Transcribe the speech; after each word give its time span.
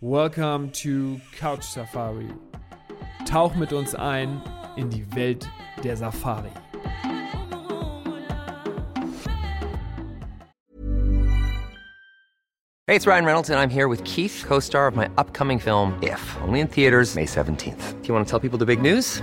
Welcome 0.00 0.70
to 0.72 1.20
Couch 1.36 1.64
Safari. 1.64 2.28
Tauch 3.24 3.56
mit 3.56 3.72
uns 3.72 3.94
ein 3.94 4.42
in 4.76 4.90
die 4.90 5.04
Welt 5.16 5.48
der 5.82 5.96
Safari. 5.96 6.50
Hey, 12.86 12.94
it's 12.94 13.06
Ryan 13.06 13.24
Reynolds, 13.24 13.50
and 13.50 13.58
I'm 13.58 13.68
here 13.68 13.88
with 13.88 14.04
Keith, 14.04 14.44
co 14.46 14.60
star 14.60 14.86
of 14.86 14.94
my 14.94 15.08
upcoming 15.18 15.58
film, 15.58 15.98
If, 16.02 16.36
only 16.42 16.60
in 16.60 16.68
theaters, 16.68 17.16
May 17.16 17.26
17th. 17.26 18.00
Do 18.00 18.08
you 18.08 18.14
want 18.14 18.26
to 18.26 18.30
tell 18.30 18.38
people 18.38 18.58
the 18.58 18.66
big 18.66 18.80
news? 18.80 19.22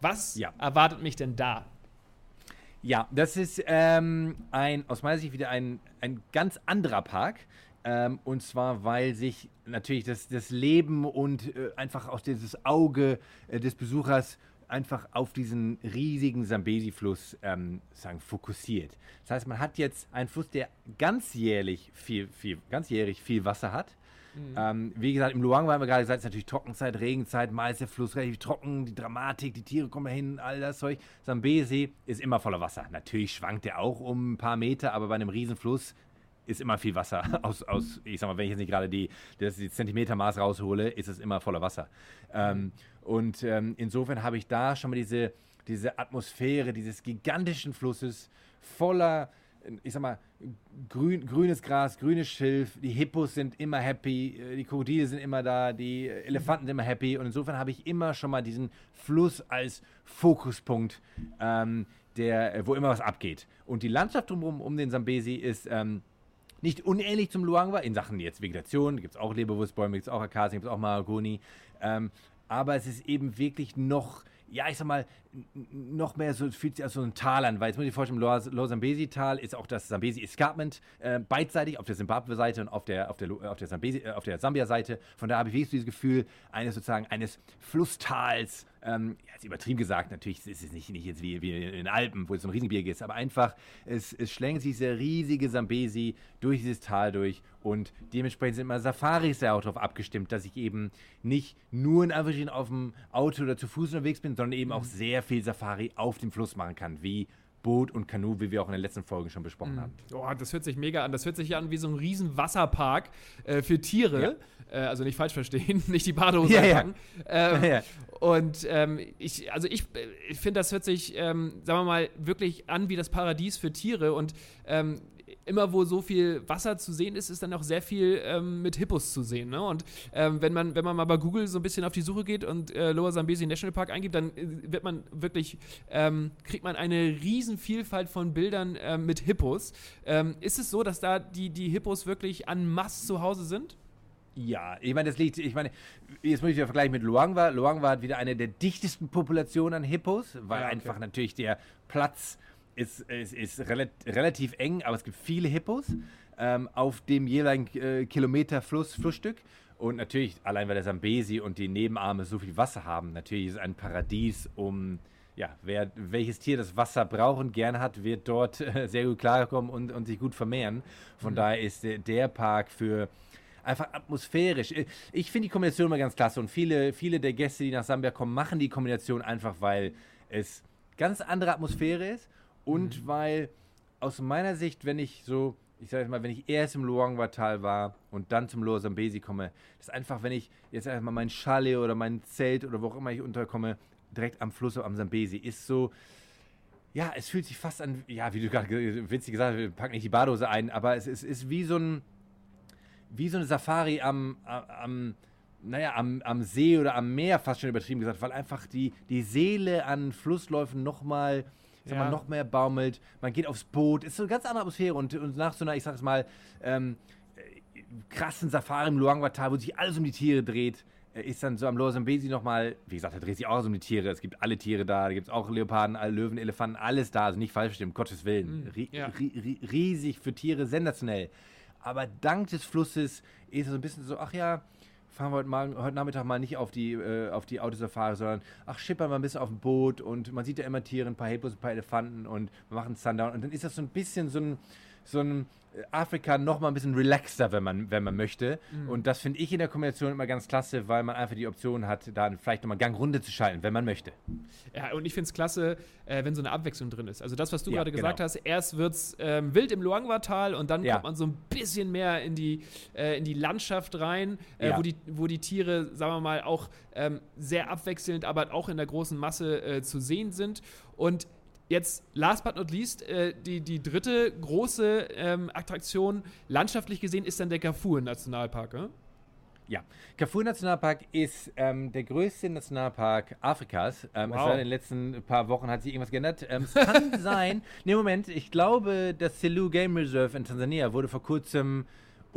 Was 0.00 0.36
Ja. 0.36 0.52
erwartet 0.58 1.02
mich 1.02 1.16
denn 1.16 1.36
da? 1.36 1.64
Ja, 2.82 3.08
das 3.10 3.36
ist 3.36 3.62
ähm, 3.66 4.36
ein, 4.52 4.84
aus 4.88 5.02
meiner 5.02 5.18
Sicht 5.18 5.32
wieder 5.32 5.48
ein, 5.48 5.80
ein 6.00 6.22
ganz 6.32 6.60
anderer 6.66 7.02
Park. 7.02 7.40
Ähm, 7.84 8.20
und 8.24 8.42
zwar, 8.42 8.84
weil 8.84 9.14
sich 9.14 9.48
natürlich 9.66 10.04
das, 10.04 10.28
das 10.28 10.50
Leben 10.50 11.04
und 11.04 11.54
äh, 11.56 11.70
einfach 11.76 12.08
auch 12.08 12.20
dieses 12.20 12.64
Auge 12.64 13.18
äh, 13.48 13.60
des 13.60 13.74
Besuchers 13.74 14.38
einfach 14.68 15.08
auf 15.12 15.32
diesen 15.32 15.78
riesigen 15.82 16.44
Sambesi-Fluss 16.44 17.38
ähm, 17.42 17.80
sagen, 17.92 18.20
fokussiert. 18.20 18.96
Das 19.22 19.32
heißt, 19.32 19.46
man 19.46 19.58
hat 19.58 19.78
jetzt 19.78 20.08
einen 20.12 20.28
Fluss, 20.28 20.50
der 20.50 20.68
ganzjährlich 20.98 21.90
viel, 21.94 22.28
viel, 22.28 22.58
ganzjährig 22.70 23.22
viel 23.22 23.44
Wasser 23.44 23.72
hat. 23.72 23.96
Ähm, 24.56 24.92
wie 24.96 25.12
gesagt, 25.12 25.34
im 25.34 25.42
Luangwa 25.42 25.72
haben 25.72 25.80
wir 25.80 25.86
gerade 25.86 26.02
gesagt, 26.02 26.18
es 26.18 26.24
ist 26.24 26.28
natürlich 26.28 26.46
Trockenzeit, 26.46 27.00
Regenzeit, 27.00 27.52
mal 27.52 27.70
ist 27.70 27.80
der 27.80 27.88
Fluss 27.88 28.16
relativ 28.16 28.38
trocken, 28.38 28.84
die 28.84 28.94
Dramatik, 28.94 29.54
die 29.54 29.62
Tiere 29.62 29.88
kommen 29.88 30.06
dahin, 30.06 30.38
all 30.38 30.60
das 30.60 30.78
Zeug. 30.78 30.98
Sambesi 31.22 31.92
ist 32.06 32.20
immer 32.20 32.38
voller 32.38 32.60
Wasser. 32.60 32.86
Natürlich 32.90 33.32
schwankt 33.32 33.66
er 33.66 33.78
auch 33.78 34.00
um 34.00 34.32
ein 34.32 34.36
paar 34.36 34.56
Meter, 34.56 34.92
aber 34.92 35.08
bei 35.08 35.14
einem 35.14 35.28
Riesenfluss 35.28 35.94
ist 36.46 36.60
immer 36.60 36.78
viel 36.78 36.94
Wasser. 36.94 37.22
Aus, 37.42 37.62
aus 37.62 38.00
ich 38.04 38.20
sag 38.20 38.28
mal, 38.28 38.36
wenn 38.36 38.44
ich 38.44 38.50
jetzt 38.50 38.58
nicht 38.58 38.70
gerade 38.70 38.88
die, 38.88 39.10
das 39.38 39.56
die 39.56 39.70
Zentimetermaß 39.70 40.38
raushole, 40.38 40.88
ist 40.88 41.08
es 41.08 41.18
immer 41.18 41.40
voller 41.40 41.60
Wasser. 41.60 41.88
Ähm, 42.32 42.72
und 43.08 43.42
ähm, 43.42 43.74
insofern 43.76 44.22
habe 44.22 44.36
ich 44.36 44.46
da 44.46 44.76
schon 44.76 44.90
mal 44.90 44.96
diese, 44.96 45.32
diese 45.66 45.98
Atmosphäre 45.98 46.72
dieses 46.72 47.02
gigantischen 47.02 47.72
Flusses 47.72 48.30
voller 48.60 49.30
ich 49.82 49.92
sag 49.92 50.00
mal, 50.00 50.18
grün, 50.88 51.26
grünes 51.26 51.62
Gras, 51.62 51.98
grünes 51.98 52.28
Schilf, 52.28 52.78
die 52.80 52.90
Hippos 52.90 53.34
sind 53.34 53.58
immer 53.60 53.78
happy, 53.78 54.36
äh, 54.38 54.56
die 54.56 54.64
Krokodile 54.64 55.06
sind 55.06 55.18
immer 55.18 55.42
da, 55.42 55.72
die 55.72 56.08
Elefanten 56.08 56.66
sind 56.66 56.72
immer 56.72 56.82
happy. 56.82 57.16
Und 57.18 57.26
insofern 57.26 57.58
habe 57.58 57.70
ich 57.70 57.86
immer 57.86 58.14
schon 58.14 58.30
mal 58.30 58.42
diesen 58.42 58.70
Fluss 58.92 59.40
als 59.48 59.82
Fokuspunkt, 60.04 61.00
ähm, 61.40 61.86
der, 62.16 62.54
äh, 62.54 62.66
wo 62.66 62.74
immer 62.74 62.88
was 62.88 63.00
abgeht. 63.00 63.46
Und 63.66 63.82
die 63.82 63.88
Landschaft 63.88 64.30
drumherum 64.30 64.60
um 64.60 64.76
den 64.76 64.90
Sambesi 64.90 65.34
ist 65.34 65.68
ähm, 65.70 66.02
nicht 66.60 66.84
unähnlich 66.84 67.30
zum 67.30 67.44
Luangwa. 67.44 67.78
In 67.78 67.94
Sachen 67.94 68.20
jetzt 68.20 68.40
Vegetation, 68.40 69.00
gibt 69.00 69.14
es 69.14 69.20
auch 69.20 69.34
Leberwurstbäume, 69.34 69.96
gibt 69.96 70.06
es 70.06 70.12
auch 70.12 70.20
Akazien, 70.20 70.60
gibt 70.60 70.66
es 70.66 70.72
auch 70.72 70.78
Mahagoni, 70.78 71.40
ähm, 71.80 72.10
aber 72.48 72.74
es 72.74 72.86
ist 72.86 73.06
eben 73.06 73.38
wirklich 73.38 73.76
noch 73.76 74.24
ja, 74.50 74.66
ich 74.70 74.78
sag 74.78 74.86
mal, 74.86 75.04
noch 75.70 76.16
mehr 76.16 76.32
so, 76.32 76.50
fühlt 76.50 76.76
sich 76.76 76.82
als 76.82 76.94
so 76.94 77.02
ein 77.02 77.12
Tal 77.12 77.44
an, 77.44 77.60
weil 77.60 77.68
jetzt 77.68 77.76
muss 77.76 77.86
ich 77.86 77.92
vorstellen, 77.92 78.18
Lower, 78.18 78.42
Lower 78.50 78.66
Zambesi-Tal 78.66 79.38
ist 79.38 79.54
auch 79.54 79.66
das 79.66 79.88
Zambesi 79.88 80.22
Escarpment 80.22 80.80
äh, 81.00 81.20
beidseitig 81.20 81.78
auf 81.78 81.84
der 81.84 81.96
Zimbabwe-Seite 81.96 82.62
und 82.62 82.68
auf 82.68 82.86
der, 82.86 83.10
auf 83.10 83.18
der, 83.18 83.28
Lo- 83.28 83.42
auf 83.42 83.58
der, 83.58 83.68
Zambesi, 83.68 83.98
äh, 83.98 84.12
auf 84.12 84.24
der 84.24 84.38
Sambia-Seite. 84.38 84.98
Von 85.18 85.28
daher 85.28 85.40
habe 85.40 85.50
ich 85.50 85.54
wirklich 85.54 85.68
so 85.68 85.70
dieses 85.72 85.84
Gefühl 85.84 86.24
eines 86.50 86.74
sozusagen 86.76 87.06
eines 87.08 87.38
Flusstals, 87.58 88.64
ähm, 88.82 89.16
ja, 89.26 89.34
ist 89.34 89.44
übertrieben 89.44 89.78
gesagt, 89.78 90.10
natürlich 90.10 90.46
ist 90.46 90.62
es 90.62 90.72
nicht, 90.72 90.90
nicht 90.90 91.04
jetzt 91.04 91.22
wie, 91.22 91.40
wie 91.42 91.52
in 91.52 91.72
den 91.72 91.88
Alpen, 91.88 92.28
wo 92.28 92.34
es 92.34 92.42
so 92.42 92.48
ein 92.48 92.52
Riesengebirge 92.52 92.90
ist, 92.90 93.02
aber 93.02 93.14
einfach, 93.14 93.54
es, 93.84 94.12
es 94.12 94.30
schlängelt 94.32 94.62
sich 94.62 94.72
dieser 94.72 94.98
riesige 94.98 95.48
Sambesi 95.48 96.14
durch 96.40 96.60
dieses 96.60 96.80
Tal 96.80 97.12
durch 97.12 97.42
und 97.62 97.92
dementsprechend 98.12 98.56
sind 98.56 98.66
immer 98.66 98.80
Safaris 98.80 99.40
ja 99.40 99.54
auch 99.54 99.60
darauf 99.60 99.76
abgestimmt, 99.76 100.32
dass 100.32 100.44
ich 100.44 100.56
eben 100.56 100.90
nicht 101.22 101.56
nur 101.70 102.04
in 102.04 102.12
Anführungsstrichen 102.12 102.48
auf 102.48 102.68
dem 102.68 102.94
Auto 103.10 103.42
oder 103.42 103.56
zu 103.56 103.66
Fuß 103.66 103.90
unterwegs 103.94 104.20
bin, 104.20 104.36
sondern 104.36 104.58
eben 104.58 104.72
auch 104.72 104.84
sehr 104.84 105.22
viel 105.22 105.42
Safari 105.42 105.92
auf 105.96 106.18
dem 106.18 106.30
Fluss 106.30 106.56
machen 106.56 106.74
kann, 106.74 107.02
wie 107.02 107.26
Boot 107.62 107.90
und 107.90 108.06
Kanu, 108.06 108.38
wie 108.40 108.50
wir 108.50 108.62
auch 108.62 108.66
in 108.66 108.72
der 108.72 108.80
letzten 108.80 109.02
Folge 109.02 109.30
schon 109.30 109.42
besprochen 109.42 109.80
haben. 109.80 109.92
Oh, 110.12 110.26
das 110.38 110.52
hört 110.52 110.64
sich 110.64 110.76
mega 110.76 111.04
an. 111.04 111.12
Das 111.12 111.24
hört 111.24 111.36
sich 111.36 111.56
an 111.56 111.70
wie 111.70 111.76
so 111.76 111.88
ein 111.88 111.94
riesen 111.94 112.36
Wasserpark 112.36 113.10
äh, 113.44 113.62
für 113.62 113.80
Tiere. 113.80 114.36
Äh, 114.70 114.78
also 114.80 115.04
nicht 115.04 115.16
falsch 115.16 115.32
verstehen, 115.32 115.82
nicht 115.88 116.06
die 116.06 116.12
Badehose 116.12 116.54
Ja, 116.54 116.64
ja. 116.64 116.80
Ähm, 116.80 116.94
Ja, 117.26 117.64
ja. 117.64 117.82
Und 118.20 118.66
ähm, 118.68 118.98
ich, 119.18 119.52
also 119.52 119.68
ich, 119.68 119.82
äh, 119.94 120.06
ich 120.28 120.38
finde, 120.38 120.60
das 120.60 120.72
hört 120.72 120.84
sich, 120.84 121.16
ähm, 121.16 121.54
sagen 121.64 121.80
wir 121.80 121.84
mal, 121.84 122.10
wirklich 122.18 122.68
an 122.68 122.88
wie 122.88 122.96
das 122.96 123.08
Paradies 123.08 123.56
für 123.56 123.72
Tiere. 123.72 124.12
Und 124.12 124.34
ähm, 124.66 125.00
immer 125.44 125.72
wo 125.72 125.84
so 125.84 126.02
viel 126.02 126.42
Wasser 126.48 126.78
zu 126.78 126.92
sehen 126.92 127.16
ist, 127.16 127.30
ist 127.30 127.42
dann 127.42 127.52
auch 127.52 127.62
sehr 127.62 127.82
viel 127.82 128.20
ähm, 128.24 128.62
mit 128.62 128.76
Hippos 128.76 129.12
zu 129.12 129.22
sehen. 129.22 129.50
Ne? 129.50 129.62
Und 129.62 129.84
ähm, 130.12 130.40
wenn, 130.40 130.52
man, 130.52 130.74
wenn 130.74 130.84
man 130.84 130.96
mal 130.96 131.04
bei 131.04 131.16
Google 131.16 131.46
so 131.48 131.58
ein 131.58 131.62
bisschen 131.62 131.84
auf 131.84 131.92
die 131.92 132.02
Suche 132.02 132.24
geht 132.24 132.44
und 132.44 132.74
äh, 132.74 132.92
Lower 132.92 133.12
Zambesi 133.12 133.46
National 133.46 133.72
Park 133.72 133.90
eingibt, 133.90 134.14
dann 134.14 134.30
äh, 134.36 134.72
wird 134.72 134.84
man 134.84 135.04
wirklich, 135.10 135.58
ähm, 135.90 136.30
kriegt 136.44 136.64
man 136.64 136.76
eine 136.76 137.18
riesen 137.22 137.58
Vielfalt 137.58 138.08
von 138.08 138.34
Bildern 138.34 138.76
ähm, 138.80 139.06
mit 139.06 139.20
Hippos. 139.20 139.72
Ähm, 140.06 140.36
ist 140.40 140.58
es 140.58 140.70
so, 140.70 140.82
dass 140.82 141.00
da 141.00 141.18
die, 141.18 141.50
die 141.50 141.68
Hippos 141.68 142.06
wirklich 142.06 142.48
an 142.48 142.68
Mass 142.68 143.06
zu 143.06 143.20
Hause 143.20 143.44
sind? 143.44 143.76
Ja, 144.34 144.76
ich 144.80 144.94
meine, 144.94 145.10
das 145.10 145.18
liegt, 145.18 145.38
ich 145.38 145.54
meine, 145.54 145.72
jetzt 146.22 146.42
muss 146.42 146.52
ich 146.52 146.56
ja 146.56 146.66
vergleichen 146.66 146.92
mit 146.92 147.02
Luangwa. 147.02 147.48
Luangwa 147.48 147.90
hat 147.90 148.02
wieder 148.02 148.18
eine 148.18 148.36
der 148.36 148.46
dichtesten 148.46 149.08
Populationen 149.08 149.82
an 149.82 149.82
Hippos, 149.82 150.38
weil 150.42 150.60
Ja, 150.60 150.66
okay. 150.66 150.74
einfach 150.76 150.98
natürlich 151.00 151.34
der 151.34 151.58
Platz 151.88 152.38
ist, 152.78 153.00
ist, 153.00 153.32
ist 153.34 153.60
relat 153.68 153.90
relativ 154.06 154.54
eng, 154.58 154.82
aber 154.82 154.94
es 154.96 155.04
gibt 155.04 155.16
viele 155.16 155.48
Hippos 155.48 155.86
ähm, 156.38 156.68
auf 156.74 157.00
dem 157.02 157.26
jeweiligen 157.26 157.66
äh, 157.78 158.06
Kilometer 158.06 158.62
Fluss, 158.62 158.94
Flussstück. 158.94 159.36
Und 159.78 159.96
natürlich, 159.96 160.36
allein 160.44 160.68
weil 160.68 160.74
der 160.74 160.84
Sambesi 160.84 161.40
und 161.40 161.58
die 161.58 161.68
Nebenarme 161.68 162.24
so 162.24 162.38
viel 162.38 162.56
Wasser 162.56 162.84
haben, 162.84 163.12
natürlich 163.12 163.48
ist 163.48 163.52
es 163.54 163.58
ein 163.58 163.74
Paradies, 163.74 164.48
um, 164.56 164.98
ja, 165.36 165.50
wer, 165.62 165.92
welches 165.94 166.38
Tier 166.40 166.56
das 166.56 166.76
Wasser 166.76 167.04
braucht 167.04 167.40
und 167.40 167.52
gerne 167.52 167.78
hat, 167.78 168.02
wird 168.02 168.26
dort 168.28 168.60
äh, 168.60 168.86
sehr 168.88 169.04
gut 169.04 169.18
klarkommen 169.18 169.70
und, 169.70 169.92
und 169.92 170.06
sich 170.06 170.18
gut 170.18 170.34
vermehren. 170.34 170.82
Von 171.18 171.34
daher 171.34 171.60
ist 171.60 171.82
der, 171.82 171.98
der 171.98 172.28
Park 172.28 172.70
für 172.70 173.08
einfach 173.64 173.92
atmosphärisch. 173.92 174.72
Äh, 174.72 174.86
Ich 175.12 175.30
finde 175.30 175.46
die 175.46 175.52
Kombination 175.52 175.86
immer 175.86 175.98
ganz 175.98 176.14
klasse 176.14 176.38
und 176.38 176.48
viele, 176.48 176.92
viele 176.92 177.18
der 177.18 177.32
Gäste, 177.32 177.64
die 177.64 177.70
nach 177.72 177.84
Sambia 177.84 178.12
kommen, 178.12 178.34
machen 178.34 178.58
die 178.58 178.68
Kombination 178.68 179.22
einfach, 179.22 179.56
weil 179.60 179.92
es 180.28 180.62
ganz 180.96 181.20
andere 181.20 181.52
Atmosphäre 181.52 182.06
ist 182.06 182.28
und 182.68 183.06
weil 183.06 183.48
aus 184.00 184.20
meiner 184.20 184.54
Sicht, 184.56 184.84
wenn 184.84 184.98
ich 184.98 185.22
so, 185.24 185.56
ich 185.80 185.90
sage 185.90 186.08
mal, 186.08 186.22
wenn 186.22 186.30
ich 186.30 186.48
erst 186.48 186.74
im 186.74 186.84
Luangwa-Tal 186.84 187.62
war 187.62 187.94
und 188.10 188.30
dann 188.32 188.48
zum 188.48 188.62
Lower 188.62 188.80
Zambesi 188.80 189.20
komme, 189.20 189.50
das 189.78 189.88
ist 189.88 189.94
einfach, 189.94 190.22
wenn 190.22 190.32
ich 190.32 190.50
jetzt 190.70 190.86
erstmal 190.86 191.14
mein 191.14 191.30
Chalet 191.30 191.76
oder 191.76 191.94
mein 191.94 192.22
Zelt 192.24 192.64
oder 192.64 192.80
wo 192.82 192.88
auch 192.88 192.96
immer 192.96 193.10
ich 193.12 193.20
unterkomme, 193.20 193.78
direkt 194.16 194.40
am 194.42 194.50
Fluss 194.52 194.76
am 194.78 194.96
Zambesi, 194.96 195.36
ist 195.36 195.66
so, 195.66 195.90
ja, 196.94 197.12
es 197.16 197.28
fühlt 197.28 197.46
sich 197.46 197.56
fast 197.56 197.80
an, 197.82 198.04
ja, 198.06 198.32
wie 198.34 198.40
du 198.40 198.48
gerade 198.48 198.66
ge- 198.66 199.10
witzig 199.10 199.32
gesagt 199.32 199.52
hast, 199.54 199.58
wir 199.58 199.70
packen 199.70 199.92
nicht 199.92 200.04
die 200.04 200.08
Badehose 200.08 200.48
ein, 200.48 200.70
aber 200.70 200.96
es 200.96 201.06
ist, 201.06 201.22
ist 201.22 201.48
wie 201.48 201.64
so 201.64 201.76
ein, 201.76 202.02
wie 203.10 203.28
so 203.28 203.38
eine 203.38 203.46
Safari 203.46 204.00
am, 204.00 204.36
am, 204.44 205.14
naja, 205.62 205.94
am, 205.96 206.22
am 206.22 206.42
See 206.42 206.78
oder 206.78 206.94
am 206.94 207.14
Meer 207.14 207.38
fast 207.38 207.60
schon 207.60 207.70
übertrieben 207.70 208.00
gesagt, 208.00 208.20
weil 208.20 208.32
einfach 208.32 208.66
die, 208.66 208.92
die 209.08 209.22
Seele 209.22 209.84
an 209.86 210.12
Flussläufen 210.12 210.82
nochmal 210.82 211.42
sag 211.42 211.52
Ja. 211.90 212.04
mal, 212.04 212.10
noch 212.10 212.28
mehr 212.28 212.44
baumelt. 212.44 213.00
Man 213.20 213.32
geht 213.32 213.46
aufs 213.46 213.64
Boot, 213.64 214.04
ist 214.04 214.16
so 214.16 214.24
eine 214.24 214.30
ganz 214.30 214.44
andere 214.44 214.60
Atmosphäre 214.60 214.94
und, 214.94 215.14
und 215.14 215.36
nach 215.36 215.52
so 215.52 215.64
einer, 215.64 215.76
ich 215.76 215.82
sag's 215.82 216.02
mal, 216.02 216.26
ähm, 216.62 216.96
äh, 217.36 217.80
krassen 218.08 218.50
Safari 218.50 218.88
im 218.88 218.98
Luangwa-Tal, 218.98 219.50
wo 219.50 219.56
sich 219.56 219.78
alles 219.78 219.98
um 219.98 220.04
die 220.04 220.12
Tiere 220.12 220.42
dreht, 220.42 220.84
äh, 221.14 221.22
ist 221.22 221.42
dann 221.42 221.56
so 221.56 221.66
am 221.66 221.76
Lower 221.76 221.92
Zambesi 221.92 222.28
nochmal, 222.28 222.76
wie 222.86 222.96
gesagt, 222.96 223.14
da 223.14 223.18
dreht 223.18 223.36
sich 223.36 223.46
auch 223.46 223.54
alles 223.54 223.66
um 223.66 223.72
die 223.72 223.80
Tiere. 223.80 224.08
Es 224.10 224.20
gibt 224.20 224.42
alle 224.42 224.56
Tiere 224.56 224.84
da, 224.84 225.08
da 225.08 225.14
gibt 225.14 225.28
es 225.28 225.32
auch 225.32 225.50
Leoparden, 225.50 225.96
Löwen, 226.14 226.38
Elefanten, 226.38 226.76
alles 226.76 227.10
da, 227.10 227.26
also 227.26 227.38
nicht 227.38 227.52
falsch 227.52 227.70
verstehen, 227.70 227.88
um 227.88 227.94
Gottes 227.94 228.24
Willen. 228.24 228.70
Ri 228.74 228.88
ja. 228.92 229.06
ri 229.18 229.58
riesig 229.70 230.18
für 230.18 230.32
Tiere, 230.32 230.66
sensationell. 230.66 231.30
Aber 231.80 232.06
dank 232.20 232.48
des 232.48 232.64
Flusses 232.64 233.22
ist 233.50 233.66
es 233.66 233.68
so 233.68 233.74
ein 233.74 233.80
bisschen 233.80 234.04
so, 234.04 234.18
ach 234.18 234.32
ja, 234.32 234.62
fahren 235.10 235.32
wir 235.32 235.36
heute, 235.36 235.48
Morgen, 235.48 235.76
heute 235.76 235.94
Nachmittag 235.94 236.24
mal 236.24 236.38
nicht 236.38 236.56
auf 236.56 236.70
die, 236.70 236.92
äh, 236.92 237.30
auf 237.30 237.46
die 237.46 237.60
Autosafari, 237.60 238.16
sondern 238.16 238.42
ach, 238.66 238.78
schippern 238.78 239.10
wir 239.10 239.16
ein 239.16 239.22
bisschen 239.22 239.40
auf 239.40 239.48
dem 239.48 239.58
Boot 239.58 240.00
und 240.00 240.32
man 240.32 240.44
sieht 240.44 240.58
ja 240.58 240.64
immer 240.64 240.82
Tiere, 240.82 241.08
ein 241.08 241.14
paar 241.14 241.28
Hippos, 241.28 241.52
ein 241.54 241.58
paar 241.58 241.72
Elefanten 241.72 242.26
und 242.26 242.50
wir 242.68 242.76
machen 242.76 242.94
Sundown. 242.94 243.32
Und 243.32 243.42
dann 243.42 243.50
ist 243.50 243.64
das 243.64 243.74
so 243.74 243.82
ein 243.82 243.88
bisschen 243.88 244.28
so 244.28 244.38
ein, 244.40 244.58
so 245.08 245.20
ein 245.20 245.46
Afrika 245.92 246.38
noch 246.38 246.58
mal 246.58 246.68
ein 246.68 246.74
bisschen 246.74 246.94
relaxter, 246.94 247.52
wenn 247.52 247.62
man, 247.62 247.90
wenn 247.90 248.02
man 248.02 248.16
möchte. 248.16 248.58
Mhm. 248.72 248.88
Und 248.88 249.06
das 249.06 249.20
finde 249.20 249.38
ich 249.38 249.52
in 249.52 249.58
der 249.60 249.68
Kombination 249.68 250.10
immer 250.10 250.26
ganz 250.26 250.48
klasse, 250.48 250.88
weil 250.88 251.02
man 251.04 251.14
einfach 251.14 251.36
die 251.36 251.46
Option 251.46 251.86
hat, 251.86 252.10
da 252.14 252.30
vielleicht 252.36 252.64
nochmal 252.64 252.78
Gang 252.78 252.98
runter 252.98 253.22
zu 253.22 253.30
schalten, 253.30 253.62
wenn 253.62 253.72
man 253.72 253.84
möchte. 253.84 254.10
Ja, 254.74 254.92
und 254.92 255.04
ich 255.04 255.14
finde 255.14 255.26
es 255.28 255.32
klasse, 255.34 255.76
äh, 256.06 256.24
wenn 256.24 256.34
so 256.34 256.42
eine 256.42 256.50
Abwechslung 256.50 256.90
drin 256.90 257.06
ist. 257.06 257.22
Also 257.22 257.36
das, 257.36 257.52
was 257.52 257.62
du 257.62 257.70
Ja, 257.70 257.76
gerade 257.78 257.92
gesagt 257.92 258.16
genau. 258.16 258.24
hast, 258.24 258.36
erst 258.36 258.76
wird 258.76 258.94
es 258.94 259.14
ähm, 259.20 259.54
wild 259.54 259.70
im 259.70 259.82
Luangwa-Tal 259.82 260.54
und 260.54 260.68
dann 260.70 260.82
Ja. 260.82 260.94
kommt 260.94 261.04
man 261.04 261.14
so 261.16 261.26
ein 261.26 261.36
bisschen 261.48 261.92
mehr 261.92 262.22
in 262.22 262.34
die, 262.34 262.62
äh, 262.94 263.16
in 263.16 263.24
die 263.24 263.34
Landschaft 263.34 264.00
rein, 264.00 264.38
äh, 264.58 264.70
Ja. 264.70 264.78
wo, 264.78 264.82
die, 264.82 264.96
wo 265.06 265.26
die 265.28 265.38
Tiere, 265.38 265.94
sagen 265.94 266.12
wir 266.12 266.20
mal, 266.20 266.42
auch 266.42 266.70
ähm, 266.94 267.20
sehr 267.36 267.70
abwechselnd, 267.70 268.24
aber 268.24 268.52
auch 268.52 268.68
in 268.68 268.78
der 268.78 268.86
großen 268.86 269.16
Masse 269.16 269.62
äh, 269.62 269.82
zu 269.82 270.00
sehen 270.00 270.32
sind. 270.32 270.60
Und 270.96 271.28
Jetzt, 271.68 272.02
last 272.14 272.44
but 272.44 272.56
not 272.56 272.70
least, 272.70 273.02
äh, 273.02 273.34
die, 273.44 273.60
die 273.60 273.82
dritte 273.82 274.32
große 274.40 275.08
ähm, 275.14 275.50
Attraktion, 275.52 276.22
landschaftlich 276.48 277.00
gesehen, 277.00 277.24
ist 277.24 277.38
dann 277.40 277.50
der 277.50 277.58
Kafur-Nationalpark. 277.58 278.74
Äh? 278.74 278.88
Ja, 279.68 279.84
Kafur 280.16 280.44
Nationalpark 280.44 281.00
ist 281.12 281.52
ähm, 281.56 281.92
der 281.92 282.04
größte 282.04 282.48
Nationalpark 282.48 283.36
Afrikas. 283.42 284.08
Ähm, 284.14 284.30
Es 284.32 284.38
Wow. 284.38 284.46
war 284.46 284.52
in 284.52 284.58
den 284.60 284.66
letzten 284.68 285.22
paar 285.26 285.48
Wochen 285.48 285.68
hat 285.68 285.82
sich 285.82 285.92
irgendwas 285.92 286.10
geändert. 286.10 286.46
Ähm, 286.48 286.62
es 286.62 286.72
kann 286.72 287.12
sein, 287.20 287.60
nee, 287.84 287.94
Moment, 287.94 288.28
ich 288.28 288.50
glaube, 288.50 289.14
das 289.18 289.38
Selous 289.42 289.70
Game 289.70 289.94
Reserve 289.98 290.38
in 290.38 290.44
Tansania 290.44 290.94
wurde 290.94 291.08
vor 291.08 291.22
kurzem 291.22 291.84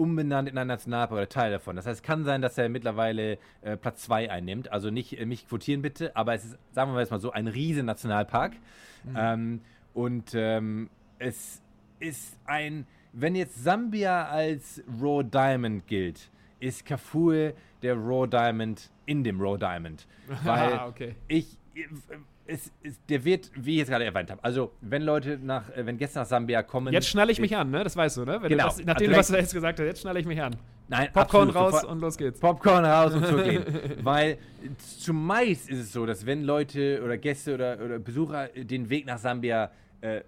umbenannt 0.02 0.50
in 0.50 0.58
einen 0.58 0.68
Nationalpark 0.70 1.12
oder 1.20 1.30
Teil 1.30 1.52
davon. 1.52 1.76
Das 1.76 1.86
heißt, 1.86 2.02
es 2.02 2.04
kann 2.04 2.24
sein, 2.24 2.42
dass 2.42 2.58
er 2.58 2.68
mittlerweile 2.70 3.38
äh, 3.62 3.78
Platz 3.78 4.02
2 4.04 4.32
einnimmt. 4.32 4.72
Also 4.72 4.90
nicht 4.90 5.20
äh, 5.20 5.26
mich 5.26 5.48
quotieren 5.48 5.82
bitte, 5.82 6.16
aber 6.16 6.34
es 6.34 6.44
ist, 6.46 6.58
sagen 6.72 6.94
wir 6.94 7.00
jetzt 7.00 7.12
mal 7.12 7.20
so, 7.20 7.32
ein 7.32 7.48
riesen 7.48 7.86
Nationalpark. 7.86 8.54
Ähm, 9.16 9.62
und 9.94 10.34
ähm, 10.36 10.90
es 11.20 11.62
ist 12.00 12.38
ein, 12.46 12.88
wenn 13.14 13.36
jetzt 13.36 13.64
Sambia 13.64 14.26
als 14.28 14.84
Raw 15.02 15.24
Diamond 15.24 15.86
gilt, 15.88 16.32
ist 16.60 16.86
Kafue 16.86 17.54
der 17.82 17.96
Raw 17.96 18.28
Diamond 18.28 18.90
in 19.06 19.24
dem 19.24 19.40
Raw 19.42 19.58
Diamond. 19.58 20.08
Weil 20.44 20.74
Ah, 20.74 20.88
okay. 20.88 21.16
ich, 21.28 21.58
es, 22.52 22.72
es, 22.84 23.00
der 23.08 23.24
wird, 23.24 23.50
wie 23.56 23.74
ich 23.74 23.78
jetzt 23.80 23.90
gerade 23.90 24.06
erwähnt 24.06 24.30
habe, 24.30 24.44
also 24.44 24.72
wenn 24.82 25.02
Leute 25.02 25.40
nach, 25.42 25.70
äh, 25.70 25.86
wenn 25.86 25.98
Gäste 25.98 26.20
nach 26.20 26.26
Sambia 26.26 26.64
kommen. 26.64 26.94
Jetzt 26.94 27.08
schnalle 27.08 27.32
ich 27.32 27.40
mich 27.40 27.56
an, 27.56 27.72
ne? 27.72 27.84
Das 27.84 27.96
weißt 27.96 28.18
du, 28.18 28.26
ne? 28.26 28.42
Wenn 28.42 28.50
Genau. 28.50 28.70
Du 28.70 28.70
das, 28.70 28.86
nachdem 28.86 29.12
du 29.12 29.18
was 29.18 29.28
du 29.28 29.36
jetzt 29.36 29.54
gesagt 29.54 29.80
hast, 29.80 29.86
jetzt 29.86 30.02
schnalle 30.02 30.20
ich 30.20 30.26
mich 30.26 30.42
an. 30.42 30.56
Nein, 30.88 31.10
Popcorn 31.14 31.50
absolut, 31.50 31.74
raus 31.74 31.84
und 31.86 32.00
los 32.02 32.18
geht's. 32.18 32.40
Popcorn 32.40 32.84
raus 32.84 33.14
und 33.14 33.26
zurückgehen. 33.26 33.64
Weil 34.04 34.38
zumeist 35.00 35.70
ist 35.70 35.80
es 35.80 35.94
so, 35.94 36.06
dass 36.06 36.26
wenn 36.26 36.44
Leute 36.44 37.02
oder 37.04 37.18
Gäste 37.18 37.56
oder, 37.56 37.80
oder 37.80 37.98
Besucher 38.00 38.50
den 38.50 38.90
Weg 38.90 39.06
nach 39.06 39.18
Sambia 39.18 39.72
äh, 40.02 40.22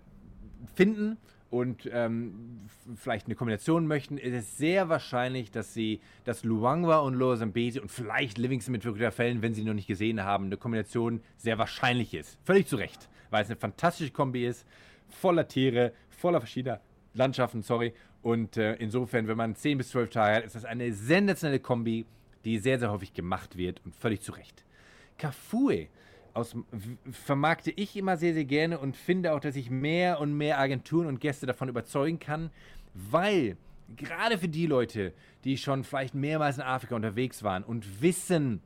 finden 0.73 1.17
und 1.53 1.87
ähm, 1.93 2.61
vielleicht 2.95 3.27
eine 3.27 3.35
Kombination 3.35 3.85
möchten, 3.85 4.17
ist 4.17 4.33
es 4.33 4.57
sehr 4.57 4.89
wahrscheinlich, 4.89 5.51
dass 5.51 5.71
sie 5.71 6.01
das 6.23 6.43
Luangwa 6.43 6.97
und 6.97 7.13
Lower 7.13 7.37
Zambezi 7.37 7.79
und 7.79 7.91
vielleicht 7.91 8.39
Livingston 8.39 8.71
mit 8.71 8.83
Victoria 8.83 9.11
Fällen, 9.11 9.43
wenn 9.43 9.53
sie 9.53 9.63
noch 9.63 9.75
nicht 9.75 9.85
gesehen 9.85 10.23
haben, 10.23 10.45
eine 10.45 10.57
Kombination 10.57 11.21
sehr 11.37 11.59
wahrscheinlich 11.59 12.15
ist. 12.15 12.39
Völlig 12.43 12.65
zu 12.65 12.75
Recht, 12.75 13.07
weil 13.29 13.43
es 13.43 13.51
eine 13.51 13.59
fantastische 13.59 14.09
Kombi 14.09 14.47
ist, 14.47 14.65
voller 15.07 15.47
Tiere, 15.47 15.93
voller 16.09 16.39
verschiedener 16.39 16.81
Landschaften, 17.13 17.61
sorry. 17.61 17.93
Und 18.23 18.57
äh, 18.57 18.73
insofern, 18.77 19.27
wenn 19.27 19.37
man 19.37 19.55
10 19.55 19.77
bis 19.77 19.89
12 19.89 20.09
Tage 20.09 20.37
hat, 20.37 20.45
ist 20.45 20.55
das 20.55 20.65
eine 20.65 20.91
sensationelle 20.91 21.59
Kombi, 21.59 22.07
die 22.45 22.57
sehr, 22.57 22.79
sehr 22.79 22.91
häufig 22.91 23.13
gemacht 23.13 23.57
wird 23.57 23.79
und 23.85 23.95
völlig 23.95 24.21
zu 24.21 24.31
Recht. 24.31 24.65
Kafue 25.19 25.89
aus, 26.33 26.55
vermarkte 27.11 27.71
ich 27.71 27.95
immer 27.95 28.17
sehr, 28.17 28.33
sehr 28.33 28.45
gerne 28.45 28.79
und 28.79 28.97
finde 28.97 29.33
auch, 29.33 29.39
dass 29.39 29.55
ich 29.55 29.69
mehr 29.69 30.19
und 30.19 30.33
mehr 30.33 30.59
Agenturen 30.59 31.07
und 31.07 31.21
Gäste 31.21 31.45
davon 31.45 31.69
überzeugen 31.69 32.19
kann, 32.19 32.49
weil 32.93 33.57
gerade 33.95 34.37
für 34.37 34.47
die 34.47 34.65
Leute, 34.65 35.13
die 35.43 35.57
schon 35.57 35.83
vielleicht 35.83 36.15
mehrmals 36.15 36.57
in 36.57 36.63
Afrika 36.63 36.95
unterwegs 36.95 37.43
waren 37.43 37.63
und 37.63 38.01
wissen, 38.01 38.61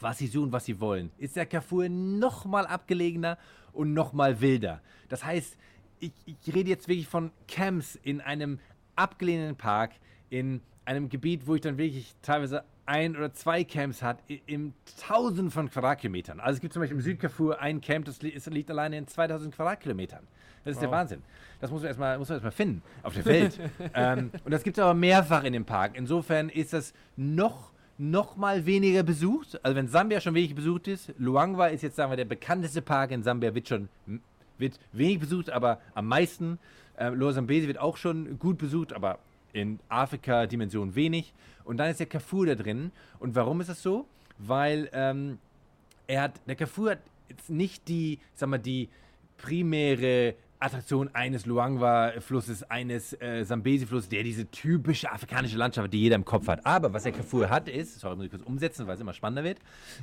was 0.00 0.18
sie 0.18 0.26
suchen, 0.26 0.52
was 0.52 0.66
sie 0.66 0.80
wollen, 0.80 1.10
ist 1.18 1.36
der 1.36 1.46
Kafur 1.46 1.88
noch 1.88 2.44
mal 2.44 2.66
abgelegener 2.66 3.38
und 3.72 3.94
noch 3.94 4.12
mal 4.12 4.40
wilder. 4.40 4.80
Das 5.08 5.24
heißt, 5.24 5.56
ich, 6.00 6.12
ich 6.26 6.54
rede 6.54 6.68
jetzt 6.68 6.88
wirklich 6.88 7.08
von 7.08 7.30
Camps 7.48 7.98
in 8.02 8.20
einem 8.20 8.58
abgelegenen 8.94 9.56
Park, 9.56 9.92
in 10.30 10.60
einem 10.84 11.08
Gebiet, 11.08 11.46
wo 11.46 11.54
ich 11.54 11.62
dann 11.62 11.78
wirklich 11.78 12.14
teilweise 12.22 12.64
ein 12.86 13.16
oder 13.16 13.32
zwei 13.32 13.64
Camps 13.64 14.02
hat, 14.02 14.18
im 14.46 14.72
Tausenden 15.00 15.50
von 15.50 15.70
Quadratkilometern. 15.70 16.40
Also 16.40 16.56
es 16.56 16.60
gibt 16.60 16.72
zum 16.72 16.80
Beispiel 16.80 16.96
im 16.96 17.02
Südkafur 17.02 17.60
ein 17.60 17.80
Camp, 17.80 18.06
das 18.06 18.22
liegt 18.22 18.70
alleine 18.70 18.98
in 18.98 19.06
2000 19.06 19.54
Quadratkilometern. 19.54 20.26
Das 20.64 20.74
ist 20.74 20.82
der 20.82 20.90
Wahnsinn. 20.90 21.22
Das 21.60 21.70
muss 21.70 21.82
man 21.82 21.88
erstmal, 21.88 22.18
muss 22.18 22.28
man 22.28 22.36
erstmal 22.36 22.52
finden 22.52 22.82
auf 23.02 23.14
der 23.14 23.24
Welt. 23.24 23.58
ähm, 23.94 24.30
und 24.44 24.50
das 24.50 24.64
gibt 24.64 24.78
es 24.78 24.82
aber 24.82 24.94
mehrfach 24.94 25.44
in 25.44 25.52
dem 25.52 25.64
Park. 25.64 25.92
Insofern 25.94 26.48
ist 26.48 26.72
das 26.72 26.92
noch 27.16 27.72
noch 27.98 28.36
mal 28.36 28.66
weniger 28.66 29.02
besucht. 29.02 29.58
Also 29.64 29.74
wenn 29.74 29.88
Sambia 29.88 30.20
schon 30.20 30.34
wenig 30.34 30.54
besucht 30.54 30.86
ist, 30.86 31.14
Luangwa 31.16 31.68
ist 31.68 31.82
jetzt, 31.82 31.96
sagen 31.96 32.12
wir, 32.12 32.16
der 32.16 32.26
bekannteste 32.26 32.82
Park 32.82 33.10
in 33.10 33.22
Sambia, 33.22 33.54
wird 33.54 33.68
schon 33.68 33.88
wird 34.58 34.78
wenig 34.92 35.20
besucht, 35.20 35.50
aber 35.50 35.80
am 35.94 36.06
meisten. 36.06 36.58
Äh, 36.98 37.10
Lower 37.10 37.34
Zambezi 37.34 37.66
wird 37.66 37.78
auch 37.78 37.96
schon 37.96 38.38
gut 38.38 38.58
besucht, 38.58 38.92
aber 38.92 39.18
in 39.56 39.80
Afrika-Dimension 39.88 40.94
wenig. 40.94 41.32
Und 41.64 41.78
dann 41.78 41.90
ist 41.90 41.98
der 41.98 42.06
Kafur 42.06 42.46
da 42.46 42.54
drin. 42.54 42.92
Und 43.18 43.34
warum 43.34 43.60
ist 43.60 43.70
das 43.70 43.82
so? 43.82 44.06
Weil 44.38 44.88
ähm, 44.92 45.38
er 46.06 46.22
hat, 46.22 46.40
der 46.46 46.56
Kafur 46.56 46.92
hat 46.92 46.98
jetzt 47.28 47.50
nicht 47.50 47.88
die, 47.88 48.20
sag 48.34 48.48
mal, 48.48 48.58
die 48.58 48.88
primäre 49.38 50.34
Attraktion 50.58 51.10
eines 51.14 51.44
Luangwa-Flusses, 51.46 52.62
eines 52.70 53.12
äh, 53.20 53.44
Zambesi-Flusses, 53.44 54.08
der 54.08 54.22
diese 54.22 54.50
typische 54.50 55.10
afrikanische 55.10 55.56
Landschaft, 55.56 55.86
hat, 55.86 55.92
die 55.92 56.00
jeder 56.00 56.16
im 56.16 56.24
Kopf 56.24 56.48
hat. 56.48 56.64
Aber 56.64 56.92
was 56.92 57.02
der 57.02 57.12
Kafur 57.12 57.50
hat, 57.50 57.68
ist, 57.68 58.00
sorry, 58.00 58.16
muss 58.16 58.26
ich 58.26 58.30
kurz 58.30 58.42
umsetzen, 58.42 58.86
weil 58.86 58.94
es 58.94 59.00
immer 59.00 59.12
spannender 59.12 59.44
wird. 59.44 59.58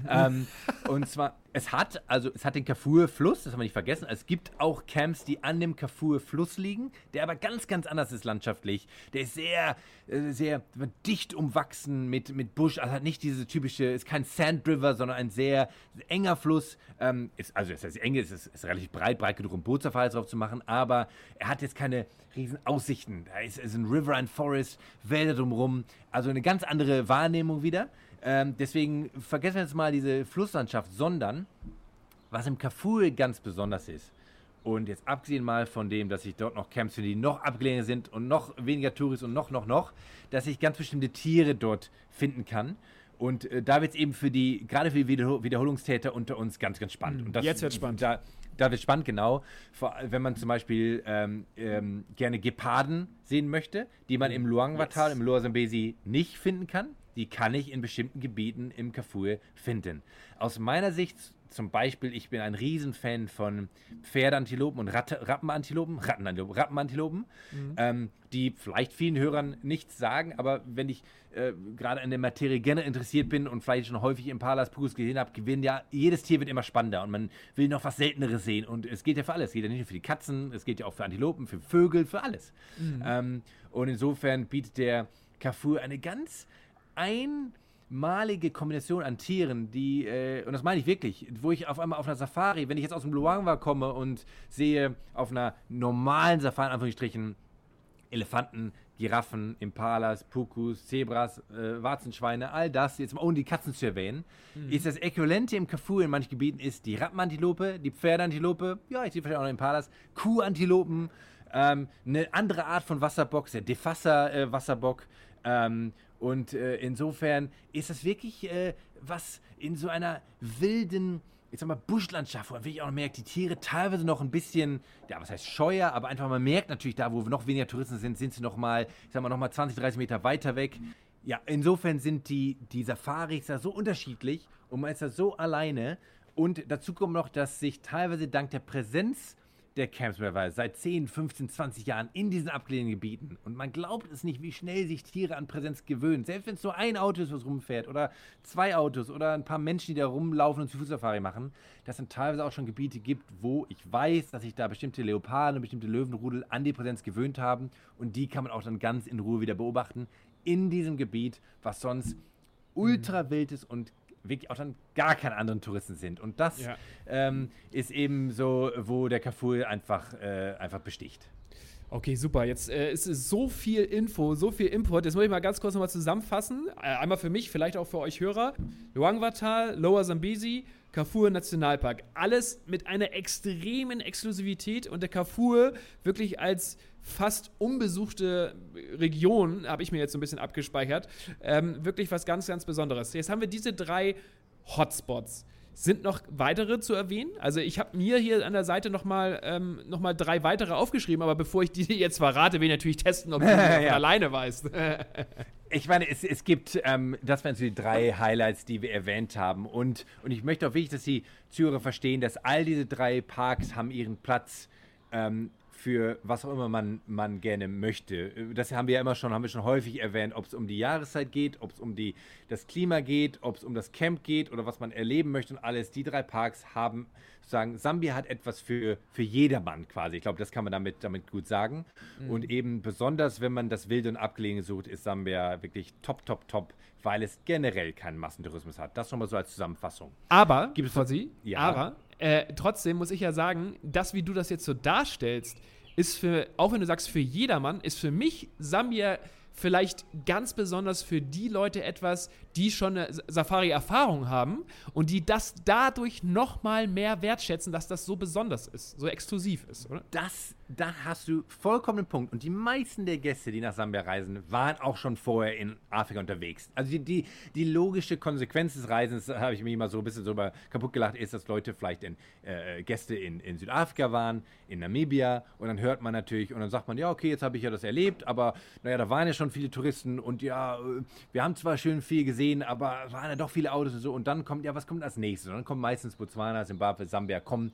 ähm, 0.09 0.47
und 0.89 1.07
zwar, 1.07 1.35
es 1.53 1.71
hat, 1.71 2.03
also 2.07 2.31
es 2.33 2.45
hat 2.45 2.55
den 2.55 2.65
Kafur-Fluss, 2.65 3.43
das 3.43 3.53
haben 3.53 3.59
wir 3.59 3.65
nicht 3.65 3.73
vergessen. 3.73 4.07
Es 4.09 4.25
gibt 4.25 4.51
auch 4.57 4.87
Camps, 4.87 5.23
die 5.23 5.43
an 5.43 5.59
dem 5.59 5.75
Kafur-Fluss 5.75 6.57
liegen, 6.57 6.91
der 7.13 7.21
aber 7.23 7.35
ganz, 7.35 7.67
ganz 7.67 7.85
anders 7.85 8.11
ist 8.11 8.25
landschaftlich. 8.25 8.87
Der 9.13 9.21
ist 9.21 9.35
sehr, 9.35 9.77
äh, 10.07 10.31
sehr 10.31 10.63
dicht 11.05 11.35
umwachsen 11.35 12.09
mit, 12.09 12.35
mit 12.35 12.55
Busch. 12.55 12.79
Also 12.79 12.91
hat 12.91 13.03
nicht 13.03 13.21
diese 13.21 13.45
typische, 13.45 13.85
ist 13.85 14.07
kein 14.07 14.23
Sand 14.23 14.67
River, 14.67 14.95
sondern 14.95 15.15
ein 15.15 15.29
sehr 15.29 15.69
enger 16.07 16.35
Fluss. 16.35 16.77
Ähm, 16.99 17.29
ist, 17.37 17.55
also 17.55 17.71
ist 17.71 17.83
das 17.83 17.97
eng, 17.97 18.15
ist, 18.15 18.31
ist, 18.31 18.65
relativ 18.65 18.89
breit, 18.89 19.19
breit 19.19 19.37
genug, 19.37 19.53
um 19.53 19.61
Bootsafari 19.61 20.09
drauf 20.09 20.25
zu 20.25 20.35
machen, 20.35 20.67
aber 20.67 21.07
er 21.35 21.49
hat 21.49 21.61
jetzt 21.61 21.75
keine 21.75 22.07
riesen 22.35 22.57
Aussichten. 22.65 23.25
Da 23.25 23.39
ist, 23.41 23.59
ist 23.59 23.75
ein 23.75 23.85
River 23.85 24.15
and 24.15 24.29
Forest, 24.29 24.79
Wälder 25.03 25.35
drumherum. 25.35 25.83
Also 26.09 26.31
eine 26.31 26.41
ganz 26.41 26.63
andere 26.63 27.07
Wahrnehmung 27.07 27.61
wieder. 27.61 27.89
Ähm, 28.23 28.55
deswegen 28.57 29.09
vergessen 29.19 29.55
wir 29.55 29.61
jetzt 29.63 29.75
mal 29.75 29.91
diese 29.91 30.25
Flusslandschaft, 30.25 30.91
sondern 30.93 31.45
was 32.31 32.47
im 32.47 32.57
Kafue 32.57 33.11
ganz 33.11 33.39
besonders 33.39 33.89
ist. 33.89 34.11
Und 34.63 34.87
jetzt 34.87 35.05
abgesehen 35.05 35.43
mal 35.43 35.65
von 35.65 35.89
dem, 35.89 36.07
dass 36.07 36.25
ich 36.25 36.35
dort 36.35 36.55
noch 36.55 36.69
Camps 36.69 36.95
finde, 36.95 37.09
die 37.09 37.15
noch 37.15 37.41
abgelegener 37.41 37.83
sind 37.83 38.11
und 38.13 38.29
noch 38.29 38.53
weniger 38.57 38.95
Touristen 38.95 39.25
und 39.25 39.33
noch, 39.33 39.51
noch, 39.51 39.65
noch, 39.65 39.91
dass 40.29 40.47
ich 40.47 40.59
ganz 40.59 40.77
bestimmte 40.77 41.09
Tiere 41.09 41.53
dort 41.53 41.91
finden 42.11 42.45
kann. 42.45 42.77
Und 43.19 43.45
äh, 43.51 43.61
da 43.61 43.81
wird 43.81 43.91
es 43.91 43.97
eben 43.97 44.13
für 44.13 44.31
die, 44.31 44.65
gerade 44.67 44.91
für 44.91 44.97
die 44.97 45.07
Wiederhol 45.07 45.43
Wiederholungstäter 45.43 46.15
unter 46.15 46.37
uns 46.37 46.59
ganz, 46.59 46.79
ganz 46.79 46.93
spannend. 46.93 47.25
Und 47.25 47.35
das, 47.35 47.43
jetzt 47.45 47.61
wird's 47.61 47.75
spannend. 47.75 48.01
Da, 48.01 48.21
da 48.55 48.71
wird 48.71 48.81
spannend, 48.81 49.05
genau. 49.05 49.43
Vor, 49.73 49.95
wenn 50.01 50.21
man 50.21 50.37
zum 50.37 50.47
Beispiel 50.47 51.03
ähm, 51.05 51.45
ähm, 51.57 52.05
gerne 52.15 52.39
Geparden 52.39 53.07
sehen 53.23 53.49
möchte, 53.49 53.87
die 54.07 54.17
man 54.17 54.31
im 54.31 54.45
Luangwa-Tal, 54.45 55.11
im 55.11 55.21
Lower 55.21 55.41
Zambezi 55.41 55.95
nicht 56.05 56.37
finden 56.37 56.67
kann. 56.67 56.87
Die 57.15 57.27
kann 57.27 57.53
ich 57.53 57.71
in 57.71 57.81
bestimmten 57.81 58.19
Gebieten 58.19 58.71
im 58.71 58.91
Kafue 58.91 59.39
finden. 59.55 60.01
Aus 60.37 60.59
meiner 60.59 60.91
Sicht 60.91 61.17
zum 61.53 61.69
Beispiel, 61.69 62.13
ich 62.13 62.29
bin 62.29 62.41
ein 62.41 62.55
Riesenfan 62.55 63.27
von 63.27 63.69
Pferdeantilopen 64.01 64.79
und 64.79 64.87
Ratte, 64.87 65.27
Rappenantilopen, 65.27 65.99
Rattenantilopen, 65.99 66.55
Rappenantilopen, 66.55 67.25
ähm, 67.77 68.09
die 68.33 68.51
vielleicht 68.57 68.91
vielen 68.91 69.17
Hörern 69.17 69.57
nichts 69.61 69.97
sagen, 69.97 70.33
aber 70.37 70.61
wenn 70.65 70.89
ich 70.89 71.03
äh, 71.35 71.53
gerade 71.77 72.01
an 72.01 72.09
der 72.09 72.19
Materie 72.19 72.59
gerne 72.59 72.81
interessiert 72.81 73.29
bin 73.29 73.47
und 73.47 73.61
vielleicht 73.61 73.87
schon 73.87 74.01
häufig 74.01 74.27
Impalas 74.27 74.71
Pugus 74.71 74.95
gesehen 74.95 75.19
habe, 75.19 75.31
gewinnen 75.31 75.63
ja, 75.63 75.83
jedes 75.91 76.23
Tier 76.23 76.39
wird 76.39 76.49
immer 76.49 76.63
spannender 76.63 77.03
und 77.03 77.11
man 77.11 77.29
will 77.55 77.67
noch 77.67 77.83
was 77.83 77.97
Selteneres 77.97 78.43
sehen 78.43 78.65
und 78.65 78.85
es 78.85 79.03
geht 79.03 79.17
ja 79.17 79.23
für 79.23 79.33
alles. 79.33 79.49
Es 79.49 79.53
geht 79.53 79.63
ja 79.63 79.69
nicht 79.69 79.79
nur 79.79 79.87
für 79.87 79.93
die 79.93 80.01
Katzen, 80.01 80.51
es 80.53 80.65
geht 80.65 80.79
ja 80.79 80.87
auch 80.87 80.93
für 80.93 81.05
Antilopen, 81.05 81.45
für 81.45 81.59
Vögel, 81.59 82.05
für 82.05 82.23
alles. 82.23 82.51
Ähm, 83.05 83.43
und 83.69 83.87
insofern 83.89 84.47
bietet 84.47 84.77
der 84.77 85.07
Kafur 85.39 85.81
eine 85.81 85.99
ganz 85.99 86.47
einmalige 86.95 88.51
Kombination 88.51 89.03
an 89.03 89.17
Tieren, 89.17 89.71
die, 89.71 90.05
äh, 90.05 90.43
und 90.45 90.53
das 90.53 90.63
meine 90.63 90.79
ich 90.79 90.85
wirklich, 90.85 91.27
wo 91.41 91.51
ich 91.51 91.67
auf 91.67 91.79
einmal 91.79 91.99
auf 91.99 92.07
einer 92.07 92.15
Safari, 92.15 92.69
wenn 92.69 92.77
ich 92.77 92.83
jetzt 92.83 92.93
aus 92.93 93.03
dem 93.03 93.13
Luangwa 93.13 93.55
komme 93.55 93.93
und 93.93 94.25
sehe 94.49 94.95
auf 95.13 95.31
einer 95.31 95.55
normalen 95.69 96.39
Safari, 96.39 96.67
in 96.67 96.73
Anführungsstrichen, 96.73 97.35
Elefanten, 98.11 98.73
Giraffen, 98.99 99.55
Impalas, 99.59 100.23
Pukus, 100.23 100.85
Zebras, 100.85 101.39
äh, 101.49 101.81
Warzenschweine, 101.81 102.51
all 102.51 102.69
das, 102.69 102.99
jetzt 102.99 103.15
mal 103.15 103.21
ohne 103.21 103.35
die 103.35 103.43
Katzen 103.43 103.73
zu 103.73 103.87
erwähnen, 103.87 104.23
ist 104.69 104.85
das 104.85 104.97
Äquivalente 104.97 105.55
im 105.55 105.65
Kafur 105.65 106.03
in 106.03 106.11
manchen 106.11 106.29
Gebieten 106.29 106.59
ist 106.59 106.85
die 106.85 106.95
Rappenantilope, 106.95 107.79
die 107.79 107.89
Pferdeantilope, 107.89 108.77
ja, 108.89 109.03
ich 109.03 109.13
sehe 109.13 109.23
vielleicht 109.23 109.39
auch 109.39 109.43
noch 109.43 109.49
Impalas, 109.49 109.89
Kuhantilopen, 110.13 111.09
Ähm, 111.55 111.87
eine 112.05 112.33
andere 112.33 112.65
Art 112.65 112.83
von 112.83 112.99
Wasserbock, 112.99 113.49
der 113.51 113.61
Defasser-Wasserbock. 113.61 115.03
Äh, 115.43 115.67
ähm, 115.67 115.93
und 116.23 116.53
äh, 116.53 116.77
insofern 116.77 117.51
ist 117.73 117.89
das 117.89 118.05
wirklich 118.05 118.49
äh, 118.49 118.75
was 119.01 119.41
in 119.57 119.75
so 119.75 119.89
einer 119.89 120.21
wilden, 120.39 121.19
ich 121.51 121.59
sag 121.59 121.67
mal, 121.67 121.75
Buschlandschaft, 121.75 122.49
wo 122.49 122.53
man 122.53 122.63
wirklich 122.63 122.81
auch 122.81 122.91
merkt, 122.91 123.17
die 123.17 123.23
Tiere 123.23 123.59
teilweise 123.59 124.05
noch 124.05 124.21
ein 124.21 124.31
bisschen, 124.31 124.79
ja, 125.09 125.19
was 125.19 125.29
heißt 125.29 125.45
scheuer, 125.45 125.91
aber 125.91 126.07
einfach 126.07 126.29
man 126.29 126.41
merkt 126.41 126.69
natürlich 126.69 126.95
da, 126.95 127.11
wo 127.11 127.23
noch 127.23 127.45
weniger 127.45 127.67
Touristen 127.67 127.97
sind, 127.97 128.17
sind 128.17 128.33
sie 128.33 128.41
noch 128.41 128.55
mal, 128.55 128.87
ich 129.05 129.11
sag 129.11 129.21
mal, 129.21 129.27
noch 129.27 129.37
mal 129.37 129.51
20, 129.51 129.77
30 129.77 129.97
Meter 129.97 130.23
weiter 130.23 130.55
weg. 130.55 130.79
Ja, 131.25 131.41
insofern 131.45 131.99
sind 131.99 132.29
die, 132.29 132.55
die 132.71 132.85
Safaris 132.85 133.47
da 133.47 133.59
so 133.59 133.73
unterschiedlich 133.73 134.47
und 134.69 134.79
man 134.79 134.93
ist 134.93 135.01
da 135.01 135.09
so 135.09 135.35
alleine. 135.35 135.97
Und 136.35 136.71
dazu 136.71 136.93
kommt 136.93 137.11
noch, 137.11 137.27
dass 137.27 137.59
sich 137.59 137.81
teilweise 137.81 138.29
dank 138.29 138.49
der 138.51 138.59
Präsenz 138.59 139.35
der 139.75 139.87
Camps 139.87 140.19
mittlerweile 140.19 140.51
seit 140.51 140.77
10, 140.77 141.07
15, 141.07 141.49
20 141.49 141.85
Jahren 141.85 142.09
in 142.13 142.29
diesen 142.29 142.49
abgelegenen 142.49 142.91
Gebieten. 142.91 143.37
Und 143.43 143.55
man 143.55 143.71
glaubt 143.71 144.11
es 144.11 144.23
nicht, 144.23 144.41
wie 144.41 144.51
schnell 144.51 144.87
sich 144.87 145.03
Tiere 145.03 145.35
an 145.35 145.47
Präsenz 145.47 145.85
gewöhnen. 145.85 146.25
Selbst 146.25 146.47
wenn 146.47 146.55
es 146.55 146.63
nur 146.63 146.75
ein 146.75 146.97
Auto 146.97 147.21
ist, 147.21 147.31
was 147.31 147.45
rumfährt, 147.45 147.87
oder 147.87 148.11
zwei 148.43 148.75
Autos, 148.75 149.09
oder 149.09 149.33
ein 149.33 149.45
paar 149.45 149.57
Menschen, 149.57 149.95
die 149.95 149.99
da 149.99 150.07
rumlaufen 150.07 150.63
und 150.63 150.69
zu 150.69 150.77
Fußsafari 150.77 151.19
machen, 151.19 151.51
dass 151.85 151.99
es 151.99 152.07
teilweise 152.07 152.45
auch 152.45 152.51
schon 152.51 152.65
Gebiete 152.65 152.99
gibt, 152.99 153.25
wo 153.41 153.65
ich 153.69 153.79
weiß, 153.91 154.31
dass 154.31 154.43
sich 154.43 154.53
da 154.53 154.67
bestimmte 154.67 155.01
Leoparden 155.01 155.57
und 155.57 155.61
bestimmte 155.61 155.87
Löwenrudel 155.87 156.45
an 156.49 156.63
die 156.63 156.73
Präsenz 156.73 157.03
gewöhnt 157.03 157.39
haben. 157.39 157.71
Und 157.97 158.15
die 158.15 158.27
kann 158.27 158.43
man 158.43 158.53
auch 158.53 158.63
dann 158.63 158.79
ganz 158.79 159.07
in 159.07 159.19
Ruhe 159.19 159.41
wieder 159.41 159.55
beobachten. 159.55 160.07
In 160.43 160.69
diesem 160.69 160.97
Gebiet, 160.97 161.41
was 161.61 161.81
sonst 161.81 162.15
ultra 162.75 163.29
wild 163.29 163.51
ist 163.51 163.63
und 163.63 163.91
wirklich 164.23 164.49
auch 164.49 164.55
dann 164.55 164.75
gar 164.95 165.15
keine 165.15 165.35
anderen 165.35 165.61
Touristen 165.61 165.95
sind. 165.95 166.19
Und 166.19 166.39
das 166.39 166.61
ja. 166.61 166.75
ähm, 167.07 167.51
ist 167.71 167.91
eben 167.91 168.31
so, 168.31 168.71
wo 168.77 169.07
der 169.07 169.19
Carrefour 169.19 169.67
einfach, 169.67 170.13
äh, 170.13 170.55
einfach 170.59 170.79
besticht. 170.79 171.27
Okay, 171.93 172.15
super. 172.15 172.43
Jetzt 172.43 172.71
äh, 172.71 172.91
ist 172.91 173.05
es 173.05 173.29
so 173.29 173.47
viel 173.47 173.83
Info, 173.83 174.33
so 174.33 174.49
viel 174.49 174.65
Input. 174.65 175.05
Jetzt 175.05 175.13
muss 175.13 175.25
ich 175.25 175.29
mal 175.29 175.41
ganz 175.41 175.61
kurz 175.61 175.75
nochmal 175.75 175.91
zusammenfassen. 175.91 176.67
Äh, 176.81 176.87
einmal 176.87 177.19
für 177.19 177.29
mich, 177.29 177.51
vielleicht 177.51 177.77
auch 177.77 177.85
für 177.85 177.99
euch 177.99 178.19
Hörer. 178.19 178.55
Luangwa-Tal, 178.95 179.77
Lower 179.79 180.03
Zambezi, 180.03 180.65
Carrefour 180.91 181.29
Nationalpark. 181.29 182.03
Alles 182.15 182.61
mit 182.65 182.87
einer 182.87 183.13
extremen 183.13 183.99
Exklusivität 183.99 184.87
und 184.87 185.03
der 185.03 185.09
Carrefour 185.09 185.73
wirklich 186.03 186.39
als 186.39 186.77
fast 187.03 187.51
unbesuchte 187.59 188.55
Region, 188.97 189.67
habe 189.67 189.83
ich 189.83 189.91
mir 189.91 189.99
jetzt 189.99 190.13
so 190.13 190.17
ein 190.17 190.21
bisschen 190.21 190.39
abgespeichert, 190.39 191.07
ähm, 191.41 191.83
wirklich 191.85 192.09
was 192.11 192.25
ganz, 192.25 192.47
ganz 192.47 192.65
Besonderes. 192.65 193.13
Jetzt 193.13 193.29
haben 193.29 193.41
wir 193.41 193.47
diese 193.47 193.73
drei 193.73 194.15
Hotspots. 194.65 195.45
Sind 195.75 196.03
noch 196.03 196.21
weitere 196.29 196.79
zu 196.79 196.93
erwähnen? 196.93 197.31
Also 197.39 197.59
ich 197.59 197.79
habe 197.79 197.97
mir 197.97 198.19
hier 198.19 198.45
an 198.45 198.53
der 198.53 198.63
Seite 198.63 198.91
nochmal 198.91 199.39
ähm, 199.43 199.81
noch 199.87 200.01
drei 200.13 200.43
weitere 200.43 200.71
aufgeschrieben, 200.73 201.23
aber 201.23 201.35
bevor 201.35 201.63
ich 201.63 201.71
die 201.71 201.93
jetzt 201.99 202.19
verrate, 202.19 202.61
will 202.61 202.67
ich 202.67 202.73
natürlich 202.73 202.97
testen, 202.97 203.33
ob 203.33 203.41
du 203.41 203.47
ja. 203.49 203.93
alleine 203.93 204.31
weißt. 204.31 204.69
ich 205.71 205.87
meine, 205.87 206.07
es, 206.07 206.23
es 206.23 206.43
gibt, 206.43 206.79
ähm, 206.83 207.17
das 207.23 207.43
waren 207.43 207.55
so 207.55 207.63
die 207.63 207.73
drei 207.73 208.13
Highlights, 208.13 208.65
die 208.65 208.83
wir 208.83 208.91
erwähnt 208.91 209.35
haben. 209.35 209.65
Und, 209.65 210.05
und 210.21 210.31
ich 210.31 210.43
möchte 210.43 210.67
auch 210.67 210.75
wirklich, 210.75 210.89
dass 210.89 211.03
die 211.03 211.23
Zuhörer 211.49 211.79
verstehen, 211.79 212.21
dass 212.21 212.37
all 212.37 212.65
diese 212.65 212.85
drei 212.85 213.21
Parks 213.21 213.75
haben 213.75 213.89
ihren 213.89 214.17
Platz 214.17 214.69
ähm, 215.11 215.49
für 215.83 216.17
was 216.23 216.45
auch 216.45 216.53
immer 216.53 216.69
man, 216.69 217.01
man 217.07 217.41
gerne 217.41 217.67
möchte. 217.67 218.29
Das 218.53 218.71
haben 218.71 218.87
wir 218.87 218.95
ja 218.95 219.01
immer 219.01 219.15
schon, 219.15 219.33
haben 219.33 219.41
wir 219.41 219.49
schon 219.49 219.65
häufig 219.65 219.99
erwähnt, 219.99 220.33
ob 220.33 220.45
es 220.45 220.53
um 220.53 220.65
die 220.65 220.77
Jahreszeit 220.77 221.33
geht, 221.33 221.61
ob 221.61 221.73
es 221.73 221.79
um 221.81 221.93
die, 221.93 222.15
das 222.47 222.67
Klima 222.67 223.01
geht, 223.01 223.39
ob 223.41 223.57
es 223.57 223.65
um 223.65 223.73
das 223.73 223.91
Camp 223.91 224.23
geht 224.23 224.49
oder 224.53 224.65
was 224.65 224.79
man 224.79 224.93
erleben 224.93 225.31
möchte 225.31 225.53
und 225.53 225.59
alles. 225.59 225.91
Die 225.91 226.03
drei 226.03 226.23
Parks 226.23 226.73
haben 226.73 227.07
sozusagen, 227.41 227.77
Sambia 227.77 228.15
hat 228.15 228.27
etwas 228.27 228.61
für, 228.61 228.97
für 229.11 229.23
jedermann 229.23 229.85
quasi. 229.89 230.15
Ich 230.15 230.21
glaube, 230.21 230.39
das 230.39 230.51
kann 230.51 230.63
man 230.63 230.71
damit, 230.71 231.03
damit 231.03 231.29
gut 231.29 231.47
sagen. 231.47 231.83
Mhm. 232.21 232.29
Und 232.29 232.49
eben 232.49 232.81
besonders, 232.81 233.41
wenn 233.41 233.51
man 233.51 233.67
das 233.67 233.89
Wilde 233.89 234.07
und 234.07 234.15
Abgelegene 234.15 234.63
sucht, 234.63 234.87
ist 234.87 235.03
Sambia 235.03 235.61
wirklich 235.61 235.93
top, 236.01 236.25
top, 236.25 236.47
top, 236.47 236.73
weil 237.01 237.23
es 237.23 237.39
generell 237.43 237.91
keinen 237.91 238.17
Massentourismus 238.17 238.79
hat. 238.79 238.95
Das 238.97 239.09
schon 239.09 239.19
mal 239.19 239.27
so 239.27 239.35
als 239.35 239.49
Zusammenfassung. 239.49 240.13
Aber, 240.29 240.71
gibt 240.73 240.95
es 240.95 241.09
Sie? 241.09 241.29
Ja. 241.43 241.59
Aber 241.59 241.95
äh, 242.19 242.53
trotzdem 242.55 242.97
muss 242.97 243.11
ich 243.11 243.19
ja 243.19 243.31
sagen, 243.31 243.75
das, 243.81 244.13
wie 244.13 244.23
du 244.23 244.33
das 244.33 244.49
jetzt 244.49 244.65
so 244.65 244.73
darstellst, 244.73 245.57
ist 245.95 246.17
für, 246.17 246.47
auch 246.57 246.71
wenn 246.71 246.79
du 246.79 246.85
sagst 246.85 247.09
für 247.09 247.19
jedermann, 247.19 247.81
ist 247.81 247.99
für 247.99 248.11
mich 248.11 248.49
Sambia 248.57 249.19
vielleicht 249.53 250.05
ganz 250.25 250.53
besonders 250.53 251.03
für 251.03 251.21
die 251.21 251.47
Leute 251.47 251.83
etwas, 251.83 252.29
die 252.55 252.71
schon 252.71 252.97
eine 252.97 253.13
Safari-Erfahrung 253.27 254.29
haben 254.29 254.63
und 254.93 255.09
die 255.09 255.25
das 255.25 255.55
dadurch 255.65 256.23
noch 256.23 256.63
mal 256.63 256.87
mehr 256.87 257.21
wertschätzen, 257.21 257.73
dass 257.73 257.87
das 257.87 258.05
so 258.05 258.15
besonders 258.15 258.67
ist, 258.67 258.99
so 258.99 259.07
exklusiv 259.07 259.65
ist, 259.69 259.89
oder? 259.89 260.03
Das 260.11 260.55
da 260.77 260.93
hast 261.03 261.27
du 261.27 261.43
vollkommen 261.47 262.05
Punkt. 262.05 262.31
Und 262.31 262.43
die 262.43 262.49
meisten 262.49 263.05
der 263.05 263.17
Gäste, 263.17 263.51
die 263.51 263.61
nach 263.61 263.73
Sambia 263.73 264.01
reisen, 264.01 264.43
waren 264.49 264.77
auch 264.79 264.97
schon 264.97 265.15
vorher 265.15 265.57
in 265.57 265.75
Afrika 265.89 266.19
unterwegs. 266.19 266.69
Also 266.75 266.91
die, 266.91 266.99
die, 266.99 267.25
die 267.55 267.65
logische 267.65 268.17
Konsequenz 268.17 268.73
des 268.73 268.89
Reisens, 268.89 269.29
habe 269.29 269.53
ich 269.53 269.63
mir 269.63 269.71
immer 269.71 269.89
so 269.89 269.99
ein 269.99 270.03
bisschen 270.03 270.23
so 270.23 270.35
kaputt 270.69 270.93
gelacht, 270.93 271.15
ist, 271.15 271.33
dass 271.33 271.47
Leute 271.47 271.73
vielleicht 271.73 272.03
in, 272.03 272.17
äh, 272.43 272.83
Gäste 272.83 273.15
in, 273.15 273.39
in 273.39 273.57
Südafrika 273.57 274.11
waren, 274.11 274.43
in 274.67 274.79
Namibia 274.79 275.43
und 275.59 275.67
dann 275.67 275.79
hört 275.79 276.01
man 276.01 276.13
natürlich 276.13 276.53
und 276.53 276.59
dann 276.59 276.69
sagt 276.69 276.87
man, 276.87 276.97
ja, 276.97 277.09
okay, 277.09 277.29
jetzt 277.29 277.43
habe 277.43 277.57
ich 277.57 277.63
ja 277.63 277.69
das 277.69 277.83
erlebt, 277.83 278.25
aber 278.27 278.53
naja, 278.81 278.97
da 278.97 279.09
waren 279.09 279.27
ja 279.27 279.33
schon 279.33 279.51
viele 279.51 279.69
Touristen 279.69 280.19
und 280.19 280.41
ja, 280.41 280.77
äh, 280.77 281.03
wir 281.31 281.43
haben 281.43 281.55
zwar 281.55 281.77
schön 281.77 282.01
viel 282.01 282.23
gesehen, 282.23 282.42
aber 282.63 283.11
waren 283.11 283.29
ja 283.29 283.35
doch 283.35 283.49
viele 283.49 283.71
Autos 283.71 283.93
und 283.93 283.99
so. 283.99 284.13
Und 284.13 284.27
dann 284.27 284.43
kommt, 284.43 284.65
ja, 284.65 284.75
was 284.75 284.87
kommt 284.87 285.03
als 285.03 285.17
nächstes? 285.17 285.49
Und 285.49 285.55
dann 285.55 285.65
kommt 285.65 285.81
meistens 285.81 286.15
Botswana, 286.15 286.65
Zimbabwe, 286.65 287.05
Sambia, 287.05 287.39
kommen 287.39 287.71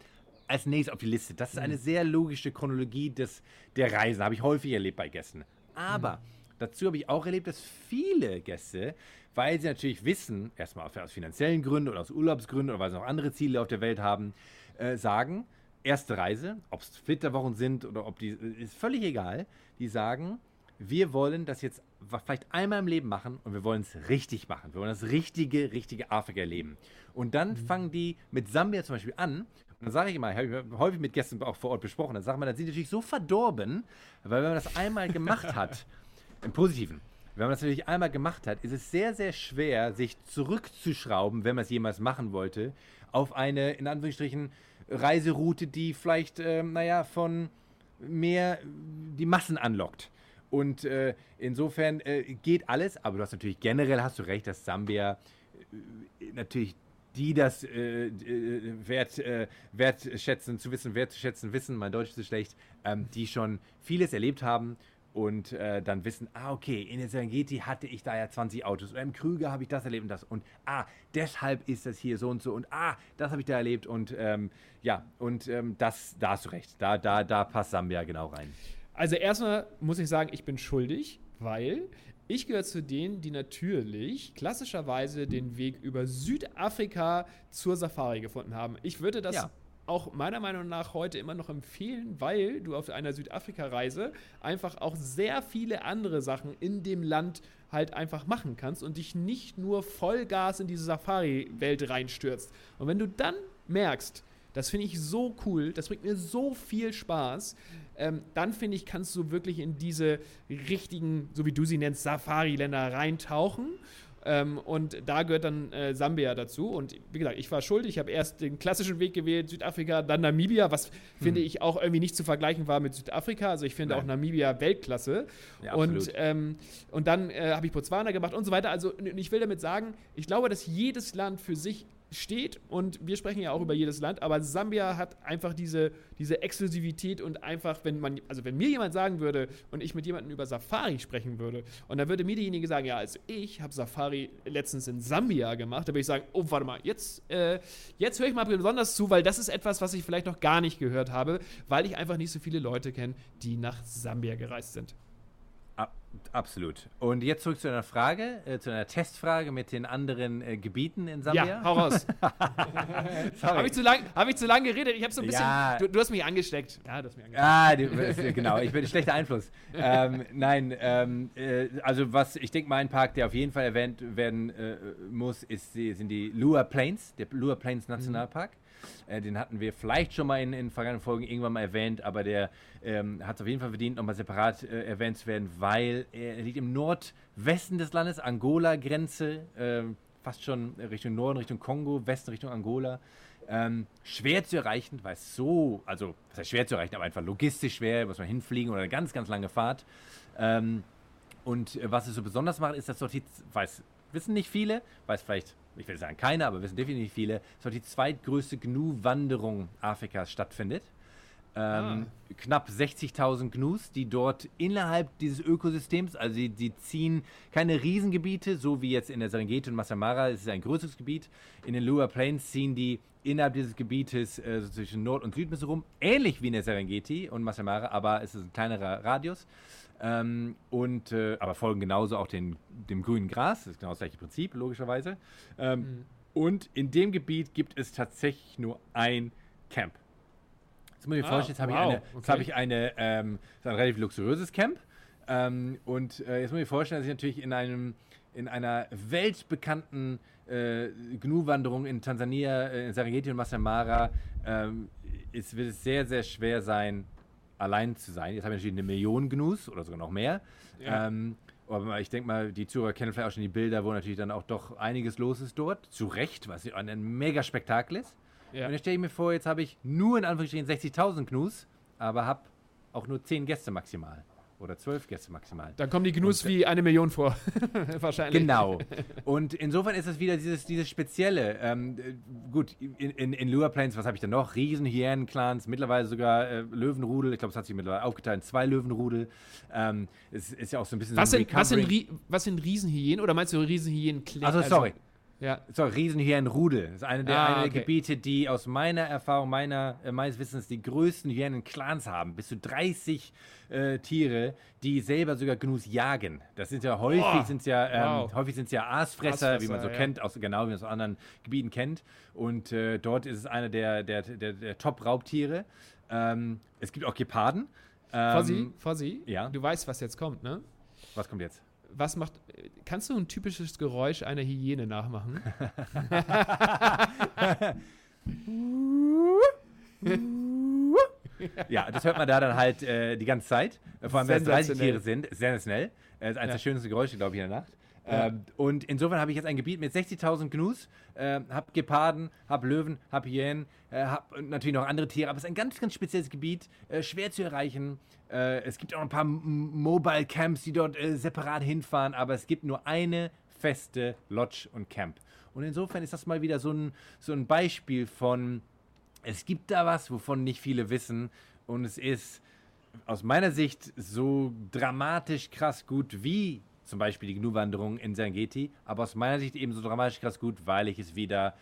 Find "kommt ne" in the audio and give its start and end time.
320.18-320.62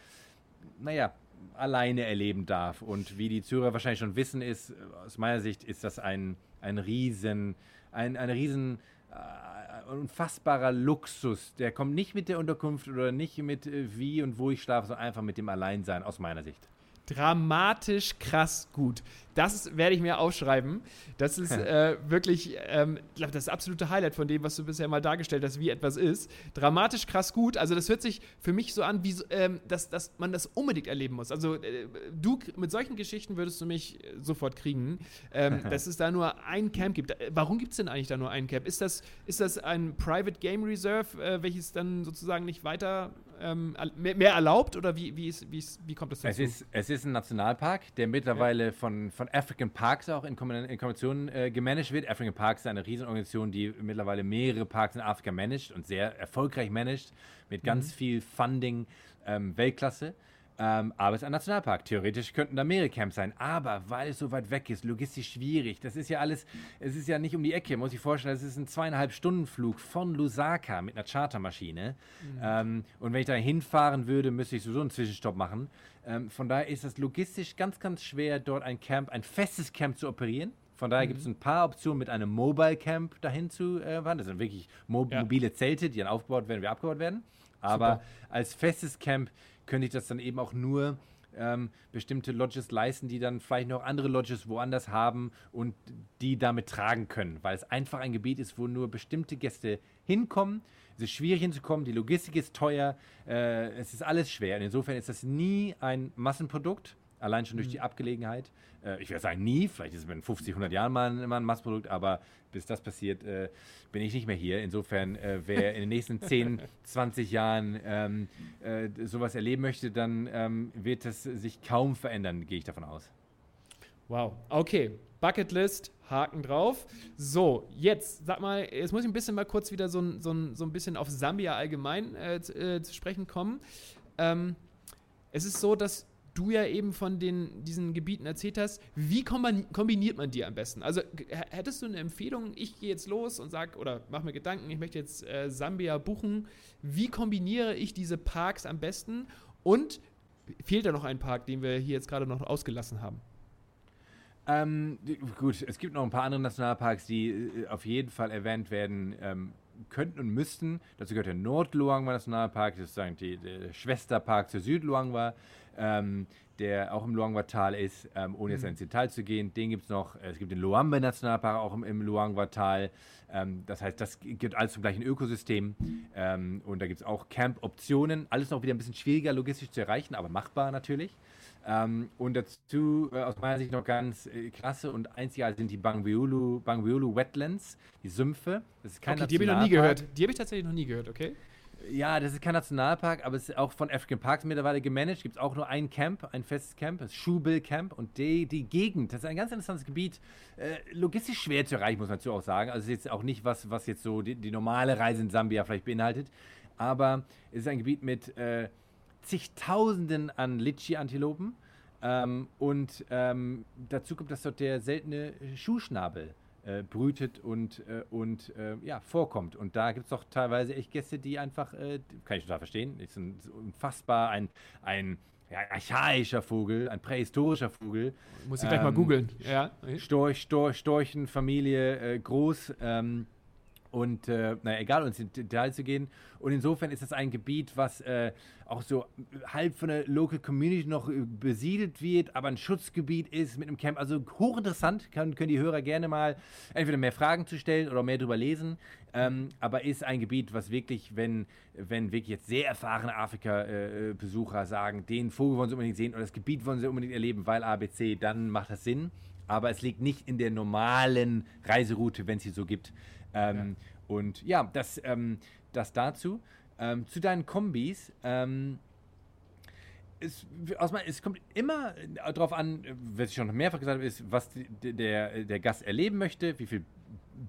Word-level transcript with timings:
naja, 0.79 1.13
alleine 1.53 2.03
erleben 2.03 2.45
darf. 2.45 2.81
Und 2.81 3.17
wie 3.17 3.29
die 3.29 3.41
Zuhörer 3.41 3.73
wahrscheinlich 3.73 3.99
schon 3.99 4.15
wissen, 4.15 4.41
ist, 4.41 4.73
aus 5.05 5.17
meiner 5.17 5.39
Sicht 5.39 5.63
ist 5.63 5.83
das 5.83 5.99
ein, 5.99 6.35
ein 6.61 6.77
riesen, 6.77 7.55
ein, 7.91 8.17
ein 8.17 8.29
riesen 8.29 8.79
äh, 9.11 9.91
unfassbarer 9.91 10.71
Luxus. 10.71 11.55
Der 11.55 11.71
kommt 11.71 11.95
nicht 11.95 12.15
mit 12.15 12.29
der 12.29 12.39
Unterkunft 12.39 12.87
oder 12.87 13.11
nicht 13.11 13.37
mit 13.39 13.67
äh, 13.67 13.97
wie 13.97 14.21
und 14.21 14.37
wo 14.37 14.51
ich 14.51 14.61
schlafe, 14.61 14.87
sondern 14.87 15.05
einfach 15.05 15.21
mit 15.21 15.37
dem 15.37 15.49
Alleinsein, 15.49 16.03
aus 16.03 16.19
meiner 16.19 16.43
Sicht. 16.43 16.69
Dramatisch 17.07 18.19
krass 18.19 18.67
gut. 18.73 19.01
Das 19.33 19.77
werde 19.77 19.93
ich 19.93 20.01
mir 20.01 20.17
aufschreiben. 20.17 20.81
Das 21.19 21.37
ist 21.37 21.51
äh, 21.51 21.95
wirklich, 22.07 22.57
ähm, 22.65 22.99
das 23.15 23.47
absolute 23.49 23.89
Highlight 23.89 24.15
von 24.15 24.27
dem, 24.27 24.41
was 24.41 24.55
du 24.55 24.65
bisher 24.65 24.87
mal 24.87 24.99
dargestellt 24.99 25.43
hast, 25.43 25.59
wie 25.59 25.69
etwas 25.69 25.95
ist. 25.95 26.31
Dramatisch 26.55 27.05
krass 27.05 27.33
gut. 27.33 27.55
Also, 27.55 27.75
das 27.75 27.87
hört 27.87 28.01
sich 28.01 28.19
für 28.39 28.51
mich 28.51 28.73
so 28.73 28.81
an, 28.81 29.03
wie, 29.03 29.15
ähm, 29.29 29.61
dass, 29.67 29.89
dass 29.89 30.11
man 30.17 30.31
das 30.31 30.47
unbedingt 30.47 30.87
erleben 30.87 31.15
muss. 31.15 31.31
Also, 31.31 31.53
äh, 31.53 31.87
du 32.11 32.39
mit 32.55 32.71
solchen 32.71 32.95
Geschichten 32.95 33.37
würdest 33.37 33.61
du 33.61 33.67
mich 33.67 33.99
sofort 34.23 34.55
kriegen, 34.55 34.97
ähm, 35.31 35.61
dass 35.69 35.85
es 35.85 35.97
da 35.97 36.09
nur 36.09 36.43
ein 36.45 36.71
Camp 36.71 36.95
gibt. 36.95 37.15
Warum 37.29 37.59
gibt 37.59 37.71
es 37.71 37.77
denn 37.77 37.89
eigentlich 37.89 38.07
da 38.07 38.17
nur 38.17 38.31
ein 38.31 38.47
Camp? 38.47 38.65
Ist 38.65 38.81
das, 38.81 39.03
ist 39.27 39.39
das 39.39 39.59
ein 39.59 39.95
Private 39.97 40.39
Game 40.39 40.63
Reserve, 40.63 41.23
äh, 41.23 41.43
welches 41.43 41.71
dann 41.71 42.03
sozusagen 42.03 42.43
nicht 42.45 42.63
weiter 42.63 43.11
ähm, 43.41 43.75
mehr, 43.95 44.15
mehr, 44.15 44.33
erlaubt 44.33 44.75
oder 44.75 44.95
wie, 44.95 45.15
wie, 45.15 45.27
ist, 45.27 45.51
wie, 45.51 45.59
ist, 45.59 45.79
wie 45.85 45.95
kommt 45.95 46.11
das 46.11 46.21
dazu? 46.21 46.41
Es 46.41 46.61
ist, 46.61 46.67
es 46.71 46.89
ist 46.89 47.05
ein 47.05 47.11
Nationalpark, 47.11 47.95
der 47.95 48.07
mittlerweile 48.07 48.65
ja. 48.65 48.71
von, 48.71 49.11
von 49.11 49.29
African 49.29 49.69
Parks 49.69 50.09
auch 50.09 50.23
in, 50.23 50.35
Kombination 50.35 51.29
äh, 51.29 51.51
gemanagt 51.51 51.91
wird. 51.91 52.09
African 52.09 52.33
Parks 52.33 52.61
ist 52.61 52.67
eine 52.67 52.85
Riesenorganisation, 52.85 53.51
die 53.51 53.73
mittlerweile 53.81 54.23
mehrere 54.23 54.65
Parks 54.65 54.95
in 54.95 55.01
Afrika 55.01 55.31
managt 55.31 55.71
und 55.71 55.85
sehr 55.85 56.17
erfolgreich 56.17 56.69
managt, 56.69 57.13
mit 57.49 57.63
ganz 57.63 57.87
mhm. 57.87 57.97
viel 57.97 58.21
Funding, 58.21 58.87
ähm, 59.25 59.57
Weltklasse. 59.57 60.13
Ähm, 60.59 60.93
aber 60.97 61.15
es 61.15 61.21
ist 61.21 61.25
ein 61.25 61.31
Nationalpark. 61.31 61.85
Theoretisch 61.85 62.33
könnten 62.33 62.55
da 62.55 62.63
mehrere 62.63 62.89
Camps 62.89 63.15
sein. 63.15 63.33
Aber 63.37 63.83
weil 63.87 64.09
es 64.09 64.19
so 64.19 64.31
weit 64.31 64.49
weg 64.49 64.69
ist, 64.69 64.83
logistisch 64.83 65.33
schwierig. 65.33 65.79
Das 65.79 65.95
ist 65.95 66.09
ja 66.09 66.19
alles, 66.19 66.45
es 66.79 66.95
ist 66.95 67.07
ja 67.07 67.19
nicht 67.19 67.35
um 67.35 67.43
die 67.43 67.53
Ecke. 67.53 67.77
Muss 67.77 67.93
ich 67.93 67.99
vorstellen, 67.99 68.35
es 68.35 68.41
ist 68.41 68.57
ein 68.57 68.67
zweieinhalb 68.67 69.11
Stunden 69.11 69.45
Flug 69.45 69.79
von 69.79 70.15
Lusaka 70.15 70.81
mit 70.81 70.95
einer 70.95 71.05
Chartermaschine. 71.05 71.95
Mhm. 72.21 72.39
Ähm, 72.41 72.85
und 72.99 73.13
wenn 73.13 73.19
ich 73.19 73.27
da 73.27 73.33
hinfahren 73.33 74.07
würde, 74.07 74.31
müsste 74.31 74.55
ich 74.55 74.63
sowieso 74.63 74.81
einen 74.81 74.89
Zwischenstopp 74.89 75.35
machen. 75.35 75.69
Ähm, 76.05 76.29
von 76.29 76.49
daher 76.49 76.67
ist 76.67 76.83
es 76.83 76.97
logistisch 76.97 77.55
ganz, 77.55 77.79
ganz 77.79 78.01
schwer, 78.01 78.39
dort 78.39 78.63
ein 78.63 78.79
Camp, 78.79 79.09
ein 79.09 79.23
festes 79.23 79.71
Camp 79.73 79.97
zu 79.97 80.07
operieren. 80.07 80.53
Von 80.75 80.89
daher 80.89 81.05
mhm. 81.05 81.09
gibt 81.09 81.21
es 81.21 81.27
ein 81.27 81.35
paar 81.35 81.65
Optionen, 81.65 81.99
mit 81.99 82.09
einem 82.09 82.29
Mobile 82.29 82.77
Camp 82.77 83.19
dahin 83.21 83.49
zu 83.49 83.81
äh, 83.81 84.01
fahren. 84.01 84.17
Das 84.17 84.25
sind 84.25 84.39
wirklich 84.39 84.69
mo 84.87 85.07
ja. 85.11 85.21
mobile 85.21 85.51
Zelte, 85.53 85.89
die 85.89 85.99
dann 85.99 86.07
aufgebaut 86.07 86.47
werden, 86.47 86.61
wie 86.61 86.67
abgebaut 86.67 86.99
werden. 86.99 87.23
Aber 87.61 87.93
Super. 87.93 88.03
als 88.29 88.53
festes 88.53 88.99
Camp 88.99 89.31
könnte 89.67 89.85
ich 89.85 89.91
das 89.91 90.07
dann 90.07 90.19
eben 90.19 90.39
auch 90.39 90.53
nur 90.53 90.97
ähm, 91.35 91.69
bestimmte 91.91 92.31
Lodges 92.31 92.71
leisten, 92.71 93.07
die 93.07 93.19
dann 93.19 93.39
vielleicht 93.39 93.69
noch 93.69 93.83
andere 93.83 94.07
Lodges 94.07 94.47
woanders 94.47 94.89
haben 94.89 95.31
und 95.51 95.75
die 96.21 96.37
damit 96.37 96.67
tragen 96.67 97.07
können, 97.07 97.39
weil 97.43 97.55
es 97.55 97.63
einfach 97.63 97.99
ein 97.99 98.13
Gebiet 98.13 98.39
ist, 98.39 98.57
wo 98.57 98.67
nur 98.67 98.89
bestimmte 98.89 99.37
Gäste 99.37 99.79
hinkommen. 100.03 100.61
Es 100.95 101.03
ist 101.03 101.11
schwierig 101.11 101.41
hinzukommen, 101.41 101.85
die 101.85 101.91
Logistik 101.91 102.35
ist 102.35 102.55
teuer, 102.55 102.97
äh, 103.27 103.69
es 103.73 103.93
ist 103.93 104.01
alles 104.01 104.31
schwer. 104.31 104.57
Und 104.57 104.63
insofern 104.63 104.95
ist 104.95 105.09
das 105.09 105.21
nie 105.21 105.75
ein 105.79 106.11
Massenprodukt, 106.15 106.95
allein 107.19 107.45
schon 107.45 107.57
durch 107.57 107.69
die 107.69 107.77
mhm. 107.77 107.83
Abgelegenheit. 107.83 108.51
Äh, 108.83 109.01
ich 109.01 109.09
würde 109.09 109.21
sagen 109.21 109.43
nie, 109.43 109.67
vielleicht 109.67 109.93
ist 109.93 110.03
es 110.03 110.09
in 110.09 110.21
50, 110.21 110.49
100 110.49 110.71
Jahren 110.71 110.91
mal 110.91 111.09
ein, 111.09 111.29
mal 111.29 111.37
ein 111.37 111.43
Massprodukt, 111.43 111.87
aber 111.87 112.21
bis 112.51 112.65
das 112.65 112.81
passiert, 112.81 113.23
äh, 113.23 113.49
bin 113.91 114.01
ich 114.01 114.13
nicht 114.13 114.27
mehr 114.27 114.35
hier. 114.35 114.61
Insofern, 114.61 115.15
äh, 115.15 115.41
wer 115.45 115.73
in 115.73 115.81
den 115.81 115.89
nächsten 115.89 116.21
10, 116.21 116.61
20 116.83 117.31
Jahren 117.31 117.79
ähm, 117.85 118.27
äh, 118.61 118.89
sowas 119.05 119.35
erleben 119.35 119.61
möchte, 119.61 119.91
dann 119.91 120.29
ähm, 120.31 120.71
wird 120.73 121.05
das 121.05 121.23
sich 121.23 121.61
kaum 121.61 121.95
verändern, 121.95 122.45
gehe 122.45 122.57
ich 122.57 122.63
davon 122.63 122.83
aus. 122.83 123.09
Wow, 124.07 124.33
okay. 124.49 124.91
Bucketlist, 125.19 125.91
Haken 126.09 126.43
drauf. 126.43 126.85
So, 127.17 127.67
jetzt, 127.75 128.25
sag 128.25 128.39
mal, 128.39 128.67
jetzt 128.71 128.93
muss 128.93 129.01
ich 129.01 129.09
ein 129.09 129.13
bisschen 129.13 129.35
mal 129.35 129.45
kurz 129.45 129.71
wieder 129.71 129.89
so, 129.89 130.19
so, 130.19 130.53
so 130.53 130.63
ein 130.63 130.71
bisschen 130.71 130.95
auf 130.95 131.09
Sambia 131.09 131.55
allgemein 131.55 132.15
äh, 132.15 132.39
zu, 132.41 132.53
äh, 132.53 132.81
zu, 132.81 132.93
sprechen 132.93 133.27
kommen. 133.27 133.59
Ähm, 134.17 134.55
es 135.31 135.45
ist 135.45 135.59
so, 135.59 135.75
dass 135.75 136.06
du 136.37 136.51
ja 136.51 136.65
eben 136.65 136.93
von 136.93 137.19
den, 137.19 137.63
diesen 137.63 137.93
Gebieten 137.93 138.25
erzählt 138.25 138.57
hast, 138.57 138.81
wie 138.95 139.23
kombiniert 139.23 140.17
man 140.17 140.31
die 140.31 140.45
am 140.45 140.53
besten? 140.53 140.83
Also 140.83 141.01
hättest 141.49 141.81
du 141.81 141.87
eine 141.87 141.97
Empfehlung, 141.97 142.51
ich 142.55 142.79
gehe 142.79 142.89
jetzt 142.89 143.07
los 143.07 143.39
und 143.39 143.49
sag 143.49 143.75
oder 143.77 144.01
mach 144.09 144.23
mir 144.23 144.33
Gedanken, 144.33 144.69
ich 144.69 144.77
möchte 144.77 144.99
jetzt 144.99 145.25
äh, 145.27 145.49
Sambia 145.49 145.97
buchen, 145.97 146.47
wie 146.81 147.07
kombiniere 147.07 147.75
ich 147.75 147.93
diese 147.93 148.17
Parks 148.17 148.65
am 148.65 148.79
besten? 148.79 149.27
Und 149.63 149.99
fehlt 150.63 150.85
da 150.85 150.91
noch 150.91 151.03
ein 151.03 151.19
Park, 151.19 151.45
den 151.45 151.61
wir 151.61 151.77
hier 151.77 151.95
jetzt 151.95 152.07
gerade 152.07 152.25
noch 152.25 152.41
ausgelassen 152.41 153.01
haben? 153.01 153.19
Ähm, 154.47 154.97
gut, 155.37 155.61
es 155.67 155.77
gibt 155.77 155.93
noch 155.93 156.03
ein 156.03 156.09
paar 156.09 156.23
andere 156.23 156.41
Nationalparks, 156.41 157.05
die 157.05 157.29
äh, 157.29 157.67
auf 157.67 157.85
jeden 157.85 158.09
Fall 158.09 158.31
erwähnt 158.31 158.71
werden 158.71 159.15
ähm, 159.21 159.51
könnten 159.89 160.19
und 160.19 160.29
müssten. 160.29 160.79
Dazu 160.97 161.13
gehört 161.13 161.27
der 161.27 161.33
Nord-Luangwa 161.33 162.13
Nationalpark, 162.13 162.77
das 162.77 162.89
ist 162.89 162.97
der 162.97 163.73
Schwesterpark 163.73 164.49
zur 164.49 164.61
Süd-Luangwa 164.61 165.35
ähm, 165.77 166.27
der 166.59 166.93
auch 166.93 167.05
im 167.05 167.15
Luangwa-Tal 167.15 167.75
ist, 167.75 168.09
ähm, 168.15 168.35
ohne 168.35 168.53
jetzt 168.53 168.63
mhm. 168.63 168.69
ins 168.69 168.79
Detail 168.79 169.09
zu 169.09 169.23
gehen. 169.23 169.53
Den 169.53 169.69
gibt 169.69 169.83
es 169.83 169.89
noch. 169.89 170.15
Es 170.21 170.37
gibt 170.39 170.51
den 170.51 170.59
Luambe-Nationalpark 170.59 171.57
auch 171.57 171.73
im, 171.73 171.83
im 171.83 172.01
Luangwa-Tal. 172.01 172.89
Ähm, 173.31 173.63
das 173.65 173.81
heißt, 173.81 173.99
das 173.99 174.19
gibt 174.19 174.55
alles 174.55 174.73
zum 174.73 174.81
gleichen 174.81 175.03
Ökosystem. 175.03 175.75
Ähm, 176.15 176.61
und 176.65 176.81
da 176.81 176.87
gibt 176.87 177.01
es 177.01 177.05
auch 177.05 177.29
Camp-Optionen. 177.29 178.27
Alles 178.29 178.49
noch 178.49 178.63
wieder 178.63 178.73
ein 178.73 178.77
bisschen 178.77 178.93
schwieriger 178.93 179.33
logistisch 179.33 179.69
zu 179.71 179.81
erreichen, 179.81 180.15
aber 180.15 180.29
machbar 180.29 180.71
natürlich. 180.71 181.15
Ähm, 181.69 182.09
und 182.17 182.33
dazu 182.33 183.09
äh, 183.11 183.21
aus 183.23 183.37
meiner 183.39 183.57
Sicht 183.57 183.73
noch 183.73 183.83
ganz 183.83 184.25
äh, 184.27 184.51
klasse 184.51 184.89
und 184.89 185.17
einzigartig 185.17 185.57
sind 185.57 185.69
die 185.69 185.77
Bangweulu 185.77 186.61
Wetlands, 186.63 187.77
die 188.03 188.09
Sümpfe. 188.09 188.61
Das 188.83 188.93
ist 188.93 189.01
kein 189.01 189.21
okay, 189.21 189.27
die 189.27 189.35
habe 189.35 189.43
ich 189.43 189.51
noch 189.51 189.63
nie 189.63 189.69
gehört. 189.69 190.05
Die 190.17 190.23
habe 190.23 190.31
ich 190.31 190.37
tatsächlich 190.37 190.65
noch 190.65 190.71
nie 190.71 190.85
gehört, 190.85 191.09
okay? 191.09 191.35
Ja, 191.91 192.19
das 192.19 192.33
ist 192.33 192.41
kein 192.41 192.53
Nationalpark, 192.53 193.25
aber 193.25 193.37
es 193.37 193.49
ist 193.49 193.57
auch 193.57 193.71
von 193.71 193.89
African 193.89 194.19
Parks 194.19 194.43
mittlerweile 194.43 194.81
gemanagt. 194.81 195.23
Gibt 195.23 195.35
es 195.35 195.41
auch 195.41 195.55
nur 195.55 195.67
ein 195.67 195.89
Camp, 195.89 196.27
ein 196.31 196.43
festes 196.43 196.75
Camp, 196.75 196.99
das 196.99 197.13
Schubil 197.13 197.61
Camp. 197.61 197.93
Und 197.93 198.17
die, 198.17 198.45
die 198.45 198.63
Gegend, 198.63 199.13
das 199.13 199.23
ist 199.23 199.29
ein 199.29 199.35
ganz 199.35 199.51
interessantes 199.51 199.85
Gebiet. 199.85 200.19
Äh, 200.57 200.77
logistisch 200.91 201.39
schwer 201.39 201.65
zu 201.65 201.75
erreichen, 201.75 201.99
muss 201.99 202.09
man 202.09 202.17
dazu 202.17 202.33
auch 202.33 202.41
sagen. 202.41 202.71
Also 202.71 202.79
es 202.79 202.85
ist 202.85 203.05
jetzt 203.05 203.11
auch 203.11 203.23
nicht 203.23 203.43
was, 203.43 203.69
was 203.69 203.85
jetzt 203.85 204.03
so 204.03 204.21
die, 204.21 204.35
die 204.35 204.51
normale 204.51 204.97
Reise 204.97 205.21
in 205.21 205.29
Sambia 205.29 205.63
vielleicht 205.63 205.85
beinhaltet. 205.85 206.27
Aber 206.77 207.23
es 207.51 207.59
ist 207.59 207.67
ein 207.67 207.77
Gebiet 207.77 208.03
mit 208.03 208.35
äh, 208.37 208.69
zigtausenden 209.21 210.29
an 210.31 210.59
Litchi-Antilopen. 210.59 211.55
Ähm, 212.01 212.47
und 212.59 213.05
ähm, 213.09 213.65
dazu 213.89 214.15
kommt, 214.15 214.31
dass 214.31 214.41
dort 214.41 214.59
der 214.59 214.81
seltene 214.81 215.33
Schuhschnabel 215.55 216.23
äh, 216.23 216.46
brütet 216.83 217.39
und, 217.39 217.79
äh, 217.87 218.03
und 218.09 218.53
äh, 218.57 218.75
ja, 218.83 218.99
vorkommt. 218.99 219.55
Und 219.55 219.75
da 219.75 219.91
gibt 219.91 220.05
es 220.05 220.09
doch 220.09 220.23
teilweise 220.25 220.75
echt 220.75 220.91
Gäste, 220.91 221.19
die 221.19 221.39
einfach, 221.39 221.73
äh, 221.73 221.99
kann 222.25 222.37
ich 222.37 222.43
total 222.43 222.59
verstehen, 222.59 222.99
ist 222.99 223.17
ein, 223.17 223.39
unfassbar 223.53 224.29
ein, 224.29 224.49
ein 224.81 225.17
ja, 225.49 225.59
archaischer 225.69 226.41
Vogel, 226.41 226.89
ein 226.89 226.99
prähistorischer 226.99 227.69
Vogel. 227.69 228.13
Muss 228.47 228.59
ich 228.59 228.65
ähm, 228.65 228.69
gleich 228.69 228.83
mal 228.83 228.89
ähm, 228.89 228.95
googeln. 228.95 229.29
Ja. 229.39 229.71
Storch, 229.97 230.41
Storch, 230.41 230.77
Storchenfamilie 230.77 232.15
äh, 232.15 232.19
groß. 232.19 232.73
Ähm, 232.81 233.27
und 233.91 234.27
äh, 234.27 234.55
naja, 234.63 234.79
egal, 234.79 235.03
uns 235.03 235.19
in 235.19 235.31
Detail 235.31 235.71
zu 235.71 235.83
gehen. 235.83 236.07
Und 236.39 236.51
insofern 236.51 236.91
ist 236.91 237.01
das 237.01 237.13
ein 237.13 237.31
Gebiet, 237.31 237.71
was 237.75 238.01
äh, 238.01 238.31
auch 238.65 238.81
so 238.81 239.05
halb 239.47 239.75
von 239.75 239.89
der 239.89 240.07
Local 240.07 240.39
Community 240.39 240.87
noch 240.87 241.09
äh, 241.09 241.25
besiedelt 241.25 242.01
wird, 242.01 242.35
aber 242.35 242.47
ein 242.49 242.57
Schutzgebiet 242.57 243.29
ist 243.29 243.57
mit 243.57 243.67
einem 243.67 243.77
Camp. 243.77 243.97
Also 243.97 244.23
hochinteressant, 244.39 245.11
können, 245.11 245.35
können 245.35 245.49
die 245.49 245.59
Hörer 245.59 245.81
gerne 245.81 246.07
mal 246.07 246.35
entweder 246.73 246.97
mehr 246.97 247.11
Fragen 247.11 247.47
zu 247.47 247.57
stellen 247.57 247.89
oder 247.89 248.03
mehr 248.03 248.17
drüber 248.17 248.37
lesen. 248.37 248.77
Ähm, 249.13 249.49
aber 249.59 249.83
ist 249.83 250.03
ein 250.03 250.19
Gebiet, 250.19 250.53
was 250.53 250.69
wirklich, 250.69 251.15
wenn, 251.15 251.47
wenn 251.73 252.11
wirklich 252.11 252.29
jetzt 252.29 252.47
sehr 252.47 252.67
erfahrene 252.67 253.15
Afrika-Besucher 253.15 254.65
sagen, 254.65 255.05
den 255.05 255.31
Vogel 255.31 255.57
wollen 255.57 255.69
sie 255.69 255.75
unbedingt 255.75 255.97
sehen 255.97 256.13
oder 256.13 256.21
das 256.21 256.33
Gebiet 256.33 256.65
wollen 256.65 256.79
sie 256.79 256.87
unbedingt 256.87 257.13
erleben, 257.13 257.47
weil 257.47 257.63
ABC, 257.63 258.15
dann 258.15 258.49
macht 258.49 258.69
das 258.69 258.83
Sinn. 258.83 259.11
Aber 259.47 259.69
es 259.69 259.81
liegt 259.81 260.01
nicht 260.01 260.27
in 260.27 260.37
der 260.37 260.51
normalen 260.51 261.45
Reiseroute, 261.63 262.27
wenn 262.27 262.37
es 262.37 262.43
sie 262.43 262.49
so 262.49 262.65
gibt. 262.65 262.91
Ähm, 263.33 263.75
ja. 263.79 264.15
Und 264.15 264.43
ja, 264.43 264.69
das, 264.73 265.01
ähm, 265.03 265.39
das 265.73 265.93
dazu. 265.93 266.41
Ähm, 266.79 267.07
zu 267.07 267.19
deinen 267.19 267.45
Kombis. 267.45 268.11
Ähm, 268.23 268.79
es, 270.19 270.45
aus 270.77 270.91
es 271.05 271.21
kommt 271.21 271.39
immer 271.53 271.93
darauf 272.33 272.53
an, 272.53 272.83
was 273.15 273.29
ich 273.29 273.35
schon 273.35 273.55
mehrfach 273.55 273.79
gesagt 273.79 273.97
habe, 273.97 274.05
ist, 274.05 274.23
was 274.31 274.49
der, 274.81 275.43
der 275.43 275.59
Gast 275.59 275.83
erleben 275.83 276.17
möchte, 276.17 276.57
wie 276.57 276.65
viel 276.65 276.83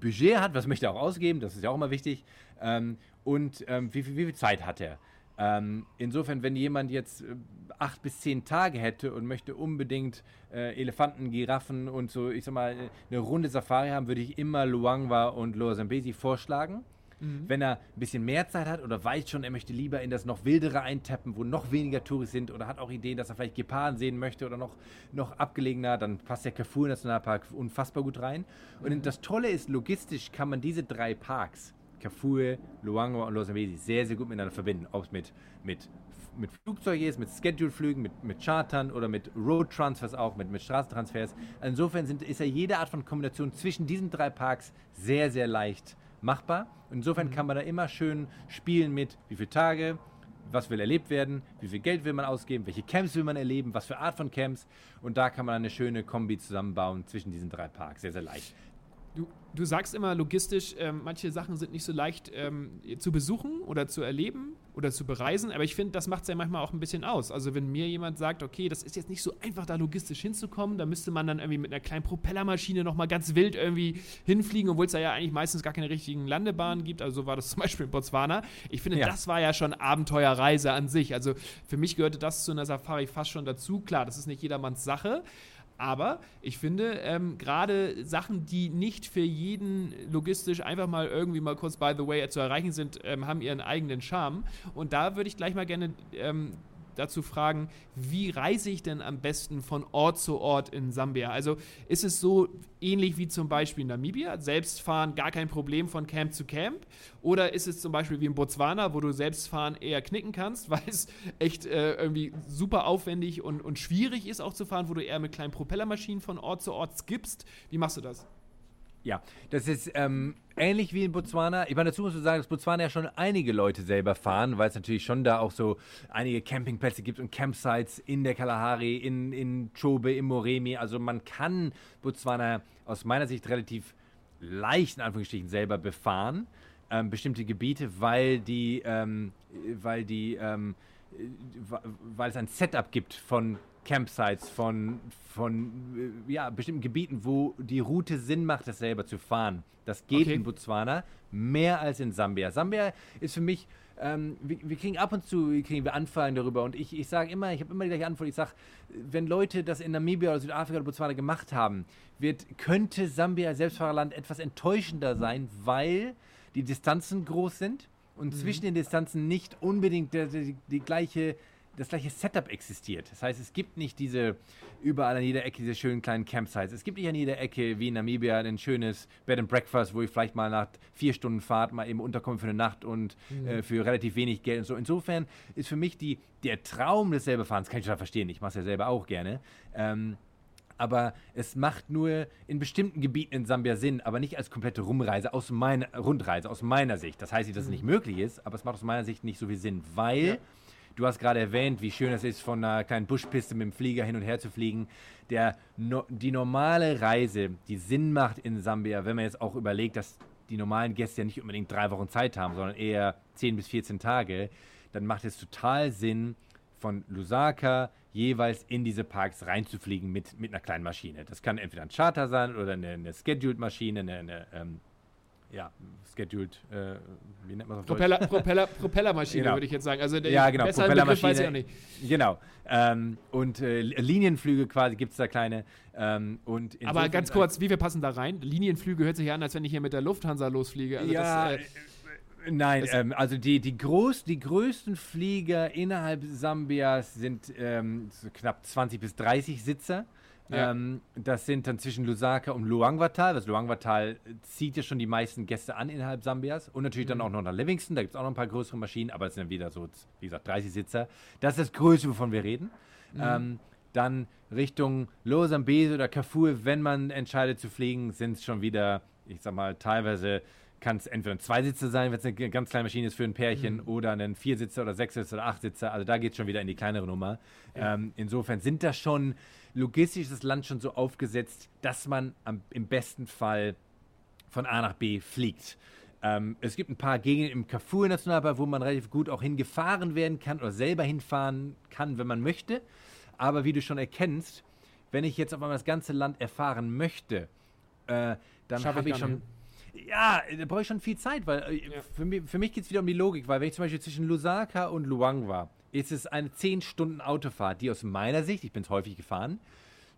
Budget 0.01 0.39
hat, 0.39 0.55
was 0.55 0.67
möchte 0.67 0.87
er 0.87 0.93
auch 0.93 1.01
ausgeben, 1.01 1.41
das 1.41 1.57
ist 1.57 1.65
ja 1.65 1.71
auch 1.71 1.75
immer 1.75 1.91
wichtig, 1.91 2.25
ähm, 2.61 2.99
und 3.25 3.65
ähm, 3.69 3.93
wie, 3.95 4.03
viel, 4.03 4.17
wie 4.17 4.25
viel 4.27 4.35
Zeit 4.35 4.65
hat 4.65 4.81
er. 4.81 4.99
Ähm, 5.39 5.87
insofern, 5.99 6.43
wenn 6.43 6.57
jemand 6.57 6.91
jetzt 6.91 7.23
äh, 7.23 7.37
acht 7.79 8.03
bis 8.03 8.21
zehn 8.21 8.45
Tage 8.45 8.79
hätte 8.79 9.15
und 9.15 9.25
möchte 9.25 9.55
unbedingt 9.55 10.25
äh, 10.53 10.75
Elefanten, 10.81 11.31
Giraffen 11.31 11.89
und 11.89 12.11
so, 12.11 12.31
ich 12.31 12.45
sag 12.45 12.55
mal, 12.55 12.75
eine 13.09 13.19
runde 13.21 13.49
Safari 13.49 13.91
haben, 13.91 14.09
würde 14.09 14.21
ich 14.21 14.37
immer 14.37 14.67
Luangwa 14.67 15.27
und 15.27 15.55
Loa 15.55 15.77
Zambesi 15.77 16.13
vorschlagen. 16.13 16.85
Mhm. 17.21 17.45
Wenn 17.47 17.63
er 17.63 17.73
ein 17.77 18.01
bisschen 18.01 18.25
mehr 18.25 18.49
Zeit 18.49 18.67
hat 18.67 18.83
oder 18.83 19.03
weiß 19.03 19.31
schon, 19.31 19.45
er 19.45 19.51
möchte 19.51 19.73
lieber 19.73 20.01
in 20.03 20.11
das 20.11 20.25
noch 20.25 20.45
wildere 20.45 20.83
eintappen, 20.83 21.37
wo 21.37 21.45
noch 21.45 21.71
weniger 21.71 22.03
Touristen 22.03 22.39
sind 22.39 22.51
oder 22.51 22.67
hat 22.67 22.79
auch 22.79 22.91
Ideen, 22.91 23.17
dass 23.17 23.29
er 23.29 23.37
vielleicht 23.37 23.55
Geparden 23.55 23.99
sehen 23.99 24.19
möchte 24.19 24.47
oder 24.47 24.57
noch, 24.57 24.75
noch 25.13 25.39
abgelegener, 25.39 25.99
dann 25.99 26.19
passt 26.19 26.45
der 26.45 26.53
Kafur 26.53 26.89
Nationalpark 26.89 27.47
unfassbar 27.53 28.03
gut 28.03 28.21
rein. 28.21 28.45
Und 28.81 28.91
mhm. 28.91 29.03
das 29.03 29.21
Tolle 29.21 29.51
ist, 29.51 29.69
logistisch 29.69 30.33
kann 30.33 30.49
man 30.49 30.61
diese 30.61 30.83
drei 30.83 31.15
Parks 31.15 31.75
Kafue, 32.01 32.59
Luangwa 32.83 33.27
und 33.27 33.35
Los 33.35 33.49
Ambesi 33.49 33.77
sehr, 33.77 34.07
sehr 34.07 34.17
gut 34.17 34.29
miteinander 34.29 34.53
verbinden. 34.53 34.87
Ob 34.93 35.05
es 35.05 35.13
mit, 35.13 35.33
mit 35.65 35.89
mit 36.39 36.51
Flugzeug 36.53 37.01
ist, 37.01 37.19
mit 37.19 37.29
Schedule-Flügen, 37.29 38.01
mit, 38.01 38.25
mit 38.25 38.43
Chartern 38.43 38.91
oder 38.91 39.09
mit 39.09 39.31
Road-Transfers 39.37 40.15
auch, 40.15 40.37
mit, 40.37 40.51
mit 40.51 40.63
Straßentransfers. 40.63 41.35
Insofern 41.63 42.07
sind, 42.07 42.23
ist 42.23 42.41
ja 42.41 42.47
jede 42.47 42.79
Art 42.79 42.89
von 42.89 43.05
Kombination 43.05 43.53
zwischen 43.53 43.87
diesen 43.87 44.11
drei 44.11 44.31
Parks 44.31 44.73
sehr, 44.93 45.31
sehr 45.31 45.47
leicht 45.47 45.97
machbar. 46.21 46.67
Insofern 46.91 47.29
mhm. 47.29 47.33
kann 47.33 47.47
man 47.47 47.57
da 47.57 47.63
immer 47.63 47.89
schön 47.89 48.29
spielen 48.49 48.95
mit, 48.95 49.19
wie 49.29 49.37
viele 49.37 49.51
Tage, 49.51 49.99
was 50.51 50.71
will 50.71 50.81
erlebt 50.81 51.11
werden, 51.11 51.43
wie 51.61 51.69
viel 51.69 51.81
Geld 51.81 52.05
will 52.05 52.15
man 52.15 52.25
ausgeben, 52.25 52.65
welche 52.67 52.83
Camps 52.83 53.15
will 53.15 53.25
man 53.25 53.37
erleben, 53.37 53.75
was 53.75 53.87
für 53.87 53.99
Art 53.99 54.17
von 54.17 54.31
Camps. 54.31 54.67
Und 55.03 55.17
da 55.19 55.29
kann 55.31 55.45
man 55.45 55.57
eine 55.57 55.71
schöne 55.71 56.05
Kombi 56.05 56.39
zusammenbauen 56.39 57.07
zwischen 57.07 57.33
diesen 57.33 57.51
drei 57.51 57.69
Parks. 57.69 58.01
Sehr, 58.03 58.13
sehr 58.13 58.23
leicht. 58.23 58.55
Du, 59.19 59.27
du 59.53 59.65
sagst 59.65 59.97
immer 59.97 60.15
logistisch, 60.15 60.77
ähm, 60.79 61.01
manche 61.03 61.33
Sachen 61.33 61.57
sind 61.57 61.73
nicht 61.73 61.83
so 61.83 61.93
leicht 61.93 62.31
ähm, 62.33 62.81
zu 62.99 63.11
besuchen 63.11 63.63
oder 63.63 63.89
zu 63.89 64.03
erleben 64.03 64.53
oder 64.75 64.93
zu 64.93 65.05
bereisen, 65.05 65.51
aber 65.51 65.65
ich 65.65 65.75
finde, 65.75 65.91
das 65.91 66.07
macht 66.07 66.23
es 66.23 66.29
ja 66.29 66.37
manchmal 66.37 66.63
auch 66.63 66.73
ein 66.73 66.79
bisschen 66.79 67.03
aus. 67.03 67.33
Also 67.33 67.53
wenn 67.53 67.67
mir 67.73 67.89
jemand 67.89 68.17
sagt, 68.17 68.45
okay, 68.45 68.69
das 68.69 68.85
ist 68.85 68.95
jetzt 68.95 69.11
nicht 69.11 69.25
so 69.25 69.35
einfach, 69.41 69.67
da 69.67 69.75
logistisch 69.75 70.21
hinzukommen, 70.21 70.79
da 70.79 70.87
müsste 70.87 71.11
man 71.11 71.27
dann 71.27 71.41
irgendwie 71.41 71.59
mit 71.59 71.73
einer 71.73 71.81
kleinen 71.81 72.05
Propellermaschine 72.05 72.85
nochmal 72.85 73.09
ganz 73.09 73.35
wild 73.35 73.57
irgendwie 73.57 74.01
hinfliegen, 74.25 74.71
obwohl 74.71 74.87
es 74.87 74.93
da 74.93 75.01
ja 75.01 75.15
eigentlich 75.15 75.33
meistens 75.33 75.65
gar 75.65 75.73
keine 75.73 75.91
richtigen 75.91 76.29
Landebahnen 76.29 76.85
gibt. 76.85 77.03
Also 77.03 77.23
so 77.23 77.27
war 77.27 77.35
das 77.35 77.51
zum 77.51 77.61
Beispiel 77.61 77.87
in 77.87 77.91
Botswana. 77.91 78.43
Ich 78.71 78.83
finde, 78.83 79.01
ja. 79.01 79.07
das 79.07 79.27
war 79.27 79.41
ja 79.41 79.53
schon 79.53 79.75
Abenteuerreise 79.75 80.71
an 80.71 80.87
sich. 80.87 81.13
Also 81.13 81.35
für 81.67 81.77
mich 81.77 81.97
gehörte 81.97 82.19
das 82.19 82.45
zu 82.45 82.53
einer 82.53 82.65
Safari 82.65 83.09
fast 83.09 83.31
schon 83.31 83.45
dazu. 83.45 83.81
Klar, 83.81 84.07
das 84.07 84.17
ist 84.17 84.29
nicht 84.29 84.43
jedermanns 84.43 84.85
Sache. 84.85 85.25
Aber 85.79 86.21
ich 86.43 86.59
finde, 86.59 86.99
ähm, 87.05 87.39
gerade 87.39 88.05
Sachen, 88.05 88.45
die 88.45 88.69
nicht 88.69 89.07
für 89.07 89.21
jeden 89.21 89.95
logistisch 90.13 90.61
einfach 90.61 90.89
mal 90.89 91.07
irgendwie 91.07 91.41
mal 91.41 91.55
kurz 91.55 91.77
by 91.77 91.93
the 91.97 92.07
way 92.07 92.29
zu 92.29 92.41
erreichen 92.41 92.73
sind, 92.73 92.99
ähm, 93.05 93.27
haben 93.27 93.41
ihren 93.41 93.61
eigenen 93.61 94.03
Charme. 94.03 94.45
Und 94.75 94.93
da 94.93 95.17
würde 95.17 95.29
ich 95.29 95.37
gleich 95.37 95.55
mal 95.55 95.67
gerne 95.67 95.95
ähm, 96.13 96.53
dazu 96.99 97.23
fragen, 97.23 97.69
wie 97.95 98.31
reise 98.31 98.71
ich 98.71 98.83
denn 98.83 99.01
am 99.01 99.21
besten 99.21 99.63
von 99.63 99.85
Ort 99.93 100.19
zu 100.19 100.39
Ort 100.39 100.71
in 100.71 100.93
Sambia? 100.93 101.31
Also 101.31 101.57
ist 101.89 102.05
es 102.05 102.21
so 102.21 102.49
ähnlich 102.81 103.17
wie 103.17 103.29
zum 103.29 103.49
Beispiel 103.49 103.83
in 103.83 103.89
Namibia, 103.89 104.41
selbst 104.41 104.81
fahren 104.81 105.15
gar 105.15 105.31
kein 105.31 105.49
Problem 105.49 105.89
von 105.89 106.07
Camp 106.07 106.35
zu 106.35 106.45
Camp? 106.45 106.87
Oder 107.23 107.53
ist 107.53 107.67
es 107.67 107.81
zum 107.81 107.93
Beispiel 107.93 108.21
wie 108.21 108.27
in 108.27 108.35
Botswana, 108.35 108.95
wo 108.95 109.01
du 109.01 109.13
selbst 109.13 109.49
fahren 109.49 109.77
eher 109.77 110.03
knicken 110.03 110.33
kannst, 110.33 110.71
weil 110.71 110.83
es 110.87 111.07
echt 111.39 111.67
äh, 111.67 111.95
irgendwie 111.95 112.33
super 112.47 112.87
aufwendig 112.87 113.43
und, 113.43 113.61
und 113.61 113.79
schwierig 113.79 114.27
ist 114.27 114.41
auch 114.41 114.55
zu 114.55 114.67
fahren, 114.67 114.89
wo 114.89 114.95
du 114.95 115.03
eher 115.03 115.19
mit 115.19 115.33
kleinen 115.33 115.53
Propellermaschinen 115.53 116.21
von 116.21 116.39
Ort 116.39 116.63
zu 116.63 116.73
Ort 116.73 116.99
skippst? 116.99 117.45
Wie 117.71 117.79
machst 117.79 117.97
du 117.97 118.01
das? 118.01 118.27
Ja, 119.05 119.23
das 119.51 119.69
ist 119.69 119.91
ähm, 119.95 120.35
ähnlich 120.57 120.93
wie 120.93 121.05
in 121.05 121.13
Botswana. 121.13 121.69
Ich 121.69 121.77
meine, 121.77 121.91
dazu 121.91 122.03
muss 122.03 122.15
man 122.15 122.23
sagen, 122.23 122.41
dass 122.41 122.49
Botswana 122.49 122.85
ja 122.85 122.91
schon 122.91 123.07
einige 123.17 123.53
Leute 123.53 123.83
selber 123.83 124.15
fahren, 124.15 124.59
weil 124.59 124.69
es 124.69 124.75
natürlich 124.75 125.05
schon 125.05 125.25
da 125.25 125.39
auch 125.39 125.53
so 125.53 125.79
einige 126.09 126.41
Campingplätze 126.41 127.03
gibt 127.03 127.21
und 127.21 127.31
Campsites 127.31 128.01
in 128.01 128.25
der 128.25 128.35
Kalahari, 128.35 128.97
in, 128.97 129.33
in 129.33 129.71
Chobe, 129.81 130.13
in 130.13 130.25
Moremi. 130.25 130.77
Also 130.77 130.99
man 130.99 131.25
kann 131.25 131.73
Botswana 132.03 132.63
aus 132.85 133.05
meiner 133.05 133.27
Sicht 133.27 133.49
relativ 133.49 133.95
leicht, 134.41 134.99
in 134.99 135.03
Anführungsstrichen, 135.03 135.49
selber 135.49 135.79
befahren. 135.79 136.47
Ähm, 136.91 137.11
bestimmte 137.11 137.45
Gebiete, 137.45 138.01
weil 138.01 138.41
die, 138.41 138.83
ähm, 138.85 139.33
weil 139.75 140.05
die, 140.05 140.37
ähm, 140.37 140.75
weil 142.17 142.31
es 142.31 142.37
ein 142.37 142.47
Setup 142.47 142.91
gibt 142.91 143.15
von 143.15 143.59
Campsites, 143.89 144.51
von, 144.51 145.01
von 145.35 146.23
äh, 146.29 146.33
ja, 146.33 146.51
bestimmten 146.51 146.83
Gebieten, 146.83 147.21
wo 147.23 147.55
die 147.57 147.81
Route 147.81 148.19
Sinn 148.19 148.45
macht, 148.45 148.69
das 148.69 148.79
selber 148.79 149.07
zu 149.07 149.17
fahren. 149.17 149.65
Das 149.87 150.07
geht 150.07 150.27
okay. 150.27 150.35
in 150.35 150.43
Botswana 150.43 151.05
mehr 151.31 151.81
als 151.81 151.99
in 151.99 152.13
Sambia. 152.13 152.51
Sambia 152.51 152.93
ist 153.21 153.33
für 153.33 153.41
mich, 153.41 153.67
ähm, 153.99 154.37
wir, 154.43 154.59
wir, 154.63 154.77
kriegen 154.77 154.99
ab 154.99 155.13
und 155.13 155.25
zu 155.25 155.63
kriegen 155.63 155.85
wir 155.85 155.95
Anfragen 155.95 156.37
darüber 156.37 156.65
und 156.65 156.75
ich, 156.75 156.97
ich 156.99 157.09
sage 157.09 157.31
immer, 157.31 157.53
ich 157.55 157.61
habe 157.63 157.73
immer 157.73 157.85
die 157.85 157.89
gleiche 157.89 158.07
Antwort, 158.07 158.29
ich 158.29 158.35
sage, 158.35 158.51
wenn 158.91 159.27
Leute 159.27 159.65
das 159.65 159.81
in 159.81 159.93
Namibia 159.93 160.31
oder 160.33 160.41
Südafrika 160.41 160.77
oder 160.77 160.85
Botswana 160.85 161.15
gemacht 161.15 161.55
haben, 161.55 161.87
wird, 162.19 162.45
könnte 162.59 163.09
Sambia 163.09 163.49
als 163.49 163.59
Selbstfahrerland 163.59 164.13
etwas 164.13 164.39
enttäuschender 164.39 165.17
sein, 165.17 165.49
weil 165.65 166.15
die 166.55 166.63
Distanzen 166.63 167.25
groß 167.25 167.59
sind 167.59 167.89
und 168.17 168.35
mhm. 168.35 168.39
zwischen 168.39 168.63
den 168.63 168.75
Distanzen 168.75 169.29
nicht 169.29 169.57
unbedingt 169.63 170.13
die, 170.13 170.27
die, 170.27 170.57
die 170.69 170.81
gleiche 170.81 171.37
das 171.79 171.89
gleiche 171.89 172.11
Setup 172.11 172.49
existiert. 172.49 173.11
Das 173.11 173.23
heißt, 173.23 173.41
es 173.41 173.53
gibt 173.53 173.77
nicht 173.77 173.99
diese 173.99 174.37
überall 174.83 175.17
an 175.17 175.23
jeder 175.23 175.45
Ecke 175.45 175.59
diese 175.59 175.75
schönen 175.75 176.03
kleinen 176.03 176.25
Campsites. 176.25 176.73
Es 176.73 176.85
gibt 176.85 176.99
nicht 176.99 177.09
an 177.09 177.15
jeder 177.15 177.39
Ecke 177.39 177.79
wie 177.79 177.89
in 177.89 177.95
Namibia 177.95 178.39
ein 178.39 178.59
schönes 178.59 179.09
Bed 179.27 179.39
and 179.39 179.49
Breakfast, 179.49 179.95
wo 179.95 180.03
ich 180.03 180.11
vielleicht 180.11 180.35
mal 180.35 180.51
nach 180.51 180.69
vier 180.95 181.13
Stunden 181.13 181.41
Fahrt 181.41 181.73
mal 181.73 181.89
eben 181.89 182.01
unterkomme 182.01 182.39
für 182.39 182.47
eine 182.47 182.55
Nacht 182.55 182.85
und 182.85 183.17
mhm. 183.31 183.47
äh, 183.47 183.63
für 183.63 183.85
relativ 183.85 184.17
wenig 184.17 184.43
Geld 184.43 184.59
und 184.61 184.65
so. 184.65 184.77
Insofern 184.77 185.27
ist 185.55 185.69
für 185.69 185.77
mich 185.77 185.97
die, 185.97 186.19
der 186.43 186.63
Traum 186.63 187.11
des 187.11 187.25
selberfahrens, 187.25 187.69
kann 187.69 187.81
ich 187.81 187.87
total 187.87 187.99
verstehen, 187.99 188.29
ich 188.29 188.41
mache 188.41 188.51
es 188.51 188.55
ja 188.57 188.63
selber 188.63 188.89
auch 188.89 189.07
gerne, 189.07 189.41
ähm, 189.75 190.17
aber 190.79 191.13
es 191.35 191.57
macht 191.57 191.91
nur 191.91 192.29
in 192.47 192.61
bestimmten 192.61 193.01
Gebieten 193.01 193.35
in 193.35 193.45
Sambia 193.47 193.77
Sinn, 193.77 194.01
aber 194.01 194.21
nicht 194.21 194.39
als 194.39 194.49
komplette 194.49 194.83
Rumreise 194.83 195.35
aus 195.35 195.51
meiner 195.51 195.93
Rundreise 195.97 196.49
aus 196.49 196.63
meiner 196.63 196.99
Sicht. 196.99 197.21
Das 197.21 197.33
heißt 197.33 197.49
nicht, 197.49 197.57
dass 197.57 197.65
es 197.65 197.69
mhm. 197.69 197.75
nicht 197.75 197.85
möglich 197.85 198.19
ist, 198.19 198.47
aber 198.47 198.55
es 198.55 198.65
macht 198.65 198.77
aus 198.77 198.83
meiner 198.83 199.05
Sicht 199.05 199.25
nicht 199.25 199.39
so 199.39 199.49
viel 199.49 199.57
Sinn, 199.57 199.83
weil 199.95 200.25
ja. 200.25 200.37
Du 200.99 201.07
hast 201.07 201.21
gerade 201.21 201.39
erwähnt, 201.39 201.81
wie 201.81 201.93
schön 201.93 202.13
es 202.13 202.25
ist, 202.25 202.41
von 202.41 202.65
einer 202.65 202.83
kleinen 202.83 203.07
Buschpiste 203.07 203.55
mit 203.55 203.67
dem 203.67 203.73
Flieger 203.73 204.05
hin 204.05 204.17
und 204.17 204.23
her 204.23 204.41
zu 204.41 204.51
fliegen. 204.51 204.89
Der, 205.31 205.57
no, 205.77 206.05
die 206.09 206.33
normale 206.33 207.01
Reise, 207.01 207.51
die 207.69 207.77
Sinn 207.77 208.13
macht 208.13 208.41
in 208.41 208.61
Sambia, 208.61 209.05
wenn 209.05 209.15
man 209.15 209.25
jetzt 209.25 209.41
auch 209.41 209.55
überlegt, 209.55 209.95
dass 209.95 210.19
die 210.51 210.57
normalen 210.57 210.95
Gäste 210.95 211.21
ja 211.21 211.25
nicht 211.27 211.41
unbedingt 211.41 211.71
drei 211.71 211.89
Wochen 211.93 212.09
Zeit 212.09 212.37
haben, 212.37 212.57
sondern 212.57 212.75
eher 212.75 213.15
10 213.35 213.55
bis 213.55 213.69
14 213.69 214.01
Tage, 214.01 214.51
dann 214.91 215.07
macht 215.07 215.25
es 215.25 215.37
total 215.39 215.93
Sinn, 215.93 216.35
von 216.81 217.05
Lusaka 217.07 217.91
jeweils 218.13 218.65
in 218.65 218.83
diese 218.83 219.05
Parks 219.05 219.47
reinzufliegen 219.47 220.11
mit, 220.11 220.41
mit 220.41 220.53
einer 220.53 220.61
kleinen 220.61 220.83
Maschine. 220.83 221.25
Das 221.25 221.43
kann 221.43 221.59
entweder 221.59 221.83
ein 221.83 221.91
Charter 221.91 222.27
sein 222.27 222.57
oder 222.57 222.73
eine, 222.73 222.89
eine 222.89 223.15
Scheduled-Maschine, 223.15 224.01
eine, 224.01 224.19
eine 224.19 224.47
ähm, 224.53 224.81
ja, 225.51 225.73
scheduled, 226.15 226.61
äh, 226.71 226.95
wie 227.47 227.57
nennt 227.57 227.69
man 227.69 227.79
das? 227.79 227.87
Propeller, 227.87 228.19
Propeller, 228.19 228.67
Propellermaschine, 228.67 229.45
genau. 229.45 229.55
würde 229.57 229.67
ich 229.67 229.73
jetzt 229.73 229.85
sagen. 229.85 230.01
Also 230.03 230.21
der 230.21 230.31
ja, 230.31 230.51
genau, 230.51 230.67
Propellermaschine. 230.67 231.31
Weiß 231.31 231.41
ich 231.41 231.47
auch 231.47 231.51
nicht. 231.51 231.69
Genau. 232.07 232.39
Ähm, 232.71 233.17
und 233.31 233.61
äh, 233.61 233.81
Linienflüge 233.81 234.67
quasi 234.67 234.97
gibt 234.97 235.13
es 235.13 235.17
da 235.17 235.27
kleine. 235.27 235.65
Ähm, 235.95 236.41
und 236.45 236.77
Aber 236.85 237.09
ganz 237.09 237.33
kurz, 237.33 237.61
wie 237.61 237.71
wir 237.71 237.79
passen 237.79 238.03
da 238.03 238.11
rein? 238.11 238.41
Linienflüge 238.43 239.05
hört 239.05 239.17
sich 239.17 239.31
an, 239.33 239.43
als 239.43 239.55
wenn 239.55 239.65
ich 239.65 239.71
hier 239.71 239.81
mit 239.81 239.95
der 239.95 240.03
Lufthansa 240.03 240.49
losfliege. 240.49 240.99
Also 240.99 241.13
ja, 241.13 241.53
das, 241.53 241.61
äh, 241.61 241.65
Nein, 242.51 242.87
ähm, 242.93 243.13
also 243.17 243.37
die, 243.37 243.61
die, 243.61 243.77
groß, 243.77 244.25
die 244.25 244.39
größten 244.39 244.97
Flieger 244.97 245.75
innerhalb 245.75 246.23
Sambias 246.25 247.15
sind 247.15 247.53
ähm, 247.59 248.09
so 248.11 248.29
knapp 248.33 248.65
20 248.65 249.01
bis 249.01 249.15
30 249.17 249.63
Sitzer. 249.63 250.07
Ja. 250.51 250.71
Ähm, 250.71 251.01
das 251.15 251.47
sind 251.47 251.67
dann 251.67 251.79
zwischen 251.79 252.05
Lusaka 252.05 252.53
und 252.53 252.65
Luangwa-Tal. 252.65 253.35
Das 253.35 253.47
Luangwa-Tal 253.47 254.19
zieht 254.43 254.77
ja 254.77 254.83
schon 254.83 254.99
die 254.99 255.07
meisten 255.07 255.47
Gäste 255.47 255.77
an 255.77 255.89
innerhalb 255.89 256.23
Sambias. 256.23 256.69
Und 256.69 256.85
natürlich 256.85 257.07
mhm. 257.07 257.11
dann 257.11 257.21
auch 257.21 257.31
noch 257.31 257.43
nach 257.43 257.53
Livingston. 257.53 257.97
Da 257.97 258.03
gibt 258.03 258.15
es 258.15 258.17
auch 258.17 258.23
noch 258.23 258.31
ein 258.31 258.35
paar 258.35 258.47
größere 258.47 258.77
Maschinen, 258.77 259.11
aber 259.11 259.27
es 259.27 259.35
sind 259.35 259.45
dann 259.45 259.51
wieder 259.51 259.71
so, 259.71 259.89
wie 260.21 260.27
gesagt, 260.27 260.49
30 260.49 260.73
Sitzer. 260.73 261.09
Das 261.41 261.59
ist 261.59 261.61
das 261.61 261.73
Größte, 261.73 262.09
wovon 262.09 262.33
wir 262.33 262.45
reden. 262.45 262.71
Mhm. 263.13 263.21
Ähm, 263.23 263.61
dann 263.93 264.27
Richtung 264.51 265.09
Losambese 265.25 265.95
oder 265.95 266.09
Kafur, 266.09 266.65
wenn 266.65 266.83
man 266.83 267.11
entscheidet 267.11 267.61
zu 267.61 267.69
fliegen, 267.69 268.13
sind 268.13 268.33
es 268.33 268.45
schon 268.45 268.63
wieder, 268.63 269.03
ich 269.27 269.41
sag 269.41 269.55
mal, 269.55 269.75
teilweise 269.75 270.43
kann 270.81 270.97
es 270.97 271.07
entweder 271.07 271.35
ein 271.35 271.41
Zweisitzer 271.41 271.89
sein, 271.89 272.13
wenn 272.13 272.19
es 272.19 272.25
eine 272.25 272.51
ganz 272.51 272.71
kleine 272.71 272.85
Maschine 272.85 273.09
ist 273.09 273.15
für 273.15 273.25
ein 273.25 273.35
Pärchen, 273.35 273.77
mhm. 273.77 273.89
oder 273.89 274.13
ein 274.13 274.35
Viersitzer 274.35 274.83
oder 274.83 274.95
Sechssitzer 274.95 275.37
oder 275.37 275.47
Achtsitzer. 275.47 275.93
Also 275.93 276.05
da 276.05 276.19
geht 276.19 276.33
es 276.33 276.37
schon 276.37 276.47
wieder 276.47 276.61
in 276.61 276.67
die 276.67 276.77
kleinere 276.77 277.07
Nummer. 277.07 277.39
Ja. 277.77 277.95
Ähm, 277.95 278.13
insofern 278.17 278.61
sind 278.61 278.83
das 278.83 278.97
schon 278.97 279.35
logistisch 279.75 280.29
das 280.29 280.43
Land 280.43 280.67
schon 280.67 280.81
so 280.81 280.95
aufgesetzt, 280.95 281.69
dass 281.83 282.07
man 282.07 282.35
am, 282.45 282.63
im 282.71 282.87
besten 282.87 283.27
Fall 283.27 283.77
von 284.49 284.67
A 284.67 284.83
nach 284.83 284.95
B 284.95 285.21
fliegt. 285.21 285.79
Ähm, 286.23 286.57
es 286.61 286.75
gibt 286.75 286.91
ein 286.91 286.97
paar 286.97 287.19
Gegenden 287.19 287.53
im 287.53 287.67
Kafur 287.67 288.09
Nationalpark, 288.09 288.59
wo 288.59 288.67
man 288.67 288.83
relativ 288.83 289.11
gut 289.11 289.29
auch 289.29 289.43
hingefahren 289.43 290.15
werden 290.15 290.41
kann 290.41 290.59
oder 290.59 290.73
selber 290.73 291.05
hinfahren 291.05 291.77
kann, 291.91 292.19
wenn 292.19 292.27
man 292.27 292.41
möchte. 292.41 292.83
Aber 293.37 293.65
wie 293.65 293.73
du 293.73 293.81
schon 293.81 293.99
erkennst, 293.99 294.65
wenn 295.13 295.25
ich 295.25 295.37
jetzt 295.37 295.55
auf 295.55 295.63
einmal 295.63 295.77
das 295.77 295.85
ganze 295.85 296.13
Land 296.13 296.41
erfahren 296.41 296.95
möchte, 296.97 297.49
äh, 298.09 298.37
dann 298.67 298.85
habe 298.85 299.09
ich 299.09 299.17
schon. 299.17 299.43
Ja, 299.95 300.43
da 300.57 300.65
brauche 300.65 300.83
ich 300.83 300.87
schon 300.87 301.01
viel 301.01 301.17
Zeit, 301.17 301.47
weil 301.47 301.63
äh, 301.63 301.89
ja. 301.89 302.03
für 302.15 302.25
mich, 302.25 302.43
für 302.47 302.59
mich 302.59 302.73
geht 302.73 302.85
es 302.85 302.91
wieder 302.91 303.01
um 303.01 303.07
die 303.07 303.15
Logik, 303.15 303.49
weil 303.49 303.61
wenn 303.61 303.69
ich 303.69 303.75
zum 303.75 303.85
Beispiel 303.85 304.01
zwischen 304.01 304.27
Lusaka 304.27 304.87
und 304.87 305.05
Luang 305.05 305.49
war, 305.49 305.71
ist 305.93 306.13
es 306.13 306.27
eine 306.27 306.53
10 306.53 306.83
Stunden 306.83 307.21
Autofahrt, 307.21 307.81
die 307.81 307.91
aus 307.91 308.03
meiner 308.03 308.43
Sicht, 308.43 308.65
ich 308.65 308.73
bin 308.73 308.83
es 308.83 308.91
häufig 308.91 309.17
gefahren, 309.17 309.59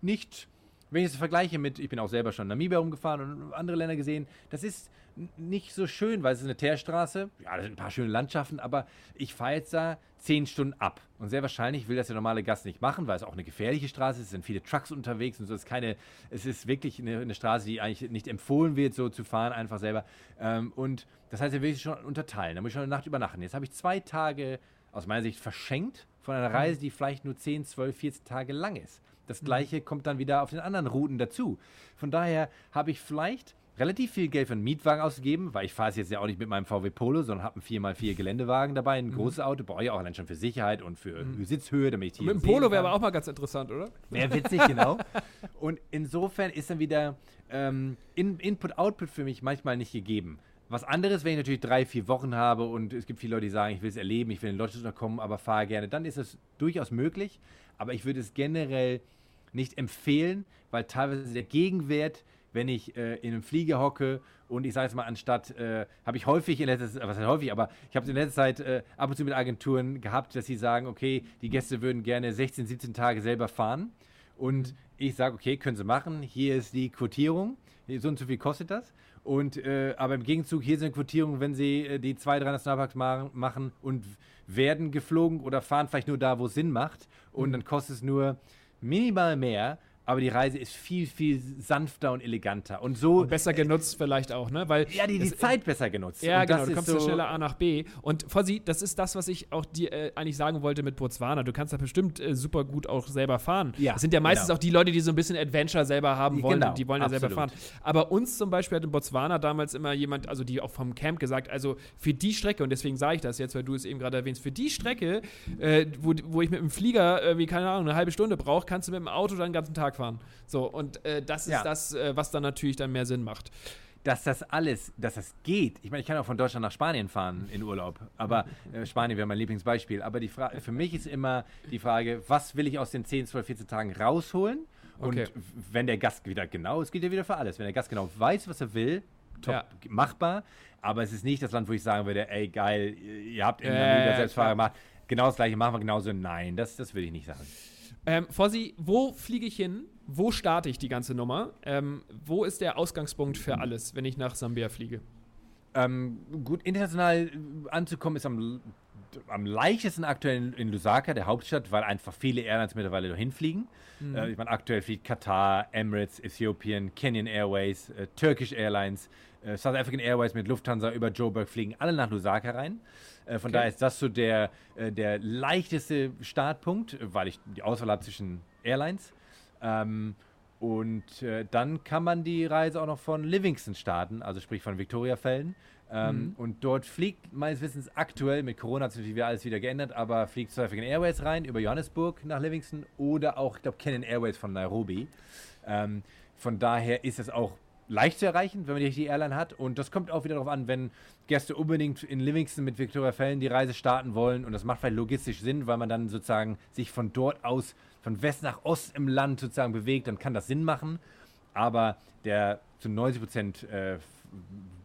nicht 0.02 0.48
wenn 0.90 1.04
ich 1.04 1.10
es 1.10 1.16
vergleiche 1.16 1.58
mit, 1.58 1.78
ich 1.78 1.88
bin 1.88 1.98
auch 1.98 2.08
selber 2.08 2.32
schon 2.32 2.44
in 2.44 2.48
Namibia 2.48 2.78
rumgefahren 2.78 3.42
und 3.42 3.52
andere 3.54 3.76
Länder 3.76 3.96
gesehen, 3.96 4.26
das 4.50 4.64
ist 4.64 4.90
nicht 5.36 5.72
so 5.74 5.86
schön, 5.86 6.22
weil 6.22 6.32
es 6.32 6.40
ist 6.40 6.46
eine 6.46 6.56
Teerstraße. 6.56 7.30
Ja, 7.42 7.56
da 7.56 7.62
sind 7.62 7.72
ein 7.72 7.76
paar 7.76 7.90
schöne 7.90 8.08
Landschaften, 8.08 8.60
aber 8.60 8.86
ich 9.14 9.34
fahre 9.34 9.54
jetzt 9.54 9.72
da 9.72 9.98
zehn 10.18 10.46
Stunden 10.46 10.74
ab. 10.78 11.00
Und 11.18 11.28
sehr 11.28 11.42
wahrscheinlich 11.42 11.88
will 11.88 11.96
das 11.96 12.06
der 12.06 12.14
normale 12.14 12.42
Gast 12.42 12.64
nicht 12.64 12.80
machen, 12.80 13.06
weil 13.06 13.16
es 13.16 13.22
auch 13.22 13.32
eine 13.32 13.44
gefährliche 13.44 13.88
Straße 13.88 14.20
ist. 14.20 14.26
Es 14.26 14.30
sind 14.30 14.44
viele 14.44 14.62
Trucks 14.62 14.90
unterwegs 14.90 15.38
und 15.40 15.46
so. 15.46 15.54
Es 15.54 15.62
ist 15.62 15.68
keine, 15.68 15.96
es 16.30 16.46
ist 16.46 16.66
wirklich 16.66 16.98
eine, 17.00 17.18
eine 17.18 17.34
Straße, 17.34 17.66
die 17.66 17.80
eigentlich 17.80 18.10
nicht 18.10 18.28
empfohlen 18.28 18.76
wird, 18.76 18.94
so 18.94 19.08
zu 19.08 19.24
fahren, 19.24 19.52
einfach 19.52 19.78
selber. 19.78 20.04
Ähm, 20.38 20.72
und 20.74 21.06
das 21.30 21.40
heißt, 21.40 21.54
er 21.54 21.62
will 21.62 21.72
sich 21.72 21.82
schon 21.82 21.98
unterteilen. 22.04 22.56
Da 22.56 22.62
muss 22.62 22.70
ich 22.70 22.74
schon 22.74 22.82
eine 22.82 22.90
Nacht 22.90 23.06
übernachten. 23.06 23.42
Jetzt 23.42 23.54
habe 23.54 23.64
ich 23.64 23.72
zwei 23.72 24.00
Tage 24.00 24.58
aus 24.92 25.06
meiner 25.06 25.22
Sicht 25.22 25.38
verschenkt, 25.38 26.06
von 26.20 26.34
einer 26.34 26.52
Reise, 26.52 26.80
die 26.80 26.90
vielleicht 26.90 27.24
nur 27.24 27.36
10, 27.36 27.64
12, 27.64 27.96
14 27.96 28.24
Tage 28.24 28.52
lang 28.52 28.76
ist. 28.76 29.00
Das 29.26 29.40
gleiche 29.42 29.80
kommt 29.80 30.06
dann 30.06 30.18
wieder 30.18 30.42
auf 30.42 30.50
den 30.50 30.60
anderen 30.60 30.86
Routen 30.86 31.18
dazu. 31.18 31.58
Von 31.96 32.10
daher 32.10 32.50
habe 32.72 32.90
ich 32.90 33.00
vielleicht 33.00 33.54
relativ 33.78 34.12
viel 34.12 34.28
Geld 34.28 34.48
für 34.48 34.52
einen 34.52 34.62
Mietwagen 34.62 35.00
ausgegeben, 35.00 35.54
weil 35.54 35.64
ich 35.64 35.72
fahre 35.72 35.90
es 35.90 35.96
jetzt 35.96 36.10
ja 36.10 36.20
auch 36.20 36.26
nicht 36.26 36.38
mit 36.38 36.48
meinem 36.48 36.66
VW 36.66 36.90
Polo, 36.90 37.22
sondern 37.22 37.44
habe 37.44 37.60
einen 37.60 37.84
4x4 37.84 38.14
Geländewagen 38.14 38.74
dabei, 38.74 38.98
ein 38.98 39.12
großes 39.12 39.40
Auto, 39.40 39.64
brauche 39.64 39.82
ich 39.82 39.90
auch 39.90 39.98
allein 39.98 40.14
schon 40.14 40.26
für 40.26 40.34
Sicherheit 40.34 40.82
und 40.82 40.98
für 40.98 41.24
Sitzhöhe, 41.42 41.90
damit 41.90 42.08
ich 42.08 42.12
die 42.18 42.24
Mit 42.24 42.34
dem 42.34 42.42
Polo 42.42 42.70
wäre 42.70 42.80
aber 42.80 42.92
auch 42.92 43.00
mal 43.00 43.10
ganz 43.10 43.26
interessant, 43.26 43.70
oder? 43.70 43.90
Wäre 44.10 44.34
witzig, 44.34 44.60
genau. 44.66 44.98
Und 45.58 45.80
insofern 45.90 46.50
ist 46.50 46.68
dann 46.68 46.78
wieder 46.78 47.16
ähm, 47.50 47.96
In 48.14 48.38
Input-Output 48.38 49.10
für 49.10 49.24
mich 49.24 49.42
manchmal 49.42 49.76
nicht 49.76 49.92
gegeben. 49.92 50.38
Was 50.70 50.84
anderes, 50.84 51.24
wenn 51.24 51.32
ich 51.32 51.38
natürlich 51.38 51.58
drei, 51.58 51.84
vier 51.84 52.06
Wochen 52.06 52.36
habe 52.36 52.62
und 52.62 52.92
es 52.92 53.04
gibt 53.04 53.18
viele 53.18 53.34
Leute, 53.34 53.46
die 53.46 53.50
sagen, 53.50 53.74
ich 53.74 53.82
will 53.82 53.88
es 53.88 53.96
erleben, 53.96 54.30
ich 54.30 54.40
will 54.40 54.50
in 54.50 54.56
Lodges 54.56 54.76
unterkommen, 54.76 55.18
aber 55.18 55.36
fahre 55.36 55.66
gerne, 55.66 55.88
dann 55.88 56.04
ist 56.04 56.16
es 56.16 56.38
durchaus 56.58 56.92
möglich. 56.92 57.40
Aber 57.76 57.92
ich 57.92 58.04
würde 58.04 58.20
es 58.20 58.34
generell 58.34 59.00
nicht 59.52 59.78
empfehlen, 59.78 60.44
weil 60.70 60.84
teilweise 60.84 61.34
der 61.34 61.42
Gegenwert, 61.42 62.22
wenn 62.52 62.68
ich 62.68 62.96
äh, 62.96 63.16
in 63.16 63.32
einem 63.32 63.42
Flieger 63.42 63.80
hocke 63.80 64.20
und 64.48 64.64
ich 64.64 64.72
sage 64.72 64.84
jetzt 64.84 64.94
mal, 64.94 65.02
anstatt, 65.02 65.50
äh, 65.58 65.86
habe 66.06 66.16
ich 66.16 66.26
häufig 66.26 66.60
in 66.60 66.66
letzter 66.66 66.88
Zeit, 66.88 67.02
was 67.02 67.16
heißt 67.16 67.26
häufig, 67.26 67.50
aber 67.50 67.68
ich 67.88 67.96
habe 67.96 68.04
es 68.04 68.10
in 68.10 68.14
letzter 68.14 68.34
Zeit 68.34 68.60
äh, 68.60 68.84
ab 68.96 69.10
und 69.10 69.16
zu 69.16 69.24
mit 69.24 69.34
Agenturen 69.34 70.00
gehabt, 70.00 70.36
dass 70.36 70.46
sie 70.46 70.54
sagen, 70.54 70.86
okay, 70.86 71.24
die 71.42 71.50
Gäste 71.50 71.82
würden 71.82 72.04
gerne 72.04 72.32
16, 72.32 72.66
17 72.66 72.94
Tage 72.94 73.22
selber 73.22 73.48
fahren. 73.48 73.90
Und 74.36 74.76
ich 74.98 75.16
sage, 75.16 75.34
okay, 75.34 75.56
können 75.56 75.76
Sie 75.76 75.84
machen. 75.84 76.22
Hier 76.22 76.54
ist 76.54 76.74
die 76.74 76.90
Quotierung. 76.90 77.56
So 77.98 78.08
und 78.08 78.18
so 78.18 78.26
viel 78.26 78.38
kostet 78.38 78.70
das. 78.70 78.94
Und 79.22 79.56
äh, 79.58 79.94
aber 79.98 80.14
im 80.14 80.22
Gegenzug, 80.22 80.62
hier 80.62 80.76
ist 80.76 80.82
eine 80.82 80.92
Quotierung, 80.92 81.40
wenn 81.40 81.54
Sie 81.54 81.86
äh, 81.86 81.98
die 81.98 82.16
zwei, 82.16 82.38
drei 82.38 82.52
Nationalparks 82.52 82.94
ma 82.94 83.30
machen 83.34 83.72
und 83.82 84.04
werden 84.46 84.90
geflogen 84.90 85.40
oder 85.40 85.60
fahren 85.60 85.88
vielleicht 85.88 86.08
nur 86.08 86.18
da, 86.18 86.38
wo 86.38 86.46
es 86.46 86.54
Sinn 86.54 86.70
macht. 86.70 87.08
Und 87.32 87.52
dann 87.52 87.64
kostet 87.64 87.96
es 87.96 88.02
nur 88.02 88.36
minimal 88.80 89.36
mehr. 89.36 89.78
Aber 90.10 90.20
die 90.20 90.28
Reise 90.28 90.58
ist 90.58 90.72
viel, 90.74 91.06
viel 91.06 91.40
sanfter 91.58 92.10
und 92.10 92.20
eleganter. 92.20 92.82
Und 92.82 92.98
so, 92.98 93.24
Besser 93.26 93.52
genutzt 93.52 93.96
vielleicht 93.96 94.32
auch, 94.32 94.50
ne? 94.50 94.68
Weil 94.68 94.88
ja, 94.90 95.06
die, 95.06 95.20
die 95.20 95.26
es- 95.28 95.38
Zeit 95.38 95.62
besser 95.62 95.88
genutzt. 95.88 96.20
Ja, 96.24 96.40
und 96.40 96.46
genau, 96.48 96.58
das 96.58 96.68
du 96.68 96.74
kommst 96.74 96.88
so, 96.90 96.96
ja 96.96 97.00
schneller 97.00 97.28
A 97.28 97.38
nach 97.38 97.54
B. 97.54 97.84
Und 98.02 98.24
Fossi, 98.28 98.60
das 98.64 98.82
ist 98.82 98.98
das, 98.98 99.14
was 99.14 99.28
ich 99.28 99.52
auch 99.52 99.64
dir 99.64 99.92
äh, 99.92 100.10
eigentlich 100.16 100.36
sagen 100.36 100.62
wollte 100.62 100.82
mit 100.82 100.96
Botswana. 100.96 101.44
Du 101.44 101.52
kannst 101.52 101.72
da 101.72 101.76
bestimmt 101.76 102.18
äh, 102.18 102.34
super 102.34 102.64
gut 102.64 102.88
auch 102.88 103.06
selber 103.06 103.38
fahren. 103.38 103.72
Ja, 103.78 103.92
das 103.92 104.00
sind 104.00 104.12
ja 104.12 104.18
meistens 104.18 104.48
genau. 104.48 104.56
auch 104.56 104.58
die 104.58 104.70
Leute, 104.70 104.90
die 104.90 104.98
so 104.98 105.12
ein 105.12 105.14
bisschen 105.14 105.36
Adventure 105.36 105.84
selber 105.84 106.16
haben 106.16 106.42
wollen. 106.42 106.58
Genau, 106.58 106.70
und 106.70 106.78
die 106.78 106.88
wollen 106.88 107.02
ja 107.02 107.08
selber 107.08 107.26
absolut. 107.26 107.50
fahren. 107.52 107.60
Aber 107.82 108.10
uns 108.10 108.36
zum 108.36 108.50
Beispiel 108.50 108.76
hat 108.76 108.84
in 108.84 108.90
Botswana 108.90 109.38
damals 109.38 109.74
immer 109.74 109.92
jemand, 109.92 110.28
also 110.28 110.42
die 110.42 110.60
auch 110.60 110.72
vom 110.72 110.96
Camp 110.96 111.20
gesagt, 111.20 111.48
also 111.50 111.76
für 111.96 112.14
die 112.14 112.32
Strecke, 112.32 112.64
und 112.64 112.70
deswegen 112.70 112.96
sage 112.96 113.14
ich 113.14 113.20
das 113.20 113.38
jetzt, 113.38 113.54
weil 113.54 113.62
du 113.62 113.76
es 113.76 113.84
eben 113.84 114.00
gerade 114.00 114.16
erwähnst, 114.16 114.42
für 114.42 114.50
die 114.50 114.70
Strecke, 114.70 115.22
äh, 115.60 115.86
wo, 116.00 116.14
wo 116.24 116.42
ich 116.42 116.50
mit 116.50 116.58
dem 116.58 116.70
Flieger, 116.70 117.22
äh, 117.22 117.38
wie 117.38 117.46
keine 117.46 117.70
Ahnung, 117.70 117.86
eine 117.86 117.94
halbe 117.94 118.10
Stunde 118.10 118.36
brauche, 118.36 118.66
kannst 118.66 118.88
du 118.88 118.92
mit 118.92 118.98
dem 118.98 119.06
Auto 119.06 119.36
dann 119.36 119.50
den 119.50 119.52
ganzen 119.52 119.74
Tag 119.74 119.94
fahren. 119.94 119.99
So, 120.46 120.64
und 120.66 121.04
äh, 121.04 121.22
das 121.22 121.46
ist 121.46 121.52
Ja. 121.52 121.62
das, 121.64 121.92
äh, 121.94 122.16
was 122.16 122.30
dann 122.30 122.42
natürlich 122.42 122.76
dann 122.76 122.92
mehr 122.92 123.06
Sinn 123.06 123.22
macht. 123.22 123.50
dass 124.02 124.24
das 124.24 124.42
alles, 124.42 124.94
dass 124.96 125.16
das 125.16 125.34
geht. 125.42 125.78
Ich 125.82 125.90
meine, 125.90 126.00
ich 126.00 126.06
kann 126.06 126.16
auch 126.16 126.24
von 126.24 126.38
Deutschland 126.38 126.62
nach 126.62 126.72
Spanien 126.72 127.08
fahren 127.10 127.50
in 127.52 127.62
Urlaub, 127.62 128.00
aber 128.16 128.46
äh, 128.72 128.86
Spanien 128.86 129.18
wäre 129.18 129.26
mein 129.26 129.36
Lieblingsbeispiel. 129.36 130.00
Aber 130.00 130.20
die 130.20 130.28
Fra 130.28 130.48
für 130.58 130.72
mich 130.72 130.94
ist 130.94 131.06
immer 131.06 131.44
die 131.70 131.78
Frage, 131.78 132.22
was 132.26 132.56
will 132.56 132.66
ich 132.66 132.78
aus 132.78 132.90
den 132.92 133.04
10, 133.04 133.26
12, 133.26 133.44
14 133.46 133.66
Tagen 133.66 133.92
rausholen? 133.94 134.60
Und 135.00 135.18
Okay. 135.18 135.26
wenn 135.70 135.86
der 135.86 135.98
Gast 135.98 136.26
wieder 136.26 136.46
genau, 136.46 136.80
es 136.80 136.90
geht 136.90 137.02
ja 137.02 137.10
wieder 137.10 137.24
für 137.24 137.36
alles, 137.36 137.58
wenn 137.58 137.64
der 137.66 137.74
Gast 137.74 137.90
genau 137.90 138.08
weiß, 138.16 138.48
was 138.48 138.62
er 138.62 138.72
will, 138.72 139.02
top, 139.42 139.52
Ja. 139.52 139.64
machbar. 139.90 140.44
Aber 140.80 141.02
es 141.02 141.12
ist 141.12 141.22
nicht 141.22 141.42
das 141.42 141.52
Land, 141.52 141.68
wo 141.68 141.72
ich 141.74 141.82
sagen 141.82 142.06
würde, 142.06 142.26
ey 142.30 142.48
geil, 142.48 142.96
ihr 142.98 143.44
habt 143.44 143.60
Ja, 143.62 143.70
Namibia 143.70 144.12
ja, 144.12 144.16
Selbstfahrer 144.16 144.52
gemacht. 144.52 144.72
Genau 145.08 145.26
das 145.26 145.36
gleiche 145.36 145.56
machen 145.58 145.74
wir 145.74 145.80
genauso. 145.80 146.10
Nein, 146.14 146.56
das, 146.56 146.74
das 146.76 146.94
würde 146.94 147.04
ich 147.06 147.12
nicht 147.12 147.26
sagen. 147.26 147.46
Ähm, 148.06 148.26
Fossi, 148.30 148.74
wo 148.78 149.12
fliege 149.12 149.46
ich 149.46 149.56
hin? 149.56 149.84
Wo 150.06 150.30
starte 150.32 150.68
ich 150.68 150.78
die 150.78 150.88
ganze 150.88 151.14
Nummer? 151.14 151.52
Ähm, 151.62 152.02
wo 152.24 152.44
ist 152.44 152.60
der 152.60 152.78
Ausgangspunkt 152.78 153.38
für 153.38 153.58
alles, 153.58 153.94
wenn 153.94 154.04
ich 154.04 154.16
nach 154.16 154.34
Sambia 154.34 154.68
fliege? 154.68 155.00
Ähm, 155.74 156.18
gut, 156.44 156.62
international 156.64 157.30
anzukommen 157.70 158.16
ist 158.16 158.26
am, 158.26 158.60
am 159.28 159.46
leichtesten 159.46 160.04
aktuell 160.04 160.36
in, 160.36 160.52
in 160.54 160.72
Lusaka, 160.72 161.14
der 161.14 161.26
Hauptstadt, 161.26 161.70
weil 161.72 161.82
einfach 161.82 162.12
viele 162.12 162.42
Airlines 162.42 162.74
mittlerweile 162.74 163.08
dahin 163.08 163.32
fliegen. 163.32 163.68
Äh, 164.14 164.30
ich 164.30 164.38
meine, 164.38 164.50
aktuell 164.50 164.82
fliegt 164.82 165.04
Katar, 165.04 165.68
Emirates, 165.72 166.20
Ethiopian, 166.20 166.94
Kenyan 166.94 167.26
Airways, 167.26 167.90
äh, 167.90 168.06
Turkish 168.16 168.52
Airlines, 168.52 169.10
äh, 169.44 169.56
South 169.56 169.74
African 169.76 170.00
Airways 170.00 170.34
mit 170.34 170.48
Lufthansa 170.48 170.90
über 170.90 171.08
Joburg 171.08 171.48
fliegen 171.48 171.74
alle 171.78 171.92
nach 171.92 172.10
Lusaka 172.10 172.50
rein. 172.50 172.80
Äh, 173.26 173.38
von 173.38 173.50
Okay. 173.50 173.52
daher 173.52 173.68
ist 173.68 173.82
das 173.82 173.98
so 173.98 174.08
der, 174.08 174.50
äh, 174.76 174.90
der 174.90 175.18
leichteste 175.18 176.12
Startpunkt, 176.20 176.96
weil 177.00 177.28
ich 177.28 177.38
die 177.44 177.62
Auswahl 177.62 177.90
habe 177.90 178.02
zwischen 178.02 178.40
Airlines. 178.62 179.12
Ähm, 179.62 180.14
und 180.60 181.22
äh, 181.22 181.46
dann 181.50 181.84
kann 181.84 182.04
man 182.04 182.22
die 182.22 182.44
Reise 182.44 182.82
auch 182.82 182.86
noch 182.86 182.98
von 182.98 183.24
Livingston 183.24 183.74
starten, 183.74 184.22
also 184.22 184.40
sprich 184.40 184.62
von 184.62 184.76
Victoria-Fällen. 184.76 185.54
Ähm, 185.92 186.34
Und 186.38 186.62
dort 186.62 186.86
fliegt 186.86 187.32
meines 187.32 187.60
Wissens 187.60 187.90
aktuell, 187.96 188.42
mit 188.42 188.58
Corona 188.58 188.84
hat 188.84 188.92
sich 188.92 189.02
natürlich 189.02 189.24
alles 189.24 189.44
wieder 189.44 189.58
geändert, 189.58 189.92
aber 189.92 190.26
fliegt 190.28 190.52
South 190.52 190.72
Airways 190.72 191.22
rein 191.24 191.44
über 191.44 191.58
Johannesburg 191.58 192.24
nach 192.24 192.40
Livingston 192.40 192.86
oder 192.96 193.38
auch, 193.38 193.56
ich 193.56 193.62
glaube, 193.62 193.78
Canon 193.78 194.02
Airways 194.02 194.36
von 194.36 194.52
Nairobi. 194.52 195.08
Ähm, 195.66 196.02
von 196.36 196.58
daher 196.58 197.04
ist 197.04 197.18
es 197.18 197.28
auch 197.28 197.52
leicht 197.88 198.20
zu 198.20 198.26
erreichen, 198.26 198.66
wenn 198.66 198.74
man 198.74 198.80
die 198.80 198.86
richtige 198.86 199.08
Airline 199.08 199.34
hat. 199.34 199.52
Und 199.52 199.78
das 199.78 199.90
kommt 199.90 200.10
auch 200.10 200.24
wieder 200.24 200.36
darauf 200.36 200.48
an, 200.48 200.68
wenn 200.68 200.90
Gäste 201.26 201.56
unbedingt 201.56 202.04
in 202.04 202.20
Livingston 202.20 202.64
mit 202.64 202.78
Victoria 202.78 203.12
Fallen 203.12 203.40
die 203.40 203.48
Reise 203.48 203.74
starten 203.74 204.14
wollen. 204.14 204.44
Und 204.44 204.52
das 204.52 204.62
macht 204.62 204.80
vielleicht 204.80 204.96
logistisch 204.96 205.40
Sinn, 205.40 205.66
weil 205.66 205.76
man 205.76 205.88
dann 205.88 206.08
sozusagen 206.08 206.56
sich 206.70 206.92
von 206.92 207.12
dort 207.12 207.44
aus, 207.44 207.74
von 208.00 208.22
West 208.22 208.44
nach 208.44 208.64
Ost 208.64 208.94
im 208.96 209.08
Land 209.08 209.40
sozusagen 209.40 209.72
bewegt, 209.72 210.06
dann 210.06 210.18
kann 210.18 210.34
das 210.34 210.46
Sinn 210.46 210.62
machen. 210.62 211.00
Aber 211.52 211.96
der 212.24 212.60
zu 212.78 212.88
90 212.88 213.20
Prozent 213.20 213.64
äh, 213.64 213.98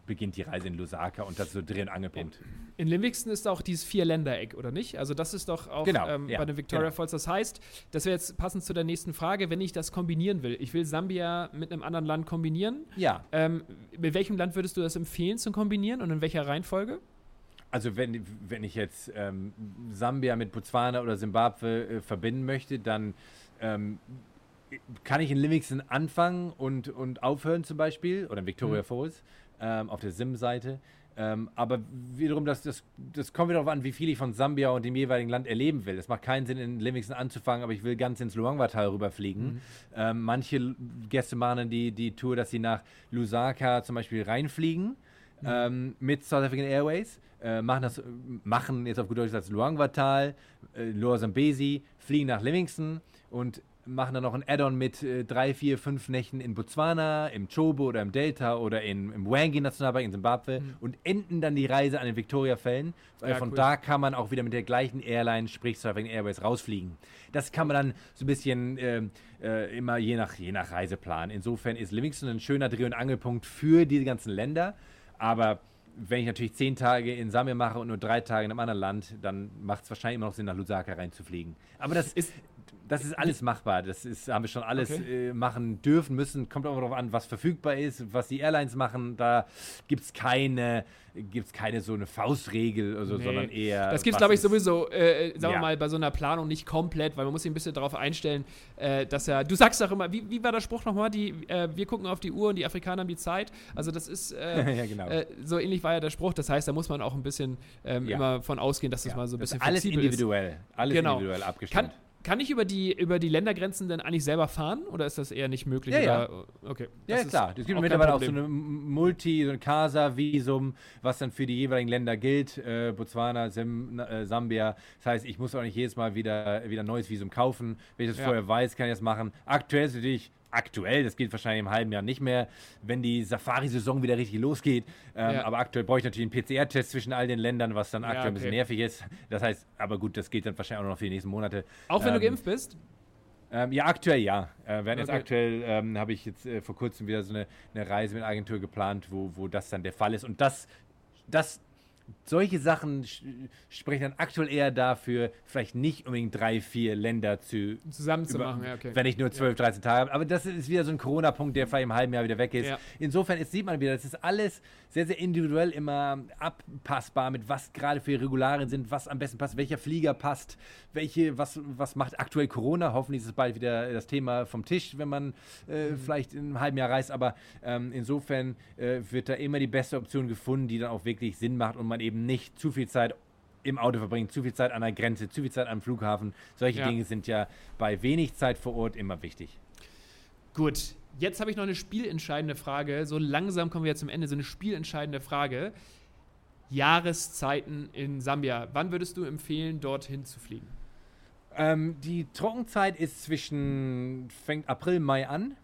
beginnt 0.06 0.36
die 0.36 0.42
Reise 0.42 0.68
in 0.68 0.74
Lusaka 0.74 1.22
und 1.22 1.38
das 1.38 1.48
ist 1.48 1.52
so 1.54 1.62
Dreh- 1.62 1.82
und 1.82 1.88
Angelpunkt. 1.88 2.40
In 2.76 2.88
Livingston 2.88 3.32
ist 3.32 3.46
auch 3.48 3.62
dieses 3.62 3.84
Vier-Ländereck, 3.84 4.54
oder 4.54 4.70
nicht? 4.70 4.98
Also 4.98 5.14
das 5.14 5.34
ist 5.34 5.48
doch 5.48 5.68
auch 5.68 5.84
Genau, 5.84 6.08
ähm, 6.08 6.28
ja, 6.28 6.38
bei 6.38 6.44
den 6.44 6.56
Victoria 6.56 6.86
genau. 6.86 6.94
Falls. 6.96 7.10
Das 7.10 7.26
heißt, 7.26 7.60
das 7.90 8.04
wäre 8.04 8.14
jetzt 8.14 8.36
passend 8.36 8.64
zu 8.64 8.72
der 8.72 8.84
nächsten 8.84 9.12
Frage, 9.14 9.50
wenn 9.50 9.60
ich 9.60 9.72
das 9.72 9.92
kombinieren 9.92 10.42
will. 10.42 10.56
Ich 10.60 10.72
will 10.74 10.84
Sambia 10.84 11.50
mit 11.52 11.72
einem 11.72 11.82
anderen 11.82 12.06
Land 12.06 12.26
kombinieren. 12.26 12.84
Ja, 12.96 13.24
Ähm, 13.32 13.64
mit 13.98 14.14
welchem 14.14 14.36
Land 14.36 14.54
würdest 14.56 14.76
du 14.76 14.80
das 14.80 14.96
empfehlen 14.96 15.38
zu 15.38 15.52
kombinieren 15.52 16.00
und 16.02 16.10
in 16.10 16.20
welcher 16.20 16.46
Reihenfolge? 16.46 17.00
Also 17.70 17.96
wenn, 17.96 18.24
wenn 18.48 18.64
ich 18.64 18.74
jetzt 18.74 19.12
ähm, 19.14 19.52
Sambia 19.92 20.36
mit 20.36 20.52
Botswana 20.52 21.00
oder 21.02 21.16
Simbabwe 21.16 21.88
äh, 21.88 22.00
verbinden 22.00 22.44
möchte, 22.44 22.78
dann 22.78 23.14
ähm, 23.60 23.98
kann 25.04 25.20
ich 25.20 25.30
in 25.30 25.38
Livingston 25.38 25.82
anfangen 25.88 26.52
und, 26.56 26.88
und 26.88 27.22
aufhören 27.22 27.64
zum 27.64 27.76
Beispiel, 27.76 28.26
oder 28.26 28.38
in 28.38 28.46
Victoria 28.46 28.82
Falls 28.82 29.22
ähm, 29.60 29.90
auf 29.90 30.00
der 30.00 30.12
Sim-Seite. 30.12 30.78
Ähm, 31.18 31.48
aber 31.54 31.80
wiederum, 32.14 32.44
das, 32.44 32.60
das, 32.60 32.84
das 33.14 33.32
kommt 33.32 33.48
wieder 33.48 33.60
darauf 33.60 33.72
an, 33.72 33.82
wie 33.84 33.92
viel 33.92 34.10
ich 34.10 34.18
von 34.18 34.34
Sambia 34.34 34.68
und 34.70 34.84
dem 34.84 34.94
jeweiligen 34.94 35.30
Land 35.30 35.46
erleben 35.46 35.86
will. 35.86 35.96
Es 35.96 36.08
macht 36.08 36.22
keinen 36.22 36.44
Sinn, 36.44 36.58
in 36.58 36.78
Livingston 36.78 37.16
anzufangen, 37.16 37.62
aber 37.62 37.72
ich 37.72 37.82
will 37.82 37.96
ganz 37.96 38.20
ins 38.20 38.34
Luangwa-Tal 38.34 38.88
rüberfliegen. 38.88 39.62
Ähm, 39.94 40.20
manche 40.22 40.74
Gäste 41.08 41.34
machen 41.34 41.56
dann 41.56 41.70
die, 41.70 41.92
die 41.92 42.14
Tour, 42.14 42.36
dass 42.36 42.50
sie 42.50 42.58
nach 42.58 42.82
Lusaka 43.10 43.82
zum 43.82 43.94
Beispiel 43.94 44.24
reinfliegen 44.24 44.96
ähm, 45.44 45.96
mit 46.00 46.24
South 46.24 46.44
African 46.44 46.66
Airways, 46.66 47.18
äh, 47.42 47.62
machen 47.62 47.82
das, 47.82 48.02
machen 48.44 48.86
jetzt 48.86 48.98
auf 48.98 49.08
gut 49.08 49.18
Deutsch 49.18 49.32
das 49.32 49.50
Luangwa-Tal, 49.50 50.34
äh, 50.74 50.90
Lower 50.90 51.18
Zambezi, 51.18 51.82
fliegen 51.98 52.26
nach 52.26 52.42
Livingston 52.42 53.00
und 53.30 53.62
machen 53.86 54.14
dann 54.14 54.22
noch 54.22 54.34
ein 54.34 54.44
Add-on 54.46 54.76
mit 54.76 55.02
äh, 55.02 55.24
drei, 55.24 55.54
vier, 55.54 55.78
fünf 55.78 56.08
Nächten 56.08 56.40
in 56.40 56.54
Botswana, 56.54 57.28
im 57.28 57.48
Chobo 57.48 57.84
oder 57.84 58.02
im 58.02 58.12
Delta 58.12 58.56
oder 58.56 58.82
in, 58.82 59.12
im 59.12 59.26
Wangi 59.26 59.60
Nationalpark 59.60 60.04
in 60.04 60.10
Zimbabwe 60.12 60.60
und 60.80 60.96
enden 61.04 61.40
dann 61.40 61.54
die 61.54 61.66
Reise 61.66 62.00
an 62.00 62.06
den 62.06 62.16
Victoria-Fällen. 62.16 62.94
Äh, 63.22 63.30
Ja, 63.30 63.34
von 63.36 63.50
cool. 63.50 63.56
da 63.56 63.76
kann 63.76 64.00
man 64.00 64.14
auch 64.14 64.30
wieder 64.30 64.42
mit 64.42 64.52
der 64.52 64.62
gleichen 64.64 65.00
Airline, 65.00 65.48
sprich 65.48 65.76
African 65.86 66.10
Airways, 66.10 66.42
rausfliegen. 66.42 66.96
Das 67.32 67.52
kann 67.52 67.68
man 67.68 67.74
dann 67.76 67.94
so 68.14 68.24
ein 68.24 68.26
bisschen 68.26 68.76
ähm, 68.78 69.10
äh, 69.42 69.76
immer 69.76 69.98
je 69.98 70.16
nach, 70.16 70.34
je 70.34 70.52
nach 70.52 70.72
Reiseplan. 70.72 71.30
Insofern 71.30 71.76
ist 71.76 71.92
Livingston 71.92 72.28
ein 72.28 72.40
schöner 72.40 72.68
Dreh- 72.68 72.84
und 72.84 72.92
Angelpunkt 72.94 73.46
für 73.46 73.86
diese 73.86 74.04
ganzen 74.04 74.30
Länder. 74.30 74.74
Aber 75.18 75.60
wenn 75.96 76.20
ich 76.20 76.26
natürlich 76.26 76.54
zehn 76.54 76.76
Tage 76.76 77.14
in 77.14 77.30
Sambia 77.30 77.54
mache 77.54 77.78
und 77.78 77.88
nur 77.88 77.96
drei 77.96 78.20
Tage 78.20 78.44
in 78.44 78.50
einem 78.50 78.60
anderen 78.60 78.80
Land, 78.80 79.14
dann 79.22 79.50
macht 79.62 79.84
es 79.84 79.90
wahrscheinlich 79.90 80.16
immer 80.16 80.26
noch 80.26 80.34
Sinn, 80.34 80.44
nach 80.46 80.54
Lusaka 80.56 80.92
reinzufliegen. 80.92 81.56
Aber 81.78 81.94
das 81.94 82.12
Ist- 82.12 82.32
das 82.88 83.04
ist 83.04 83.18
alles 83.18 83.42
machbar. 83.42 83.82
Das 83.82 84.04
ist, 84.04 84.28
haben 84.28 84.44
wir 84.44 84.48
schon 84.48 84.62
alles 84.62 84.90
Okay. 84.92 85.30
äh, 85.30 85.32
machen 85.32 85.82
dürfen, 85.82 86.14
müssen. 86.16 86.48
Kommt 86.48 86.66
auch 86.66 86.74
darauf 86.76 86.92
an, 86.92 87.12
was 87.12 87.26
verfügbar 87.26 87.76
ist, 87.76 88.12
was 88.12 88.28
die 88.28 88.38
Airlines 88.40 88.74
machen. 88.76 89.16
Da 89.16 89.46
gibt 89.88 90.02
es 90.02 90.12
keine 90.12 90.84
gibt 91.32 91.46
es 91.46 91.52
keine 91.54 91.80
so 91.80 91.94
eine 91.94 92.04
Faustregel, 92.06 92.94
also, 92.98 93.16
Nee. 93.16 93.24
sondern 93.24 93.48
eher. 93.48 93.90
Das 93.90 94.02
gibt 94.02 94.16
es, 94.16 94.18
glaube 94.18 94.34
ich, 94.34 94.38
ist- 94.38 94.42
sowieso, 94.42 94.90
äh, 94.90 95.30
sagen 95.38 95.44
Ja. 95.44 95.50
wir 95.52 95.58
mal, 95.60 95.76
bei 95.78 95.88
so 95.88 95.96
einer 95.96 96.10
Planung 96.10 96.46
nicht 96.46 96.66
komplett, 96.66 97.16
weil 97.16 97.24
man 97.24 97.32
muss 97.32 97.42
sich 97.42 97.50
ein 97.50 97.54
bisschen 97.54 97.72
darauf 97.72 97.94
einstellen, 97.94 98.44
äh, 98.76 99.06
dass 99.06 99.26
er, 99.26 99.42
du 99.42 99.54
sagst 99.54 99.80
doch 99.80 99.90
immer, 99.90 100.12
wie, 100.12 100.28
wie 100.28 100.44
war 100.44 100.52
der 100.52 100.60
Spruch 100.60 100.84
nochmal, 100.84 101.08
die, 101.08 101.30
äh, 101.48 101.68
wir 101.74 101.86
gucken 101.86 102.06
auf 102.06 102.20
die 102.20 102.30
Uhr 102.32 102.50
und 102.50 102.56
die 102.56 102.66
Afrikaner 102.66 103.00
haben 103.00 103.08
die 103.08 103.16
Zeit. 103.16 103.50
Also 103.74 103.90
das 103.92 104.08
ist, 104.08 104.32
äh, 104.32 104.36
Ja, 104.76 104.84
genau. 104.84 105.08
äh, 105.08 105.26
so 105.42 105.58
ähnlich 105.58 105.82
war 105.82 105.94
ja 105.94 106.00
der 106.00 106.10
Spruch. 106.10 106.34
Das 106.34 106.50
heißt, 106.50 106.68
da 106.68 106.72
muss 106.74 106.90
man 106.90 107.00
auch 107.00 107.14
ein 107.14 107.22
bisschen 107.22 107.56
ähm, 107.82 108.06
Ja. 108.06 108.16
immer 108.16 108.42
von 108.42 108.58
ausgehen, 108.58 108.90
dass 108.90 109.04
das 109.04 109.12
Ja, 109.12 109.16
mal 109.16 109.26
so 109.26 109.38
ein 109.38 109.40
das 109.40 109.50
bisschen 109.52 109.62
ist 109.62 109.66
alles 109.66 109.80
flexibel 109.84 110.04
individuell. 110.04 110.56
Alles 110.76 110.94
Genau. 110.96 111.12
individuell 111.14 111.38
ist. 111.38 111.44
Kann, 111.44 111.48
abgestimmt. 111.54 111.92
Kann 112.26 112.40
ich 112.40 112.50
über 112.50 112.64
die, 112.64 112.92
über 112.92 113.20
die 113.20 113.28
Ländergrenzen 113.28 113.88
denn 113.88 114.00
eigentlich 114.00 114.24
selber 114.24 114.48
fahren 114.48 114.82
oder 114.90 115.06
ist 115.06 115.16
das 115.16 115.30
eher 115.30 115.46
nicht 115.46 115.64
möglich? 115.64 115.94
Ja, 115.94 116.00
ja. 116.00 116.28
oder, 116.28 116.44
Okay. 116.64 116.88
Ja, 117.06 117.18
ist 117.18 117.28
klar. 117.28 117.54
Es 117.56 117.64
gibt 117.66 117.78
auch 117.78 117.80
mittlerweile 117.80 118.14
auch 118.14 118.20
so 118.20 118.32
eine 118.32 118.48
Multi, 118.48 119.44
so 119.44 119.52
ein 119.52 119.60
Casa-Visum, 119.60 120.74
was 121.02 121.18
dann 121.18 121.30
für 121.30 121.46
die 121.46 121.54
jeweiligen 121.56 121.88
Länder 121.88 122.16
gilt. 122.16 122.58
Äh, 122.58 122.92
Botswana, 122.96 123.48
Sim, 123.50 124.00
äh, 124.00 124.26
Sambia. 124.26 124.74
Das 124.98 125.06
heißt, 125.06 125.24
ich 125.24 125.38
muss 125.38 125.54
auch 125.54 125.62
nicht 125.62 125.76
jedes 125.76 125.94
Mal 125.94 126.16
wieder, 126.16 126.68
wieder 126.68 126.82
ein 126.82 126.86
neues 126.86 127.08
Visum 127.08 127.30
kaufen. 127.30 127.78
Wenn 127.96 128.06
ich 128.06 128.10
das 128.10 128.18
Ja. 128.18 128.24
vorher 128.24 128.48
weiß, 128.48 128.74
kann 128.74 128.86
ich 128.88 128.92
das 128.92 129.02
machen. 129.02 129.32
Aktuell 129.44 129.86
ist 129.86 129.94
natürlich 129.94 130.32
aktuell, 130.50 131.04
das 131.04 131.16
geht 131.16 131.32
wahrscheinlich 131.32 131.60
im 131.60 131.70
halben 131.70 131.92
Jahr 131.92 132.02
nicht 132.02 132.20
mehr, 132.20 132.48
wenn 132.82 133.02
die 133.02 133.22
Safari-Saison 133.22 134.02
wieder 134.02 134.16
richtig 134.16 134.40
losgeht. 134.40 134.84
Ähm, 135.14 135.34
Ja. 135.36 135.44
Aber 135.44 135.58
aktuell 135.58 135.84
brauche 135.84 135.98
ich 135.98 136.04
natürlich 136.04 136.32
einen 136.32 136.44
PCR-Test 136.44 136.90
zwischen 136.90 137.12
all 137.12 137.26
den 137.26 137.38
Ländern, 137.38 137.74
was 137.74 137.90
dann 137.90 138.02
Ja, 138.02 138.08
aktuell 138.10 138.28
ein 138.28 138.34
bisschen 138.34 138.48
okay. 138.48 138.56
nervig 138.56 138.78
ist. 138.80 139.04
Das 139.30 139.42
heißt, 139.42 139.66
aber 139.78 139.98
gut, 139.98 140.16
das 140.16 140.30
geht 140.30 140.46
dann 140.46 140.56
wahrscheinlich 140.56 140.84
auch 140.86 140.90
noch 140.90 140.98
für 140.98 141.04
die 141.04 141.10
nächsten 141.10 141.28
Monate. 141.30 141.64
Auch 141.88 142.04
wenn 142.04 142.12
du 142.14 142.18
Ähm, 142.20 142.22
geimpft 142.26 142.44
bist? 142.44 142.76
ähm, 143.52 143.72
ja, 143.72 143.84
aktuell 143.86 144.20
ja. 144.20 144.50
Äh, 144.64 144.84
während 144.84 144.98
jetzt 145.00 145.08
Okay. 145.08 145.18
aktuell 145.18 145.62
ähm, 145.64 145.98
habe 145.98 146.12
ich 146.12 146.24
jetzt 146.24 146.46
äh, 146.46 146.60
vor 146.60 146.74
kurzem 146.74 147.06
wieder 147.06 147.22
so 147.22 147.32
eine, 147.34 147.46
eine 147.74 147.88
Reise 147.88 148.14
mit 148.14 148.22
einer 148.24 148.32
Agentur 148.32 148.58
geplant, 148.58 149.06
wo, 149.10 149.30
wo 149.34 149.48
das 149.48 149.70
dann 149.70 149.82
der 149.82 149.92
Fall 149.92 150.14
ist. 150.14 150.24
Und 150.24 150.40
das, 150.40 150.66
das 151.28 151.60
solche 152.24 152.58
Sachen 152.58 153.04
sprechen 153.68 154.02
dann 154.02 154.14
aktuell 154.16 154.48
eher 154.52 154.70
dafür, 154.70 155.30
vielleicht 155.44 155.74
nicht 155.74 156.06
unbedingt 156.06 156.34
drei, 156.34 156.60
vier 156.60 156.94
Länder 156.96 157.40
zu 157.40 157.78
Zusammen 157.90 158.26
zu 158.26 158.36
über- 158.36 158.46
machen, 158.46 158.64
ja, 158.64 158.74
okay. 158.74 158.90
wenn 158.94 159.06
ich 159.06 159.16
nur 159.18 159.30
12, 159.30 159.56
13 159.56 159.82
Tage 159.82 160.00
habe. 160.00 160.12
Aber 160.12 160.24
das 160.24 160.46
ist 160.46 160.68
wieder 160.68 160.84
so 160.84 160.90
ein 160.92 160.98
Corona-Punkt, 160.98 161.56
der 161.56 161.66
vielleicht 161.66 161.84
im 161.84 161.92
halben 161.92 162.12
Jahr 162.12 162.24
wieder 162.24 162.38
weg 162.38 162.54
ist. 162.54 162.66
Ja. 162.68 162.78
Insofern, 162.98 163.38
jetzt 163.38 163.52
sieht 163.52 163.66
man 163.66 163.80
wieder, 163.80 163.92
das 163.94 164.04
ist 164.04 164.22
alles 164.24 164.60
sehr, 164.90 165.06
sehr 165.06 165.18
individuell 165.18 165.70
immer 165.70 166.18
abpassbar, 166.38 167.30
mit 167.30 167.48
was 167.48 167.72
gerade 167.72 168.00
für 168.00 168.20
Regularien 168.20 168.68
sind, 168.68 168.90
was 168.90 169.08
am 169.08 169.18
besten 169.18 169.38
passt, 169.38 169.56
welcher 169.56 169.78
Flieger 169.78 170.14
passt, 170.14 170.56
welche, 170.92 171.36
was, 171.38 171.60
was 171.76 171.96
macht 171.96 172.18
aktuell 172.18 172.48
Corona. 172.48 172.92
Hoffentlich 172.92 173.22
ist 173.22 173.26
es 173.28 173.32
bald 173.32 173.54
wieder 173.56 173.92
das 173.92 174.06
Thema 174.06 174.46
vom 174.46 174.64
Tisch, 174.64 174.96
wenn 174.98 175.08
man 175.08 175.34
äh, 175.68 175.90
Mhm. 175.90 175.98
vielleicht 175.98 176.32
in 176.34 176.40
einem 176.40 176.60
halben 176.60 176.78
Jahr 176.78 176.90
reist. 176.90 177.10
Aber 177.10 177.34
ähm, 177.62 177.92
insofern 177.92 178.56
äh, 178.76 179.00
wird 179.10 179.28
da 179.28 179.34
immer 179.34 179.58
die 179.58 179.66
beste 179.66 179.96
Option 179.96 180.28
gefunden, 180.28 180.68
die 180.68 180.78
dann 180.78 180.90
auch 180.90 181.04
wirklich 181.04 181.36
Sinn 181.36 181.56
macht 181.56 181.76
und 181.76 181.86
man 181.86 181.95
eben 182.00 182.26
nicht 182.26 182.58
zu 182.58 182.72
viel 182.72 182.88
Zeit 182.88 183.14
im 183.62 183.78
Auto 183.78 183.98
verbringt, 183.98 184.30
zu 184.32 184.42
viel 184.42 184.54
Zeit 184.54 184.72
an 184.72 184.80
der 184.82 184.92
Grenze, 184.92 185.28
zu 185.28 185.42
viel 185.42 185.50
Zeit 185.50 185.66
am 185.66 185.80
Flughafen. 185.80 186.34
Solche 186.54 186.80
Ja. 186.80 186.88
Dinge 186.88 187.04
sind 187.04 187.26
ja 187.26 187.48
bei 187.78 188.00
wenig 188.02 188.34
Zeit 188.34 188.58
vor 188.58 188.76
Ort 188.76 188.96
immer 188.96 189.22
wichtig. 189.22 189.58
Gut, 190.54 190.94
jetzt 191.18 191.40
habe 191.40 191.50
ich 191.50 191.56
noch 191.56 191.64
eine 191.64 191.74
spielentscheidende 191.74 192.54
Frage. 192.54 193.06
So 193.06 193.18
langsam 193.18 193.68
kommen 193.70 193.84
wir 193.84 193.90
jetzt 193.90 194.00
zum 194.00 194.08
Ende. 194.08 194.28
So 194.28 194.34
eine 194.34 194.44
spielentscheidende 194.44 195.20
Frage. 195.20 195.72
Jahreszeiten 196.70 197.88
in 197.92 198.20
Sambia. 198.20 198.68
Wann 198.72 198.90
würdest 198.92 199.16
du 199.16 199.24
empfehlen, 199.24 199.80
dorthin 199.80 200.24
zu 200.24 200.38
fliegen? 200.40 200.66
Ähm, 201.56 201.96
die 202.02 202.26
Trockenzeit 202.34 202.98
ist 202.98 203.22
zwischen, 203.22 204.28
fängt 204.44 204.68
April, 204.68 205.00
Mai 205.00 205.28
an 205.28 205.56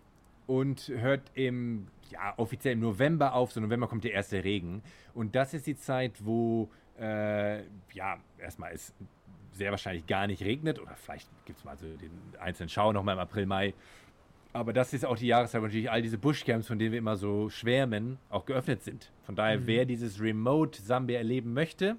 und 0.46 0.88
hört 0.88 1.22
im, 1.34 1.86
ja, 2.12 2.34
offiziell 2.36 2.74
im 2.74 2.80
November 2.80 3.34
auf. 3.34 3.52
So 3.52 3.60
November 3.60 3.88
kommt 3.88 4.04
der 4.04 4.12
erste 4.12 4.44
Regen. 4.44 4.82
Und 5.14 5.34
das 5.34 5.54
ist 5.54 5.66
die 5.66 5.76
Zeit, 5.76 6.12
wo, 6.20 6.70
äh, 6.98 7.62
ja, 7.92 8.18
erstmal 8.38 8.72
es 8.72 8.92
sehr 9.52 9.70
wahrscheinlich 9.70 10.06
gar 10.06 10.26
nicht 10.26 10.42
regnet. 10.42 10.80
Oder 10.80 10.94
vielleicht 10.96 11.28
gibt 11.44 11.58
es 11.58 11.64
mal 11.64 11.76
so 11.76 11.86
den 11.86 12.10
einzelnen 12.40 12.68
Schauer 12.68 12.92
nochmal 12.92 13.14
im 13.14 13.20
April, 13.20 13.46
Mai. 13.46 13.74
Aber 14.54 14.72
das 14.72 14.92
ist 14.92 15.04
auch 15.06 15.16
die 15.16 15.28
Jahreszeit, 15.28 15.62
wo 15.62 15.66
natürlich 15.66 15.90
all 15.90 16.02
diese 16.02 16.18
Bushcamps, 16.18 16.66
von 16.66 16.78
denen 16.78 16.92
wir 16.92 16.98
immer 16.98 17.16
so 17.16 17.48
schwärmen, 17.48 18.18
auch 18.28 18.44
geöffnet 18.44 18.82
sind. 18.82 19.10
Von 19.24 19.34
daher, 19.34 19.66
wer 19.66 19.86
dieses 19.86 20.20
Remote 20.20 20.80
Sambia 20.82 21.18
erleben 21.18 21.54
möchte, 21.54 21.96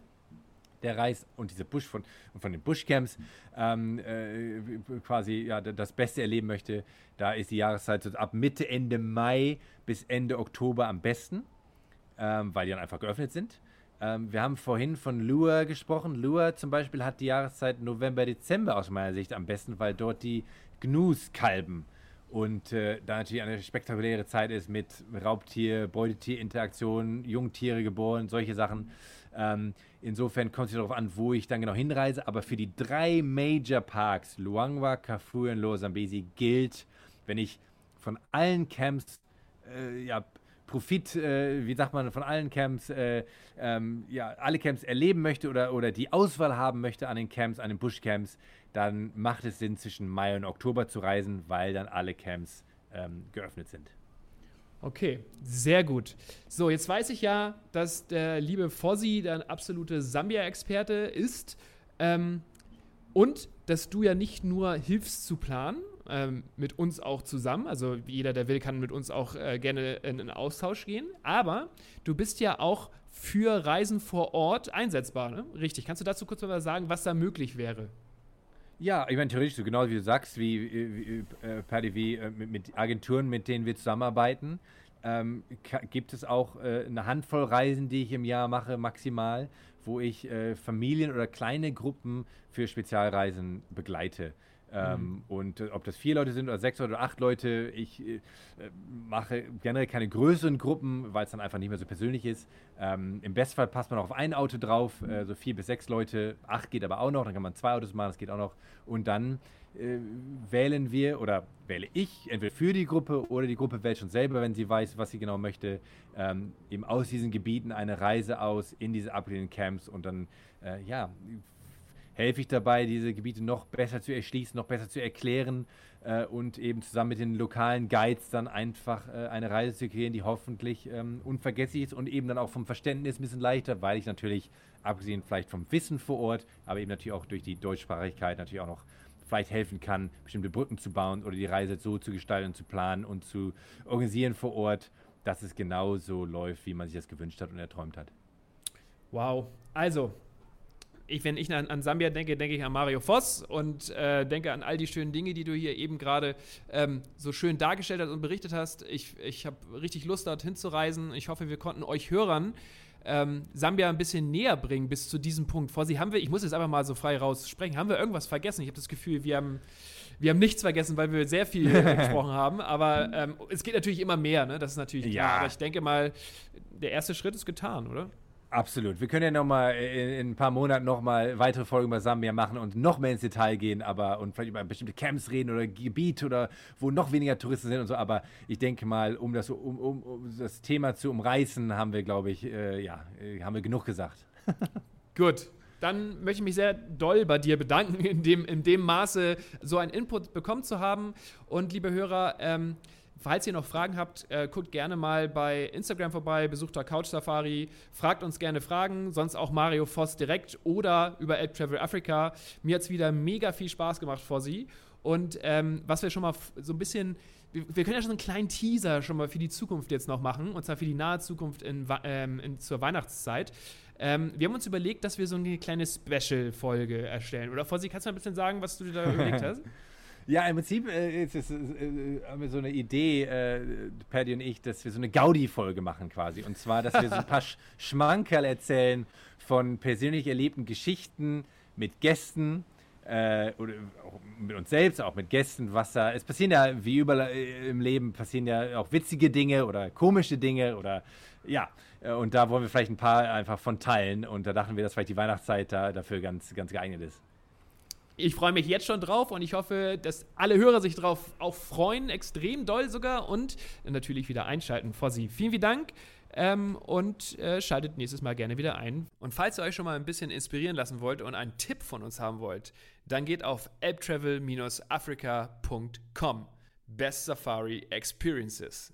der 0.84 0.97
reist 0.97 1.25
und 1.38 1.51
diese 1.51 1.65
Bush 1.65 1.86
von, 1.86 2.03
von 2.39 2.51
den 2.51 2.61
Bushcamps 2.61 3.17
ähm, 3.55 3.99
äh, 3.99 4.61
quasi 5.05 5.45
ja, 5.47 5.61
das 5.61 5.91
Beste 5.91 6.21
erleben 6.21 6.47
möchte, 6.47 6.84
da 7.17 7.34
ist 7.34 7.51
die 7.51 7.57
Jahreszeit 7.57 8.03
so 8.03 8.11
ab 8.11 8.34
Mitte, 8.34 8.67
Ende 8.67 8.99
Mai 8.99 9.57
bis 9.86 10.03
Ende 10.03 10.39
Oktober 10.39 10.88
am 10.88 11.01
besten, 11.01 11.43
ähm, 12.17 12.53
weil 12.53 12.65
die 12.65 12.71
dann 12.71 12.81
einfach 12.81 12.99
geöffnet 12.99 13.31
sind. 13.31 13.59
Ähm, 14.01 14.31
wir 14.34 14.41
haben 14.41 14.57
vorhin 14.57 14.95
von 14.95 15.21
Lua 15.21 15.63
gesprochen. 15.63 16.15
Lua 16.15 16.55
zum 16.55 16.69
Beispiel 16.69 17.05
hat 17.05 17.21
die 17.21 17.27
Jahreszeit 17.27 17.81
November, 17.81 18.25
Dezember 18.25 18.75
aus 18.77 18.89
meiner 18.89 19.13
Sicht 19.13 19.31
am 19.31 19.45
besten, 19.45 19.79
weil 19.79 19.93
dort 19.93 20.23
die 20.23 20.43
Gnus 20.81 21.31
kalben. 21.31 21.86
Und 22.29 22.73
äh, 22.73 22.99
da 23.05 23.17
natürlich 23.17 23.43
eine 23.43 23.61
spektakuläre 23.61 24.25
Zeit 24.25 24.49
ist 24.49 24.67
mit 24.67 24.88
Raubtier, 25.23 25.88
Beutetier-Interaktion, 25.88 27.23
Jungtiere 27.25 27.84
geboren, 27.84 28.27
solche 28.27 28.55
Sachen. 28.55 28.89
Ähm, 29.36 29.73
insofern 30.01 30.51
kommt 30.51 30.69
es 30.69 30.75
darauf 30.75 30.91
an, 30.91 31.11
wo 31.15 31.34
ich 31.34 31.47
dann 31.47 31.61
genau 31.61 31.73
hinreise. 31.73 32.27
Aber 32.27 32.41
für 32.41 32.55
die 32.55 32.75
drei 32.75 33.21
Major 33.21 33.81
Parks, 33.81 34.38
Luangwa, 34.38 34.97
Kafue 34.97 35.51
und 35.51 35.79
Zambezi, 35.79 36.25
gilt, 36.36 36.86
wenn 37.25 37.38
ich 37.38 37.59
von 37.99 38.19
allen 38.31 38.67
Camps 38.69 39.19
äh, 39.73 40.03
ja, 40.03 40.25
Profit, 40.67 41.15
äh, 41.15 41.65
wie 41.65 41.75
sagt 41.75 41.93
man, 41.93 42.11
von 42.11 42.23
allen 42.23 42.49
Camps, 42.49 42.89
äh, 42.89 43.23
ähm, 43.59 44.05
ja, 44.09 44.29
alle 44.34 44.59
Camps 44.59 44.84
erleben 44.84 45.21
möchte 45.21 45.49
oder, 45.49 45.73
oder 45.73 45.91
die 45.91 46.11
Auswahl 46.11 46.57
haben 46.57 46.81
möchte 46.81 47.07
an 47.07 47.15
den 47.15 47.29
Camps, 47.29 47.59
an 47.59 47.69
den 47.69 47.77
Bushcamps, 47.77 48.38
dann 48.73 49.11
macht 49.15 49.45
es 49.45 49.59
Sinn, 49.59 49.77
zwischen 49.77 50.07
Mai 50.07 50.36
und 50.36 50.45
Oktober 50.45 50.88
zu 50.88 50.99
reisen, 50.99 51.43
weil 51.47 51.73
dann 51.73 51.88
alle 51.88 52.13
Camps 52.13 52.63
ähm, 52.93 53.25
geöffnet 53.31 53.67
sind. 53.69 53.89
Okay, 54.84 55.19
sehr 55.41 55.86
gut. 55.86 56.17
So, 56.49 56.69
jetzt 56.69 56.89
weiß 56.89 57.09
ich 57.11 57.21
ja, 57.21 57.55
dass 57.71 58.05
der 58.07 58.41
liebe 58.41 58.69
Fossi 58.69 59.21
der 59.23 59.49
absolute 59.49 60.01
Sambia-Experte 60.01 60.93
ist. 60.93 61.57
Ähm, 61.99 62.41
und 63.13 63.47
dass 63.65 63.89
du 63.89 64.03
ja 64.03 64.13
nicht 64.13 64.43
nur 64.43 64.73
hilfst 64.73 65.25
zu 65.25 65.38
planen, 65.38 65.77
ähm, 66.09 66.43
mit 66.57 66.77
uns 66.77 66.99
auch 66.99 67.21
zusammen, 67.21 67.65
also 67.65 67.95
jeder, 68.07 68.34
der 68.34 68.49
will, 68.49 68.59
kann 68.59 68.77
mit 68.81 68.91
uns 68.91 69.09
auch 69.09 69.36
äh, 69.36 69.57
gerne 69.57 69.95
in 70.03 70.19
einen 70.19 70.31
Austausch 70.31 70.86
gehen, 70.86 71.05
aber 71.23 71.69
du 72.03 72.13
bist 72.13 72.41
ja 72.41 72.59
auch 72.59 72.89
für 73.09 73.65
Reisen 73.65 74.01
vor 74.01 74.34
Ort 74.34 74.73
einsetzbar, 74.73 75.29
ne? 75.29 75.45
Richtig. 75.55 75.86
Kannst 75.86 76.01
du 76.01 76.03
dazu 76.03 76.25
kurz 76.25 76.41
mal 76.41 76.59
sagen, 76.59 76.89
was 76.89 77.03
da 77.03 77.13
möglich 77.13 77.55
wäre? 77.55 77.88
Ja, 78.84 79.05
ich 79.07 79.15
meine, 79.15 79.29
theoretisch, 79.29 79.55
so 79.55 79.63
genau 79.63 79.88
wie 79.88 79.93
du 79.93 80.01
sagst, 80.01 80.38
wie, 80.38 80.69
wie 80.69 81.23
äh, 81.41 81.61
Paddy, 81.63 81.95
wie 81.95 82.15
äh, 82.15 82.29
mit, 82.29 82.51
mit 82.51 82.77
Agenturen, 82.77 83.29
mit 83.29 83.47
denen 83.47 83.65
wir 83.65 83.77
zusammenarbeiten, 83.77 84.59
ähm, 85.05 85.43
gibt 85.89 86.11
es 86.11 86.25
auch 86.25 86.61
äh, 86.61 86.84
eine 86.86 87.05
Handvoll 87.05 87.45
Reisen, 87.45 87.88
die 87.88 88.03
ich 88.03 88.11
im 88.11 88.25
Jahr 88.25 88.49
mache, 88.49 88.75
maximal, 88.75 89.47
wo 89.86 90.01
ich 90.01 90.29
äh, 90.29 90.55
Familien 90.55 91.13
oder 91.13 91.27
kleine 91.27 91.71
Gruppen 91.71 92.25
für 92.51 92.67
Spezialreisen 92.67 93.63
begleite. 93.69 94.34
Ähm, 94.74 95.24
Und 95.28 95.59
äh, 95.59 95.69
ob 95.69 95.84
das 95.84 95.95
vier 95.95 96.15
Leute 96.15 96.32
sind 96.32 96.49
oder 96.49 96.57
sechs 96.57 96.82
oder 96.82 96.99
acht 96.99 97.19
Leute, 97.19 97.71
ich 97.76 97.99
äh, 98.01 98.19
mache 99.07 99.43
generell 99.61 99.86
keine 99.86 100.07
größeren 100.07 100.57
Gruppen, 100.57 101.13
weil 101.13 101.26
es 101.26 101.32
dann 101.32 101.41
einfach 101.41 101.59
nicht 101.59 101.69
mehr 101.69 101.78
so 101.78 101.86
persönlich 101.86 102.26
ist. 102.26 102.49
Ähm, 102.80 103.19
Im 103.21 103.36
Bestfall 103.36 103.67
passt 103.67 103.91
man 103.91 103.99
auch 103.99 104.05
auf 104.05 104.11
ein 104.11 104.34
Auto 104.34 104.57
drauf, 104.57 105.01
äh, 105.03 105.26
so 105.26 105.36
vier 105.36 105.55
bis 105.55 105.67
sechs 105.67 105.89
Leute, 105.89 106.38
acht 106.47 106.71
geht 106.71 106.84
aber 106.84 106.99
auch 106.99 107.11
noch, 107.11 107.24
dann 107.24 107.34
kann 107.34 107.43
man 107.43 107.53
zwei 107.53 107.74
Autos 107.74 107.93
machen, 107.93 108.09
das 108.09 108.17
geht 108.17 108.32
auch 108.32 108.38
noch. 108.38 108.55
Und 108.88 109.07
dann 109.07 109.39
äh, 109.76 109.99
wählen 110.49 110.91
wir 110.91 111.21
oder 111.21 111.45
wähle 111.67 111.88
ich 111.93 112.28
entweder 112.32 112.53
für 112.53 112.74
die 112.74 112.86
Gruppe 112.86 113.30
oder 113.30 113.45
die 113.45 113.55
Gruppe 113.55 113.84
wählt 113.84 113.99
schon 113.99 114.09
selber, 114.09 114.41
wenn 114.41 114.55
sie 114.55 114.67
weiß, 114.67 114.97
was 114.97 115.11
sie 115.11 115.19
genau 115.19 115.38
möchte, 115.38 115.80
ähm, 116.17 116.53
eben 116.71 116.84
aus 116.84 117.09
diesen 117.09 117.30
Gebieten 117.30 117.71
eine 117.71 118.01
Reise 118.01 118.41
aus 118.41 118.74
in 118.80 118.91
diese 118.91 119.13
abgelehnten 119.13 119.49
Camps 119.49 119.88
und 119.88 120.05
dann, 120.05 120.28
äh, 120.63 120.82
ja, 120.84 121.09
helfe 122.14 122.41
ich 122.41 122.47
dabei, 122.47 122.86
diese 122.86 123.14
Gebiete 123.14 123.43
noch 123.43 123.66
besser 123.66 124.01
zu 124.01 124.14
erschließen, 124.14 124.57
noch 124.57 124.66
besser 124.66 124.89
zu 124.89 125.01
erklären 125.01 125.66
äh, 126.03 126.26
und 126.26 126.57
eben 126.57 126.82
zusammen 126.82 127.09
mit 127.09 127.20
den 127.20 127.36
lokalen 127.36 127.89
Guides 127.89 128.30
dann 128.30 128.47
einfach 128.47 129.07
äh, 129.07 129.28
eine 129.28 129.49
Reise 129.49 129.78
zu 129.78 129.89
kreieren, 129.89 130.14
die 130.14 130.22
hoffentlich 130.22 130.89
ähm, 130.89 131.22
unvergesslich 131.24 131.84
ist 131.84 131.93
und 131.93 132.07
eben 132.07 132.28
dann 132.28 132.38
auch 132.38 132.49
vom 132.49 132.66
Verständnis 132.66 133.20
ein 133.20 133.24
bisschen 133.24 133.39
leichter, 133.39 133.82
weil 133.82 133.97
ich 133.97 134.05
natürlich, 134.05 134.49
abgesehen 134.84 135.24
vielleicht 135.24 135.49
vom 135.49 135.66
Wissen 135.70 135.99
vor 135.99 136.20
Ort, 136.20 136.45
aber 136.66 136.80
eben 136.80 136.89
natürlich 136.89 137.14
auch 137.14 137.26
durch 137.26 137.41
die 137.41 137.55
Deutschsprachigkeit 137.55 138.38
natürlich 138.38 138.61
auch 138.61 138.68
noch 138.68 138.84
vielleicht 139.26 139.51
helfen 139.51 139.80
kann, 139.80 140.11
bestimmte 140.24 140.49
Brücken 140.49 140.78
zu 140.78 140.91
bauen 140.91 141.24
oder 141.24 141.36
die 141.36 141.45
Reise 141.45 141.78
so 141.78 141.97
zu 141.97 142.11
gestalten 142.11 142.53
zu 142.53 142.64
planen 142.64 143.05
und 143.05 143.26
zu 143.26 143.53
organisieren 143.86 144.36
vor 144.36 144.53
Ort, 144.53 144.91
dass 145.24 145.41
es 145.41 145.55
genau 145.55 145.97
so 145.97 146.26
läuft, 146.26 146.66
wie 146.66 146.74
man 146.74 146.88
sich 146.88 146.97
das 146.97 147.07
gewünscht 147.07 147.41
hat 147.41 147.51
und 147.51 147.57
erträumt 147.57 147.97
hat. 147.97 148.11
Wow. 149.11 149.47
Also, 149.74 150.14
ich, 151.08 151.24
wenn 151.24 151.38
ich 151.38 151.54
an, 151.54 151.68
an 151.68 151.82
Sambia 151.82 152.10
denke, 152.10 152.38
denke 152.38 152.56
ich 152.56 152.64
an 152.64 152.72
Mario 152.72 152.99
Voss 152.99 153.43
und 153.43 153.89
äh, 153.91 154.26
denke 154.26 154.51
an 154.51 154.64
all 154.64 154.78
die 154.78 154.88
schönen 154.88 155.12
Dinge, 155.12 155.34
die 155.34 155.43
du 155.43 155.54
hier 155.54 155.76
eben 155.76 155.97
gerade 155.97 156.36
ähm, 156.70 157.04
so 157.18 157.32
schön 157.32 157.58
dargestellt 157.58 158.01
hast 158.01 158.10
und 158.10 158.22
berichtet 158.22 158.54
hast. 158.54 158.84
Ich, 158.89 159.18
ich 159.20 159.45
habe 159.45 159.58
richtig 159.82 160.06
Lust, 160.06 160.28
dorthin 160.28 160.56
zu 160.56 160.70
reisen. 160.70 161.14
Ich 161.14 161.30
hoffe, 161.30 161.49
wir 161.49 161.58
konnten 161.58 161.84
euch 161.84 162.12
Hörern 162.12 162.54
ähm, 163.06 163.43
Sambia 163.54 163.89
ein 163.89 163.97
bisschen 163.97 164.32
näher 164.32 164.56
bringen 164.56 164.89
bis 164.89 165.10
zu 165.10 165.18
diesem 165.18 165.45
Punkt. 165.45 165.72
Vor 165.72 165.86
sie 165.86 165.99
haben 165.99 166.12
wir, 166.12 166.20
ich 166.20 166.30
muss 166.30 166.43
jetzt 166.43 166.54
einfach 166.54 166.68
mal 166.68 166.86
so 166.86 166.95
frei 166.95 167.18
raussprechen, 167.18 167.78
haben 167.78 167.89
wir 167.89 167.99
irgendwas 167.99 168.28
vergessen? 168.28 168.62
Ich 168.62 168.68
habe 168.68 168.76
das 168.76 168.88
Gefühl, 168.88 169.24
wir 169.24 169.38
haben, 169.38 169.60
wir 170.20 170.32
haben 170.32 170.39
nichts 170.39 170.62
vergessen, 170.62 170.95
weil 170.95 171.12
wir 171.12 171.28
sehr 171.28 171.45
viel 171.45 171.70
gesprochen 171.97 172.32
haben. 172.32 172.62
Aber 172.62 173.12
ähm, 173.14 173.36
es 173.49 173.64
geht 173.64 173.74
natürlich 173.74 173.99
immer 173.99 174.18
mehr, 174.18 174.45
ne? 174.45 174.60
Das 174.60 174.72
ist 174.72 174.78
natürlich 174.78 175.12
klar. 175.12 175.16
Ja. 175.16 175.38
Aber 175.38 175.47
ich 175.47 175.58
denke 175.58 175.82
mal, 175.82 176.14
der 176.72 176.91
erste 176.91 177.14
Schritt 177.14 177.36
ist 177.36 177.45
getan, 177.45 177.88
oder? 177.88 178.10
Absolut. 178.54 179.01
Wir 179.01 179.08
können 179.08 179.24
ja 179.24 179.32
noch 179.32 179.45
mal 179.45 179.72
in, 179.72 180.10
in 180.10 180.30
ein 180.30 180.36
paar 180.36 180.51
Monaten 180.51 180.86
noch 180.86 181.01
mal 181.01 181.39
weitere 181.39 181.66
Folgen 181.66 181.88
über 181.88 181.99
Sambia 181.99 182.32
machen 182.32 182.60
und 182.60 182.76
noch 182.76 182.99
mehr 182.99 183.12
ins 183.12 183.22
Detail 183.22 183.56
gehen, 183.56 183.82
aber 183.82 184.20
und 184.20 184.36
vielleicht 184.36 184.49
über 184.49 184.64
bestimmte 184.64 184.93
Camps 184.93 185.32
reden 185.32 185.49
oder 185.49 185.66
Gebiete 185.66 186.28
oder 186.28 186.49
wo 186.80 186.91
noch 186.91 187.12
weniger 187.12 187.36
Touristen 187.39 187.70
sind 187.70 187.80
und 187.80 187.88
so. 187.88 187.95
Aber 187.95 188.22
ich 188.47 188.60
denke 188.60 188.86
mal, 188.86 189.16
um 189.18 189.34
das, 189.34 189.49
um, 189.49 189.80
um, 189.80 190.04
um 190.04 190.38
das 190.38 190.62
Thema 190.62 190.93
zu 190.93 191.10
umreißen, 191.10 191.74
haben 191.74 191.93
wir, 191.93 192.04
glaube 192.04 192.30
ich, 192.30 192.45
äh, 192.45 192.80
ja, 192.80 193.04
äh, 193.20 193.41
haben 193.41 193.56
wir 193.56 193.64
genug 193.64 193.86
gesagt. 193.86 194.24
Gut. 195.16 195.49
Dann 195.80 196.24
möchte 196.24 196.41
ich 196.41 196.43
mich 196.43 196.56
sehr 196.56 196.76
doll 196.76 197.26
bei 197.26 197.39
dir 197.39 197.58
bedanken, 197.58 198.06
in 198.06 198.22
dem, 198.22 198.45
in 198.45 198.62
dem 198.62 198.82
Maße 198.82 199.36
so 199.62 199.80
einen 199.80 199.91
Input 199.91 200.32
bekommen 200.32 200.64
zu 200.64 200.80
haben. 200.80 201.16
Und 201.47 201.74
liebe 201.74 201.91
Hörer, 201.91 202.36
ähm, 202.39 202.78
falls 203.24 203.47
ihr 203.47 203.53
noch 203.53 203.65
Fragen 203.65 203.95
habt, 203.95 204.30
äh, 204.30 204.49
guckt 204.49 204.71
gerne 204.71 204.97
mal 204.97 205.30
bei 205.30 205.65
Instagram 205.67 206.11
vorbei, 206.11 206.49
besucht 206.49 206.76
da 206.76 206.84
Couch 206.84 207.05
Safari, 207.07 207.69
fragt 207.91 208.21
uns 208.21 208.38
gerne 208.38 208.59
Fragen, 208.59 209.13
sonst 209.13 209.36
auch 209.36 209.51
Mario 209.51 209.86
Voss 209.86 210.17
direkt 210.17 210.59
oder 210.65 211.15
über 211.19 211.39
App 211.39 211.53
Travel 211.53 211.80
Africa. 211.80 212.34
Mir 212.63 212.76
hat 212.76 212.82
es 212.82 212.89
wieder 212.89 213.11
mega 213.13 213.53
viel 213.53 213.69
Spaß 213.69 214.01
gemacht 214.01 214.21
vor 214.21 214.41
sie. 214.41 214.67
Und 215.03 215.39
ähm, 215.41 215.82
was 215.88 216.03
wir 216.03 216.09
schon 216.09 216.21
mal 216.21 216.34
so 216.57 216.74
ein 216.74 216.78
bisschen, 216.78 217.15
wir, 217.53 217.63
wir 217.74 217.84
können 217.86 217.95
ja 217.95 218.01
schon 218.01 218.11
einen 218.11 218.17
kleinen 218.17 218.49
Teaser 218.49 219.01
schon 219.01 219.15
mal 219.15 219.30
für 219.30 219.39
die 219.39 219.49
Zukunft 219.49 219.91
jetzt 219.91 220.09
noch 220.09 220.21
machen, 220.21 220.51
und 220.51 220.65
zwar 220.65 220.76
für 220.76 220.86
die 220.86 220.93
nahe 220.93 221.19
Zukunft 221.19 221.61
in, 221.61 221.88
ähm, 222.03 222.39
in, 222.41 222.59
zur 222.59 222.82
Weihnachtszeit. 222.82 223.53
Ähm, 223.99 224.34
wir 224.36 224.47
haben 224.47 224.55
uns 224.55 224.67
überlegt, 224.67 225.05
dass 225.05 225.17
wir 225.17 225.28
so 225.28 225.36
eine 225.38 225.57
kleine 225.59 225.86
Special-Folge 225.86 227.07
erstellen. 227.07 227.51
Oder 227.51 227.63
Fossi, 227.63 227.88
kannst 227.88 228.05
du 228.05 228.09
mal 228.09 228.13
ein 228.13 228.15
bisschen 228.15 228.36
sagen, 228.36 228.61
was 228.61 228.78
du 228.78 228.84
dir 228.84 228.93
da 228.93 229.13
überlegt 229.13 229.41
hast? 229.43 229.61
Ja, 230.28 230.47
im 230.47 230.55
Prinzip 230.55 230.88
äh, 230.88 231.24
ist 231.24 231.36
es, 231.36 231.51
äh, 231.51 232.21
haben 232.28 232.41
wir 232.41 232.49
so 232.49 232.57
eine 232.57 232.69
Idee, 232.69 233.24
äh, 233.24 233.61
Paddy 234.09 234.34
und 234.34 234.41
ich, 234.41 234.61
dass 234.61 234.84
wir 234.86 234.91
so 234.91 234.99
eine 234.99 235.09
Gaudi-Folge 235.09 235.82
machen 235.82 236.09
quasi. 236.09 236.43
Und 236.43 236.57
zwar, 236.57 236.82
dass 236.82 236.93
wir 236.93 237.09
so 237.09 237.15
ein 237.15 237.26
paar 237.26 237.41
Sch 237.41 237.57
Schmankerl 237.78 238.45
erzählen 238.45 239.05
von 239.38 239.78
persönlich 239.78 240.28
erlebten 240.28 240.65
Geschichten 240.65 241.43
mit 241.76 241.99
Gästen 241.99 242.63
äh, 243.05 243.51
oder 243.57 243.74
auch 244.05 244.19
mit 244.39 244.55
uns 244.55 244.69
selbst, 244.69 245.01
auch 245.01 245.15
mit 245.15 245.30
Gästen, 245.30 245.74
was 245.74 245.91
da. 245.91 246.13
Es 246.13 246.24
passieren 246.24 246.51
ja, 246.51 246.86
wie 246.86 246.97
überall 246.97 247.30
äh, 247.32 247.69
im 247.69 247.82
Leben, 247.82 248.13
passieren 248.13 248.47
ja 248.47 248.80
auch 248.80 248.91
witzige 248.91 249.30
Dinge 249.30 249.65
oder 249.65 249.89
komische 249.89 250.38
Dinge 250.38 250.78
oder 250.78 251.03
ja. 251.45 251.69
äh, 252.01 252.11
Und 252.11 252.34
da 252.34 252.49
wollen 252.49 252.63
wir 252.63 252.69
vielleicht 252.69 252.91
ein 252.91 252.97
paar 252.97 253.30
einfach 253.32 253.59
von 253.59 253.80
teilen. 253.80 254.26
Und 254.26 254.47
da 254.47 254.53
dachten 254.53 254.78
wir, 254.78 254.84
dass 254.84 254.93
vielleicht 254.93 255.09
die 255.09 255.17
Weihnachtszeit 255.17 255.71
da 255.71 255.91
dafür 255.91 256.21
ganz, 256.21 256.53
ganz 256.53 256.71
geeignet 256.71 257.01
ist. 257.01 257.21
Ich 258.16 258.36
freue 258.36 258.51
mich 258.51 258.68
jetzt 258.68 258.86
schon 258.86 259.01
drauf 259.01 259.32
und 259.32 259.41
ich 259.41 259.53
hoffe, 259.53 259.97
dass 260.01 260.26
alle 260.36 260.55
Hörer 260.55 260.82
sich 260.82 260.93
drauf 260.93 261.20
auch 261.39 261.55
freuen, 261.55 262.09
extrem 262.09 262.66
doll 262.66 262.89
sogar 262.89 263.28
und 263.28 263.57
natürlich 263.84 264.30
wieder 264.30 264.45
einschalten. 264.45 264.93
Fossi, 264.93 265.30
vielen, 265.30 265.49
vielen 265.49 265.61
Dank 265.61 265.93
ähm, 266.34 266.76
und 266.76 267.39
äh, 267.39 267.59
schaltet 267.61 267.97
nächstes 267.97 268.22
Mal 268.22 268.36
gerne 268.36 268.57
wieder 268.57 268.78
ein. 268.78 269.07
Und 269.20 269.34
falls 269.34 269.57
ihr 269.57 269.64
euch 269.64 269.74
schon 269.76 269.86
mal 269.86 269.95
ein 269.95 270.05
bisschen 270.05 270.30
inspirieren 270.30 270.76
lassen 270.76 271.01
wollt 271.01 271.24
und 271.24 271.36
einen 271.36 271.57
Tipp 271.57 271.82
von 271.82 272.03
uns 272.03 272.20
haben 272.20 272.39
wollt, 272.39 272.74
dann 273.05 273.26
geht 273.26 273.43
auf 273.43 273.72
elbtravel-africa.com. 273.82 276.47
Best 276.86 277.26
Safari 277.26 277.88
Experiences. 277.89 278.93